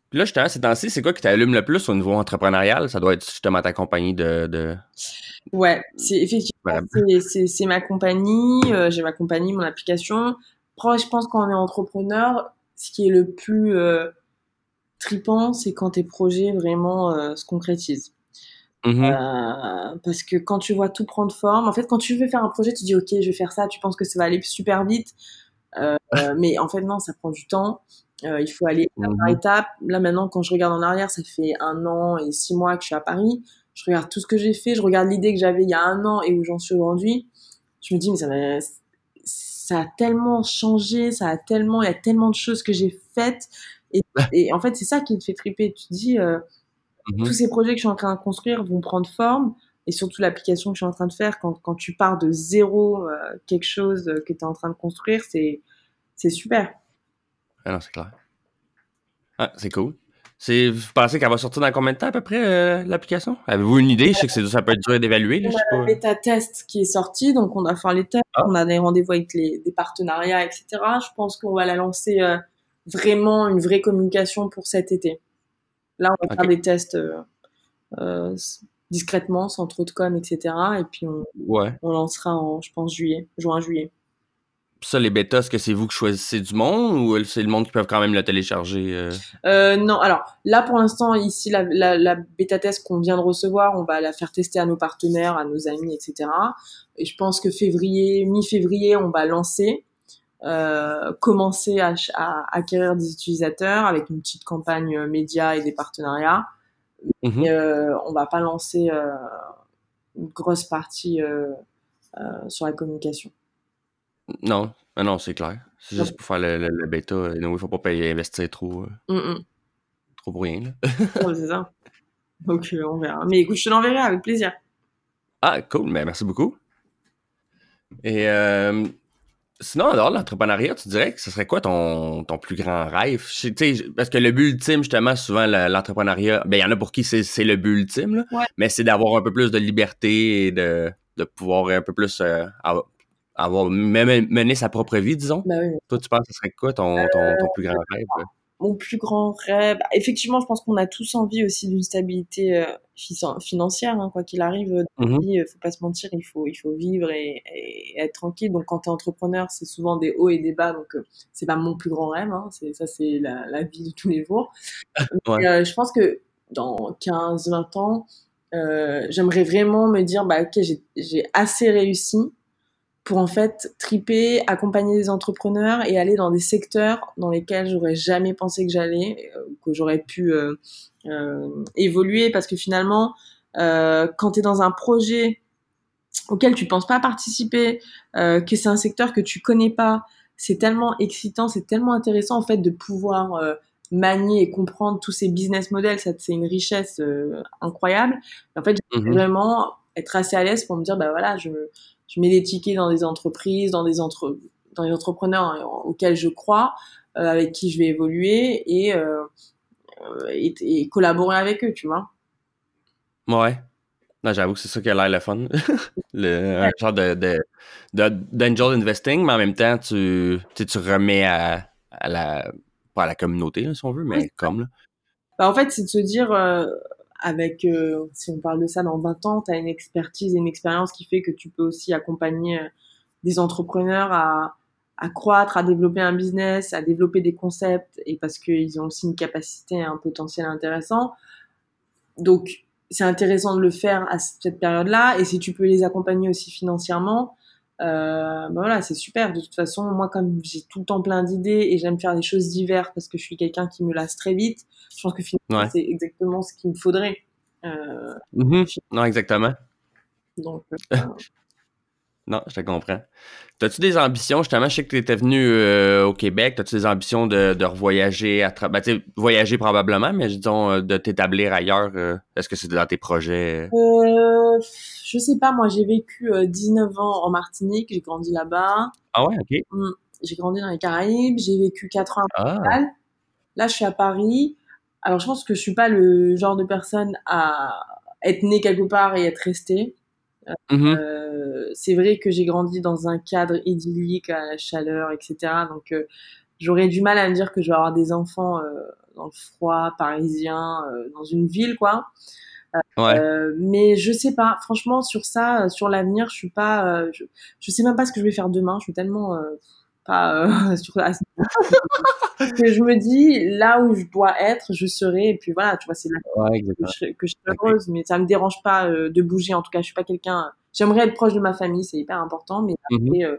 Puis 0.09 0.19
là, 0.19 0.25
justement, 0.25 0.47
ces 0.47 0.61
temps-ci, 0.61 0.89
c'est 0.89 1.01
quoi 1.01 1.13
qui 1.13 1.21
t'allume 1.21 1.53
le 1.53 1.65
plus 1.65 1.89
au 1.89 1.95
niveau 1.95 2.13
entrepreneurial? 2.13 2.89
Ça 2.89 2.99
doit 2.99 3.13
être 3.13 3.25
justement 3.25 3.61
ta 3.61 3.73
compagnie 3.73 4.13
de. 4.13 4.47
de... 4.47 4.75
Ouais, 5.51 5.81
c'est 5.97 6.17
effectivement, 6.17 6.79
c'est 7.19 7.65
ma 7.65 7.81
compagnie. 7.81 8.61
Euh, 8.71 8.91
j'ai 8.91 9.01
ma 9.01 9.11
compagnie, 9.11 9.53
mon 9.53 9.63
application. 9.63 10.35
Après, 10.77 10.97
je 10.97 11.07
pense 11.07 11.27
qu'on 11.27 11.49
est 11.49 11.53
entrepreneur, 11.53 12.53
ce 12.75 12.91
qui 12.91 13.07
est 13.07 13.11
le 13.11 13.31
plus 13.31 13.75
euh, 13.75 14.09
tripant, 14.99 15.53
c'est 15.53 15.73
quand 15.73 15.91
tes 15.91 16.03
projets 16.03 16.51
vraiment 16.51 17.35
se 17.35 17.45
concrétisent. 17.45 18.13
Mmh 18.85 19.03
euh, 19.05 19.95
parce 20.03 20.23
que 20.23 20.35
quand 20.35 20.59
tu 20.59 20.73
vois 20.73 20.89
tout 20.89 21.05
prendre 21.05 21.33
forme, 21.33 21.67
en 21.67 21.71
fait, 21.71 21.87
quand 21.87 21.97
tu 21.97 22.17
veux 22.17 22.27
faire 22.27 22.43
un 22.43 22.49
projet, 22.49 22.73
tu 22.73 22.83
dis 22.83 22.95
ok, 22.95 23.07
je 23.09 23.27
vais 23.27 23.33
faire 23.33 23.53
ça, 23.53 23.67
tu 23.67 23.79
penses 23.79 23.95
que 23.95 24.03
ça 24.03 24.19
va 24.19 24.25
aller 24.25 24.41
super 24.41 24.83
vite, 24.85 25.13
euh, 25.77 25.95
mais 26.37 26.57
en 26.59 26.67
fait 26.67 26.81
non, 26.81 26.99
ça 26.99 27.13
prend 27.13 27.31
du 27.31 27.47
temps. 27.47 27.81
Euh, 28.25 28.39
il 28.41 28.47
faut 28.47 28.67
aller 28.67 28.83
étape 28.83 29.17
par 29.17 29.27
mmh 29.27 29.29
étape. 29.29 29.67
Là 29.87 29.99
maintenant, 29.99 30.27
quand 30.29 30.41
je 30.43 30.53
regarde 30.53 30.73
en 30.73 30.81
arrière, 30.81 31.09
ça 31.11 31.21
fait 31.23 31.53
un 31.59 31.85
an 31.85 32.17
et 32.17 32.31
six 32.31 32.55
mois 32.55 32.75
que 32.77 32.83
je 32.83 32.87
suis 32.87 32.95
à 32.95 33.01
Paris. 33.01 33.43
Je 33.73 33.83
regarde 33.87 34.09
tout 34.09 34.19
ce 34.19 34.27
que 34.27 34.37
j'ai 34.37 34.53
fait, 34.53 34.75
je 34.75 34.81
regarde 34.81 35.09
l'idée 35.09 35.33
que 35.33 35.39
j'avais 35.39 35.63
il 35.63 35.69
y 35.69 35.73
a 35.73 35.81
un 35.81 36.03
an 36.05 36.21
et 36.21 36.33
où 36.33 36.43
j'en 36.43 36.59
suis 36.59 36.75
aujourd'hui. 36.75 37.27
Je 37.81 37.95
me 37.95 37.99
dis 37.99 38.11
mais 38.11 38.17
ça, 38.17 38.27
ça 39.25 39.79
a 39.79 39.85
tellement 39.97 40.43
changé, 40.43 41.11
ça 41.11 41.29
a 41.29 41.37
tellement, 41.37 41.81
il 41.81 41.85
y 41.85 41.89
a 41.89 41.93
tellement 41.93 42.29
de 42.29 42.35
choses 42.35 42.63
que 42.63 42.73
j'ai 42.73 42.99
faites. 43.15 43.47
Et, 43.91 44.01
et 44.33 44.53
en 44.53 44.59
fait, 44.59 44.75
c'est 44.75 44.85
ça 44.85 44.99
qui 45.01 45.17
te 45.17 45.23
fait 45.23 45.33
triper. 45.33 45.73
Tu 45.73 45.87
te 45.87 45.93
dis, 45.93 46.19
euh, 46.19 46.39
Mmh 47.07 47.25
Tous 47.25 47.33
ces 47.33 47.49
projets 47.49 47.71
que 47.71 47.77
je 47.77 47.81
suis 47.81 47.87
en 47.87 47.95
train 47.95 48.15
de 48.15 48.19
construire 48.19 48.63
vont 48.63 48.81
prendre 48.81 49.09
forme 49.09 49.55
et 49.87 49.91
surtout 49.91 50.21
l'application 50.21 50.71
que 50.71 50.77
je 50.77 50.85
suis 50.85 50.89
en 50.89 50.93
train 50.93 51.07
de 51.07 51.13
faire, 51.13 51.39
quand, 51.39 51.53
quand 51.61 51.75
tu 51.75 51.95
pars 51.95 52.17
de 52.17 52.31
zéro 52.31 53.09
euh, 53.09 53.15
quelque 53.47 53.65
chose 53.65 54.05
que 54.25 54.31
tu 54.31 54.39
es 54.39 54.43
en 54.45 54.53
train 54.53 54.69
de 54.69 54.75
construire, 54.75 55.21
c'est, 55.29 55.61
c'est 56.15 56.29
super. 56.29 56.73
Ah 57.65 57.73
non, 57.73 57.79
c'est 57.81 57.91
clair. 57.91 58.11
Ah, 59.37 59.51
c'est 59.57 59.69
cool. 59.69 59.95
C'est, 60.37 60.69
vous 60.69 60.91
pensez 60.93 61.19
qu'elle 61.19 61.29
va 61.29 61.37
sortir 61.37 61.61
dans 61.61 61.71
combien 61.71 61.93
de 61.93 61.97
temps 61.97 62.07
à 62.07 62.11
peu 62.11 62.21
près 62.21 62.45
euh, 62.45 62.83
l'application? 62.83 63.37
Avez-vous 63.47 63.79
une 63.79 63.89
idée? 63.89 64.11
Je 64.11 64.27
sais 64.27 64.27
que 64.27 64.47
ça 64.47 64.61
peut 64.61 64.73
être 64.73 64.81
dur 64.85 64.99
d'évaluer. 64.99 65.41
On 65.45 65.77
a 65.77 65.79
le 65.79 65.85
bêta 65.85 66.15
test 66.15 66.65
qui 66.67 66.81
est 66.81 66.85
sorti, 66.85 67.33
donc 67.33 67.55
on 67.55 67.63
va 67.63 67.75
faire 67.75 67.93
les 67.93 68.05
tests, 68.05 68.23
ah. 68.35 68.43
on 68.47 68.55
a 68.55 68.65
des 68.65 68.77
rendez-vous 68.77 69.13
avec 69.13 69.33
les, 69.33 69.59
des 69.59 69.71
partenariats, 69.71 70.43
etc. 70.43 70.65
Je 71.01 71.13
pense 71.15 71.37
qu'on 71.37 71.53
va 71.53 71.65
la 71.65 71.75
lancer 71.75 72.19
euh, 72.19 72.37
vraiment 72.85 73.47
une 73.47 73.61
vraie 73.61 73.79
communication 73.79 74.49
pour 74.49 74.67
cet 74.67 74.91
été. 74.91 75.21
Là, 75.99 76.09
on 76.19 76.27
va 76.27 76.35
faire 76.35 76.47
des 76.47 76.61
tests 76.61 76.95
euh, 76.95 77.21
euh, 77.99 78.35
discrètement, 78.91 79.49
sans 79.49 79.67
trop 79.67 79.85
de 79.85 79.91
com, 79.91 80.15
etc. 80.15 80.55
Et 80.79 80.83
puis 80.91 81.07
on, 81.07 81.23
on 81.81 81.91
lancera 81.91 82.35
en, 82.35 82.61
je 82.61 82.71
pense, 82.73 82.93
juillet, 82.93 83.27
juin-juillet. 83.37 83.91
Ça, 84.83 84.99
les 84.99 85.09
bêtas, 85.09 85.39
est-ce 85.39 85.49
que 85.49 85.57
c'est 85.57 85.73
vous 85.73 85.87
qui 85.87 85.95
choisissez 85.95 86.41
du 86.41 86.53
monde 86.53 86.97
ou 86.97 87.23
c'est 87.23 87.41
le 87.41 87.47
monde 87.47 87.65
qui 87.65 87.71
peut 87.71 87.85
quand 87.85 88.01
même 88.01 88.13
le 88.13 88.23
télécharger 88.23 89.09
euh? 89.45 89.77
Non, 89.77 89.99
alors 89.99 90.23
là 90.43 90.61
pour 90.61 90.77
l'instant, 90.77 91.13
ici, 91.13 91.49
la, 91.49 91.63
la, 91.97 92.15
bêta 92.37 92.59
test 92.59 92.85
qu'on 92.85 92.99
vient 92.99 93.15
de 93.15 93.21
recevoir, 93.21 93.79
on 93.79 93.85
va 93.85 94.01
la 94.01 94.11
faire 94.11 94.31
tester 94.31 94.59
à 94.59 94.65
nos 94.65 94.75
partenaires, 94.75 95.37
à 95.37 95.45
nos 95.45 95.69
amis, 95.69 95.95
etc. 95.95 96.29
Et 96.97 97.05
je 97.05 97.15
pense 97.15 97.39
que 97.39 97.49
février, 97.49 98.25
mi-février, 98.25 98.97
on 98.97 99.09
va 99.09 99.25
lancer. 99.25 99.85
Euh, 100.45 101.13
commencer 101.21 101.79
à, 101.79 101.95
acquérir 102.51 102.97
des 102.97 103.13
utilisateurs 103.13 103.85
avec 103.85 104.09
une 104.09 104.19
petite 104.19 104.43
campagne 104.43 104.97
euh, 104.97 105.07
média 105.07 105.55
et 105.55 105.63
des 105.63 105.71
partenariats. 105.71 106.45
Mhm. 107.21 107.45
Euh, 107.47 107.97
on 108.05 108.11
va 108.11 108.25
pas 108.25 108.41
lancer 108.41 108.89
une 110.15 110.27
grosse 110.27 110.65
partie 110.65 111.21
sur 112.47 112.65
la 112.65 112.73
communication. 112.73 113.31
Non, 114.41 114.73
ah 114.95 115.03
non, 115.03 115.17
c'est 115.17 115.33
clair. 115.33 115.59
C'est 115.79 115.97
juste 115.97 116.17
pour 116.17 116.25
faire 116.25 116.39
le, 116.39 116.87
bêta. 116.87 117.31
Il 117.35 117.41
ne 117.41 117.57
faut 117.57 117.67
pas 117.67 117.79
payer, 117.79 118.11
investir 118.11 118.49
trop, 118.49 118.85
trop 120.17 120.31
pour 120.31 120.43
rien. 120.43 120.73
c'est 121.33 121.47
ça. 121.47 121.71
Donc, 122.41 122.73
on 122.85 122.97
verra. 122.97 123.25
Mais 123.25 123.39
écoute, 123.39 123.57
je 123.57 123.65
te 123.65 123.69
l'enverrai 123.69 123.97
avec 123.97 124.21
plaisir. 124.21 124.51
Ah, 125.41 125.61
cool. 125.61 125.89
Mais 125.89 126.05
merci 126.05 126.23
beaucoup. 126.23 126.57
Et 128.03 128.27
Sinon, 129.63 129.89
alors, 129.89 130.11
l'entrepreneuriat, 130.11 130.75
tu 130.75 130.89
dirais 130.89 131.13
que 131.13 131.21
ce 131.21 131.31
serait 131.31 131.45
quoi 131.47 131.61
ton, 131.61 132.23
ton 132.25 132.37
plus 132.37 132.55
grand 132.55 132.87
rêve? 132.87 133.25
parce 133.95 134.09
que 134.09 134.17
le 134.17 134.31
but 134.31 134.51
ultime, 134.51 134.79
justement, 134.83 135.15
souvent, 135.15 135.47
l'entrepreneuriat, 135.47 136.43
ben, 136.45 136.57
il 136.57 136.61
y 136.61 136.63
en 136.65 136.71
a 136.71 136.75
pour 136.75 136.91
qui 136.91 137.03
c'est 137.03 137.43
le 137.43 137.55
but 137.55 137.79
ultime, 137.79 138.25
mais 138.57 138.69
c'est 138.69 138.83
d'avoir 138.83 139.15
un 139.17 139.21
peu 139.21 139.31
plus 139.33 139.51
de 139.51 139.57
liberté 139.57 140.47
et 140.47 140.51
de, 140.51 140.91
de 141.17 141.23
pouvoir 141.23 141.69
un 141.69 141.81
peu 141.81 141.93
plus 141.93 142.21
euh, 142.21 142.45
avoir, 143.35 143.69
mener 143.69 144.55
sa 144.55 144.69
propre 144.69 144.97
vie, 144.97 145.17
disons. 145.17 145.43
Ben 145.45 145.73
Toi, 145.87 145.97
tu 145.97 146.09
penses 146.09 146.27
que 146.27 146.33
ce 146.33 146.37
serait 146.37 146.51
quoi 146.51 146.73
ton, 146.73 146.95
ton, 147.11 147.35
ton 147.39 147.47
plus 147.55 147.63
grand 147.63 147.75
rêve? 147.89 148.05
Mon 148.63 148.75
plus 148.75 148.97
grand 148.97 149.35
rêve. 149.45 149.77
Effectivement, 149.91 150.39
je 150.39 150.45
pense 150.45 150.61
qu'on 150.61 150.77
a 150.77 150.87
tous 150.87 151.15
envie 151.15 151.43
aussi 151.43 151.67
d'une 151.67 151.83
stabilité 151.83 152.55
euh, 152.55 152.65
financière, 153.41 153.99
hein, 153.99 154.09
quoi 154.11 154.23
qu'il 154.23 154.41
arrive. 154.41 154.85
Dans 154.97 155.05
mmh 155.05 155.19
vie, 155.19 155.43
faut 155.51 155.59
pas 155.59 155.71
se 155.71 155.83
mentir, 155.83 156.09
il 156.13 156.23
faut, 156.23 156.47
il 156.47 156.55
faut 156.55 156.71
vivre 156.71 157.11
et, 157.11 157.43
être 157.97 158.13
tranquille. 158.13 158.51
Donc, 158.51 158.65
quand 158.65 158.79
tu 158.79 158.89
es 158.89 158.91
entrepreneur, 158.91 159.47
c'est 159.51 159.65
souvent 159.65 159.97
des 159.97 160.13
hauts 160.17 160.29
et 160.29 160.39
des 160.39 160.53
bas. 160.53 160.71
Donc, 160.71 160.95
euh, 160.95 161.05
c'est 161.33 161.45
pas 161.45 161.57
mon 161.57 161.75
plus 161.75 161.89
grand 161.89 162.09
rêve. 162.09 162.31
Hein, 162.31 162.47
c'est 162.51 162.73
ça, 162.73 162.87
c'est 162.87 163.19
la, 163.19 163.63
vie 163.63 163.89
de 163.89 163.93
tous 163.95 164.09
les 164.09 164.23
jours. 164.23 164.51
Euh, 165.29 165.63
je 165.63 165.73
pense 165.73 165.91
que 165.91 166.21
dans 166.51 166.95
15-20 167.01 167.77
ans, 167.77 168.05
j'aimerais 169.09 169.43
vraiment 169.43 169.87
me 169.87 170.01
dire, 170.01 170.25
bah, 170.25 170.43
ok, 170.43 170.63
j'ai 170.95 171.23
assez 171.33 171.69
réussi 171.69 172.17
pour 173.03 173.17
en 173.17 173.27
fait 173.27 173.75
triper, 173.79 174.43
accompagner 174.47 174.95
des 174.97 175.09
entrepreneurs 175.09 175.85
et 175.85 175.97
aller 175.99 176.15
dans 176.15 176.31
des 176.31 176.39
secteurs 176.39 177.13
dans 177.17 177.29
lesquels 177.29 177.67
j'aurais 177.69 177.95
jamais 177.95 178.33
pensé 178.33 178.65
que 178.65 178.71
j'allais, 178.71 179.31
euh, 179.35 179.41
que 179.65 179.73
j'aurais 179.73 179.99
pu 179.99 180.33
euh, 180.33 180.55
euh, 181.07 181.49
évoluer. 181.75 182.29
Parce 182.31 182.47
que 182.47 182.55
finalement, 182.55 183.13
euh, 183.57 184.07
quand 184.17 184.31
tu 184.31 184.39
es 184.39 184.41
dans 184.41 184.61
un 184.61 184.71
projet 184.71 185.41
auquel 186.29 186.55
tu 186.55 186.67
penses 186.67 186.87
pas 186.87 186.99
participer, 186.99 187.81
euh, 188.15 188.39
que 188.41 188.55
c'est 188.55 188.69
un 188.69 188.77
secteur 188.77 189.13
que 189.13 189.21
tu 189.21 189.41
connais 189.41 189.69
pas, 189.69 190.05
c'est 190.37 190.57
tellement 190.57 190.95
excitant, 190.99 191.47
c'est 191.47 191.65
tellement 191.67 191.93
intéressant 191.93 192.37
en 192.37 192.41
fait 192.41 192.57
de 192.57 192.69
pouvoir 192.69 193.33
euh, 193.35 193.55
manier 193.91 194.41
et 194.41 194.49
comprendre 194.49 194.99
tous 194.99 195.11
ces 195.11 195.29
business 195.29 195.71
models, 195.71 195.99
ça 195.99 196.11
c'est 196.17 196.33
une 196.33 196.45
richesse 196.47 196.99
euh, 196.99 197.41
incroyable. 197.61 198.15
en 198.55 198.63
fait, 198.63 198.77
mmh 198.95 199.11
vraiment 199.11 199.73
être 199.95 200.15
assez 200.15 200.35
à 200.35 200.43
l'aise 200.43 200.65
pour 200.65 200.75
me 200.75 200.83
dire 200.83 200.97
bah 200.97 201.11
voilà, 201.11 201.37
je, 201.37 201.49
je 202.07 202.19
mets 202.19 202.29
des 202.29 202.43
tickets 202.43 202.75
dans 202.75 202.89
des 202.89 203.03
entreprises, 203.03 203.71
dans 203.71 203.83
des 203.83 203.99
entre 203.99 204.37
dans 204.73 204.83
les 204.83 204.91
entrepreneurs 204.91 205.43
hein, 205.43 205.63
auxquels 205.85 206.15
je 206.15 206.29
crois, 206.29 206.73
euh, 207.17 207.27
avec 207.27 207.51
qui 207.51 207.69
je 207.69 207.77
vais 207.77 207.87
évoluer 207.87 208.63
et, 208.65 208.93
et, 210.29 210.53
et 210.61 210.89
collaborer 210.89 211.37
avec 211.37 211.63
eux, 211.63 211.73
tu 211.73 211.87
vois. 211.87 212.09
Ouais. 213.27 213.57
J'avoue 214.31 214.53
que 214.53 214.59
c'est 214.59 214.69
ça 214.69 214.81
qui 214.81 214.89
a 214.89 214.93
l'air 214.93 215.09
le 215.09 215.19
fun. 215.19 215.47
le, 216.13 216.61
un 216.61 216.71
genre 216.79 216.93
de, 216.93 217.13
de, 217.13 218.09
d'angel 218.31 218.79
investing, 218.79 219.23
mais 219.23 219.33
en 219.33 219.37
même 219.37 219.53
temps, 219.53 219.77
tu, 219.77 220.39
tu, 220.55 220.65
tu 220.65 220.77
remets 220.77 221.25
à, 221.25 221.67
à, 221.91 222.07
la, 222.07 222.51
pas 222.93 223.03
à 223.03 223.07
la 223.07 223.15
communauté, 223.15 223.73
si 223.73 223.83
on 223.83 223.91
veut, 223.91 224.05
mais 224.05 224.29
comme. 224.37 224.61
Là. 224.61 224.65
Bah, 225.39 225.49
en 225.49 225.53
fait, 225.53 225.71
c'est 225.71 225.83
de 225.83 225.87
se 225.87 225.97
dire, 225.97 226.31
euh, 226.31 226.65
avec, 227.23 227.65
euh, 227.65 228.05
si 228.13 228.29
on 228.29 228.37
parle 228.37 228.61
de 228.61 228.67
ça 228.67 228.83
dans 228.83 228.97
20 228.99 229.25
ans, 229.25 229.41
tu 229.41 229.51
as 229.51 229.57
une 229.57 229.67
expertise 229.67 230.35
et 230.35 230.37
une 230.37 230.47
expérience 230.47 230.91
qui 230.91 231.05
fait 231.05 231.21
que 231.21 231.31
tu 231.31 231.49
peux 231.49 231.63
aussi 231.63 231.93
accompagner 231.93 232.59
euh, 232.59 232.67
des 233.23 233.39
entrepreneurs 233.39 234.11
à, 234.11 234.57
à 234.97 235.09
croître, 235.09 235.57
à 235.57 235.63
développer 235.63 236.01
un 236.01 236.13
business, 236.13 236.73
à 236.73 236.81
développer 236.81 237.21
des 237.21 237.33
concepts, 237.33 238.01
et 238.05 238.17
parce 238.17 238.37
qu'ils 238.37 238.79
ont 238.79 238.85
aussi 238.85 239.07
une 239.07 239.15
capacité, 239.15 239.81
un 239.81 239.97
potentiel 239.97 240.45
intéressant. 240.45 241.13
Donc, 242.17 242.65
c'est 242.91 243.05
intéressant 243.05 243.55
de 243.55 243.61
le 243.61 243.71
faire 243.71 244.05
à 244.11 244.19
cette 244.19 244.59
période-là. 244.59 245.17
Et 245.17 245.25
si 245.25 245.39
tu 245.39 245.53
peux 245.53 245.63
les 245.63 245.83
accompagner 245.83 246.29
aussi 246.29 246.51
financièrement, 246.51 247.35
euh, 247.81 248.47
ben 248.49 248.53
voilà, 248.53 248.81
c'est 248.81 248.93
super. 248.93 249.33
De 249.33 249.41
toute 249.41 249.55
façon, 249.55 249.83
moi, 249.91 250.09
comme 250.09 250.39
j'ai 250.43 250.61
tout 250.69 250.79
le 250.79 250.85
temps 250.85 251.01
plein 251.01 251.23
d'idées 251.23 251.69
et 251.71 251.77
j'aime 251.77 251.99
faire 251.99 252.15
des 252.15 252.21
choses 252.21 252.49
diverses 252.49 252.91
parce 252.93 253.07
que 253.07 253.17
je 253.17 253.23
suis 253.23 253.37
quelqu'un 253.37 253.67
qui 253.67 253.83
me 253.83 253.93
lasse 253.93 254.15
très 254.15 254.33
vite, 254.33 254.59
je 254.95 255.01
pense 255.01 255.13
que 255.13 255.23
finalement, 255.23 255.69
c'est 255.69 255.83
exactement 255.83 256.41
ce 256.41 256.53
qu'il 256.53 256.71
me 256.71 256.75
faudrait. 256.75 257.17
Euh, 257.65 258.13
mm-hmm. 258.35 258.77
Non, 258.91 259.03
exactement. 259.03 259.53
Donc, 260.37 260.65
euh, 260.93 260.97
Non, 262.27 262.41
je 262.47 262.55
te 262.55 262.61
comprends. 262.61 263.01
As-tu 263.61 263.79
des 263.79 263.97
ambitions, 263.97 264.39
justement, 264.39 264.67
je 264.67 264.75
sais 264.75 264.83
que 264.83 264.89
tu 264.89 264.97
étais 264.97 265.15
venu 265.15 265.41
euh, 265.41 266.05
au 266.05 266.13
Québec, 266.13 266.59
as-tu 266.59 266.75
des 266.75 266.85
ambitions 266.85 267.27
de, 267.27 267.53
de 267.53 267.65
revoyager, 267.65 268.43
à 268.43 268.53
ben, 268.67 268.81
voyager 269.15 269.57
probablement, 269.57 270.11
mais 270.11 270.27
disons 270.27 270.69
euh, 270.69 270.81
de 270.81 270.97
t'établir 270.97 271.53
ailleurs, 271.53 271.91
euh, 271.95 272.17
est-ce 272.35 272.49
que 272.49 272.57
c'est 272.57 272.67
dans 272.67 272.85
tes 272.85 272.97
projets? 272.97 273.69
Euh, 273.73 274.59
je 275.05 275.17
sais 275.17 275.37
pas, 275.39 275.53
moi 275.53 275.69
j'ai 275.69 275.85
vécu 275.85 276.29
19 276.45 276.91
ans 276.97 277.23
en 277.25 277.29
Martinique, 277.29 277.87
j'ai 277.89 278.01
grandi 278.01 278.33
là-bas. 278.33 278.91
Ah 279.13 279.27
ouais, 279.27 279.35
ok. 279.39 279.59
Mmh. 279.71 279.89
J'ai 280.23 280.35
grandi 280.35 280.59
dans 280.59 280.69
les 280.69 280.77
Caraïbes, 280.77 281.37
j'ai 281.37 281.57
vécu 281.57 281.87
4 281.87 282.17
ans 282.17 282.25
à 282.35 282.61
ah. 282.69 282.79
Là, 283.55 283.67
je 283.67 283.73
suis 283.73 283.85
à 283.85 283.91
Paris. 283.91 284.57
Alors, 285.01 285.19
je 285.19 285.25
pense 285.25 285.43
que 285.43 285.53
je 285.53 285.59
suis 285.59 285.73
pas 285.73 285.89
le 285.89 286.35
genre 286.35 286.55
de 286.55 286.63
personne 286.63 287.13
à 287.25 287.85
être 288.23 288.43
née 288.43 288.61
quelque 288.61 288.87
part 288.87 289.15
et 289.15 289.25
être 289.25 289.39
restée. 289.39 289.95
Mmh 290.71 290.95
euh, 290.97 291.69
c'est 291.73 291.95
vrai 291.95 292.19
que 292.19 292.29
j'ai 292.29 292.45
grandi 292.45 292.81
dans 292.81 293.07
un 293.07 293.19
cadre 293.19 293.59
idyllique 293.65 294.29
à 294.29 294.45
la 294.45 294.57
chaleur, 294.57 295.11
etc. 295.11 295.53
Donc 295.69 295.91
euh, 295.91 296.03
j'aurais 296.59 296.87
du 296.87 297.01
mal 297.01 297.17
à 297.17 297.29
me 297.29 297.33
dire 297.33 297.51
que 297.51 297.61
je 297.61 297.69
vais 297.69 297.75
avoir 297.75 297.93
des 297.93 298.11
enfants 298.11 298.59
euh, 298.59 298.63
dans 299.15 299.25
le 299.25 299.31
froid 299.31 299.91
parisien, 299.97 300.83
dans 301.13 301.23
une 301.23 301.47
ville, 301.47 301.75
quoi. 301.77 302.07
Ouais. 302.97 303.21
mais 303.59 303.95
je 303.95 304.11
sais 304.11 304.33
pas, 304.33 304.57
franchement, 304.63 305.03
sur 305.03 305.25
ça, 305.25 305.69
sur 305.69 305.89
l'avenir, 305.89 306.27
je 306.29 306.35
suis 306.35 306.49
pas, 306.49 307.05
je, 307.11 307.25
je, 307.59 307.71
sais 307.71 307.83
même 307.83 307.95
pas 307.95 308.07
ce 308.07 308.11
que 308.11 308.19
je 308.19 308.25
vais 308.25 308.31
faire 308.31 308.49
demain. 308.49 308.77
Je 308.79 308.85
suis 308.85 308.93
tellement 308.93 309.37
pas 310.05 310.75
sur 310.77 310.97
que 312.51 312.71
je 312.71 312.81
me 312.81 312.97
dis 312.97 313.45
là 313.57 313.81
où 313.81 313.95
je 313.95 314.05
dois 314.05 314.39
être, 314.39 314.73
je 314.73 314.85
serai. 314.85 315.29
Et 315.29 315.37
puis 315.37 315.53
voilà, 315.53 315.77
tu 315.77 315.85
vois, 315.85 315.95
c'est 315.95 316.09
là 316.09 316.19
que, 316.23 317.13
je, 317.21 317.27
suis 317.27 317.37
heureuse, 317.47 317.87
mais 317.87 318.03
ça 318.05 318.17
me 318.17 318.25
dérange 318.25 318.61
pas 318.63 318.87
euh, 318.87 319.09
de 319.09 319.21
bouger. 319.21 319.53
En 319.53 319.61
tout 319.61 319.71
cas, 319.71 319.79
je 319.79 319.85
suis 319.85 319.93
pas 319.93 320.03
quelqu'un. 320.03 320.51
J'aimerais 320.73 321.07
être 321.07 321.13
proche 321.13 321.33
de 321.33 321.39
ma 321.39 321.53
famille, 321.53 321.83
c'est 321.83 321.97
hyper 321.97 322.19
important, 322.19 322.61
mais 322.63 322.75
après, 322.91 323.23
euh, 323.23 323.37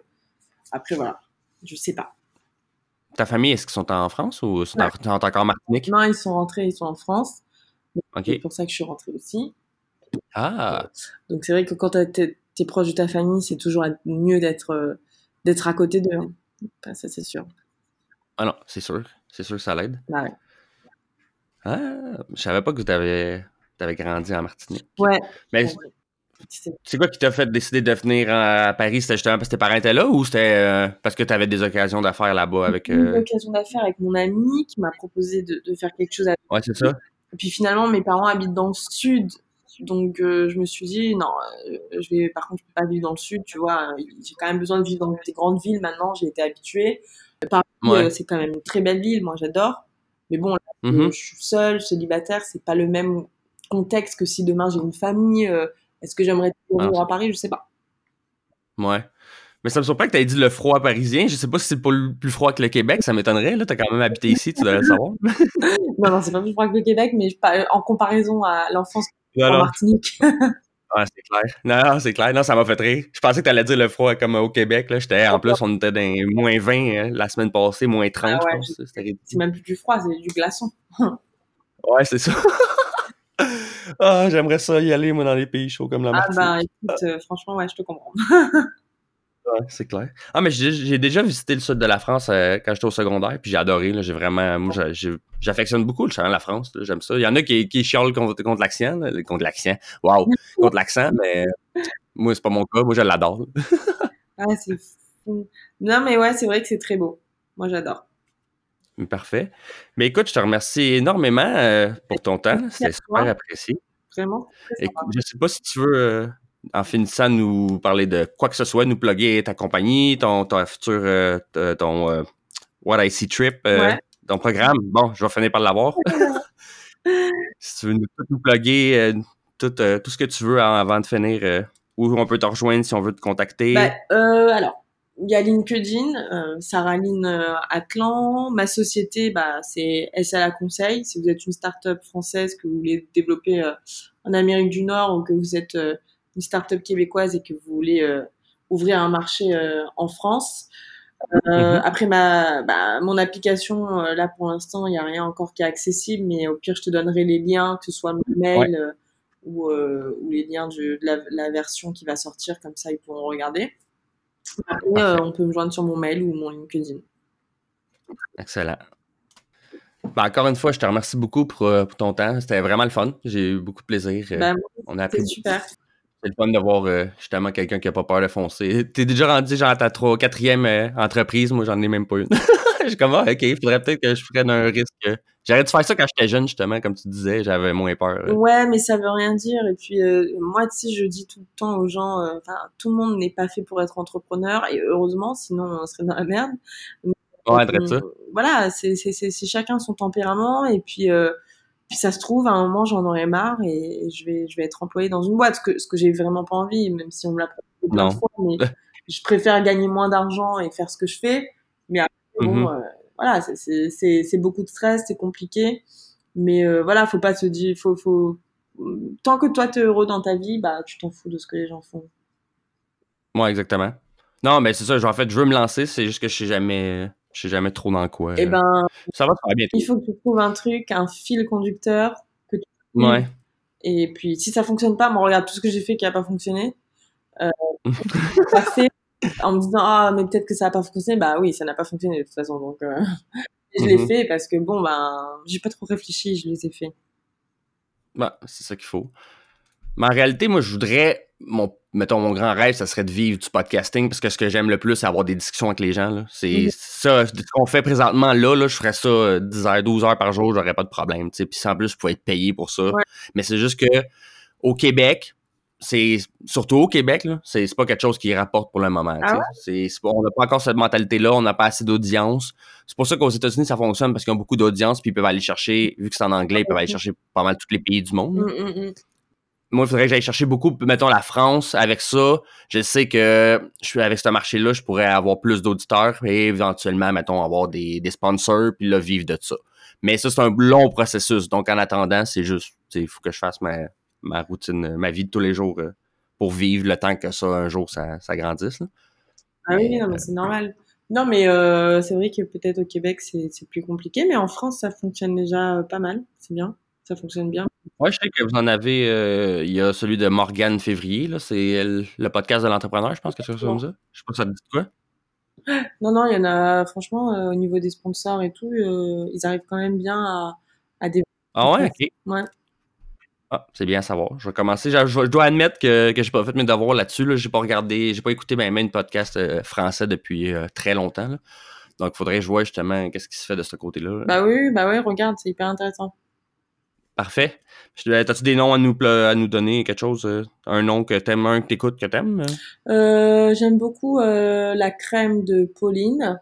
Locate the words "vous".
141.21-141.29, 142.67-142.79, 145.35-145.55, 147.55-147.75, 308.43-308.59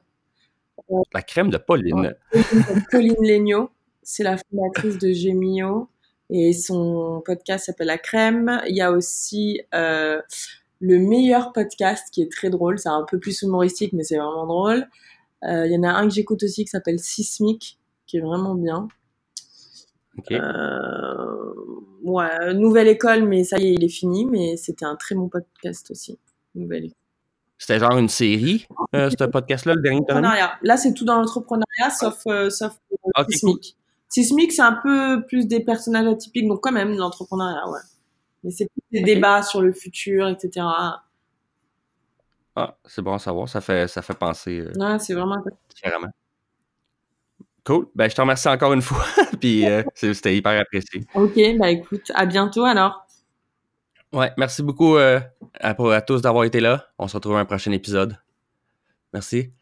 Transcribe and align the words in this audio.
la 1.12 1.22
crème 1.22 1.50
de 1.50 1.58
Pauline? 1.58 2.14
Pauline 2.90 3.16
Legno. 3.20 3.70
C'est 4.02 4.22
la 4.24 4.38
fondatrice 4.38 4.98
de 4.98 5.12
Gemio. 5.12 5.88
Et 6.30 6.54
son 6.54 7.22
podcast 7.22 7.66
s'appelle 7.66 7.88
La 7.88 7.98
Crème. 7.98 8.62
Il 8.66 8.74
y 8.74 8.80
a 8.80 8.90
aussi 8.90 9.60
euh, 9.74 10.22
le 10.80 10.98
meilleur 10.98 11.52
podcast 11.52 12.08
qui 12.10 12.22
est 12.22 12.32
très 12.32 12.48
drôle. 12.48 12.78
C'est 12.78 12.88
un 12.88 13.04
peu 13.08 13.18
plus 13.18 13.42
humoristique, 13.42 13.92
mais 13.92 14.04
c'est 14.04 14.16
vraiment 14.16 14.46
drôle. 14.46 14.86
Il 15.42 15.70
y 15.70 15.76
en 15.76 15.82
a 15.82 15.90
un 15.90 16.08
que 16.08 16.14
j'écoute 16.14 16.42
aussi 16.44 16.64
qui 16.64 16.70
s'appelle 16.70 16.98
Sismic, 16.98 17.78
qui 18.06 18.16
est 18.16 18.20
vraiment 18.20 18.54
bien. 18.54 18.88
Euh, 20.30 21.54
ouais, 22.02 22.54
nouvelle 22.54 22.88
école, 22.88 23.24
mais 23.24 23.44
ça 23.44 23.58
y 23.58 23.68
est, 23.68 23.74
il 23.74 23.84
est 23.84 23.88
fini. 23.88 24.26
Mais 24.26 24.56
c'était 24.56 24.84
un 24.84 24.96
très 24.96 25.14
bon 25.14 25.28
podcast 25.28 25.90
aussi. 25.90 26.18
Nouvelle 26.54 26.90
C'était 27.58 27.78
genre 27.78 27.96
une 27.96 28.08
série, 28.08 28.66
euh, 28.94 29.10
ce 29.10 29.24
podcast-là, 29.24 29.74
le 29.74 29.82
dernier 29.82 30.02
Là, 30.62 30.76
c'est 30.76 30.92
tout 30.92 31.04
dans 31.04 31.16
l'entrepreneuriat, 31.18 31.90
sauf, 31.90 32.20
euh, 32.26 32.50
sauf 32.50 32.78
Sismic. 33.30 33.76
Sismic, 34.08 34.52
c'est 34.52 34.62
un 34.62 34.78
peu 34.82 35.24
plus 35.26 35.46
des 35.46 35.60
personnages 35.60 36.06
atypiques, 36.06 36.46
donc 36.46 36.60
quand 36.62 36.72
même 36.72 36.94
l'entrepreneuriat, 36.96 37.66
ouais. 37.70 37.80
Mais 38.44 38.50
c'est 38.50 38.66
plus 38.66 38.82
des 39.00 39.02
débats 39.02 39.42
sur 39.42 39.62
le 39.62 39.72
futur, 39.72 40.28
etc. 40.28 40.66
Ah, 42.54 42.76
c'est 42.84 43.00
bon 43.00 43.14
à 43.14 43.18
savoir. 43.18 43.48
Ça 43.48 43.62
fait, 43.62 43.88
ça 43.88 44.02
fait 44.02 44.18
penser. 44.18 44.66
ouais, 44.76 44.98
c'est 44.98 45.14
vraiment. 45.14 45.42
Différemment. 45.74 46.08
Cool. 47.64 47.86
Ben, 47.94 48.10
je 48.10 48.14
te 48.14 48.20
remercie 48.20 48.48
encore 48.48 48.72
une 48.72 48.82
fois. 48.82 49.04
Puis 49.40 49.66
euh, 49.66 49.82
c'était 49.94 50.36
hyper 50.36 50.60
apprécié. 50.60 51.04
OK, 51.14 51.38
bah 51.58 51.70
écoute, 51.70 52.10
à 52.14 52.26
bientôt 52.26 52.64
alors. 52.64 53.06
Ouais, 54.12 54.30
merci 54.36 54.62
beaucoup 54.62 54.96
euh, 54.96 55.20
à, 55.60 55.70
à 55.70 56.00
tous 56.02 56.20
d'avoir 56.20 56.44
été 56.44 56.60
là. 56.60 56.86
On 56.98 57.08
se 57.08 57.16
retrouve 57.16 57.36
à 57.36 57.40
un 57.40 57.44
prochain 57.44 57.72
épisode. 57.72 58.16
Merci. 59.12 59.52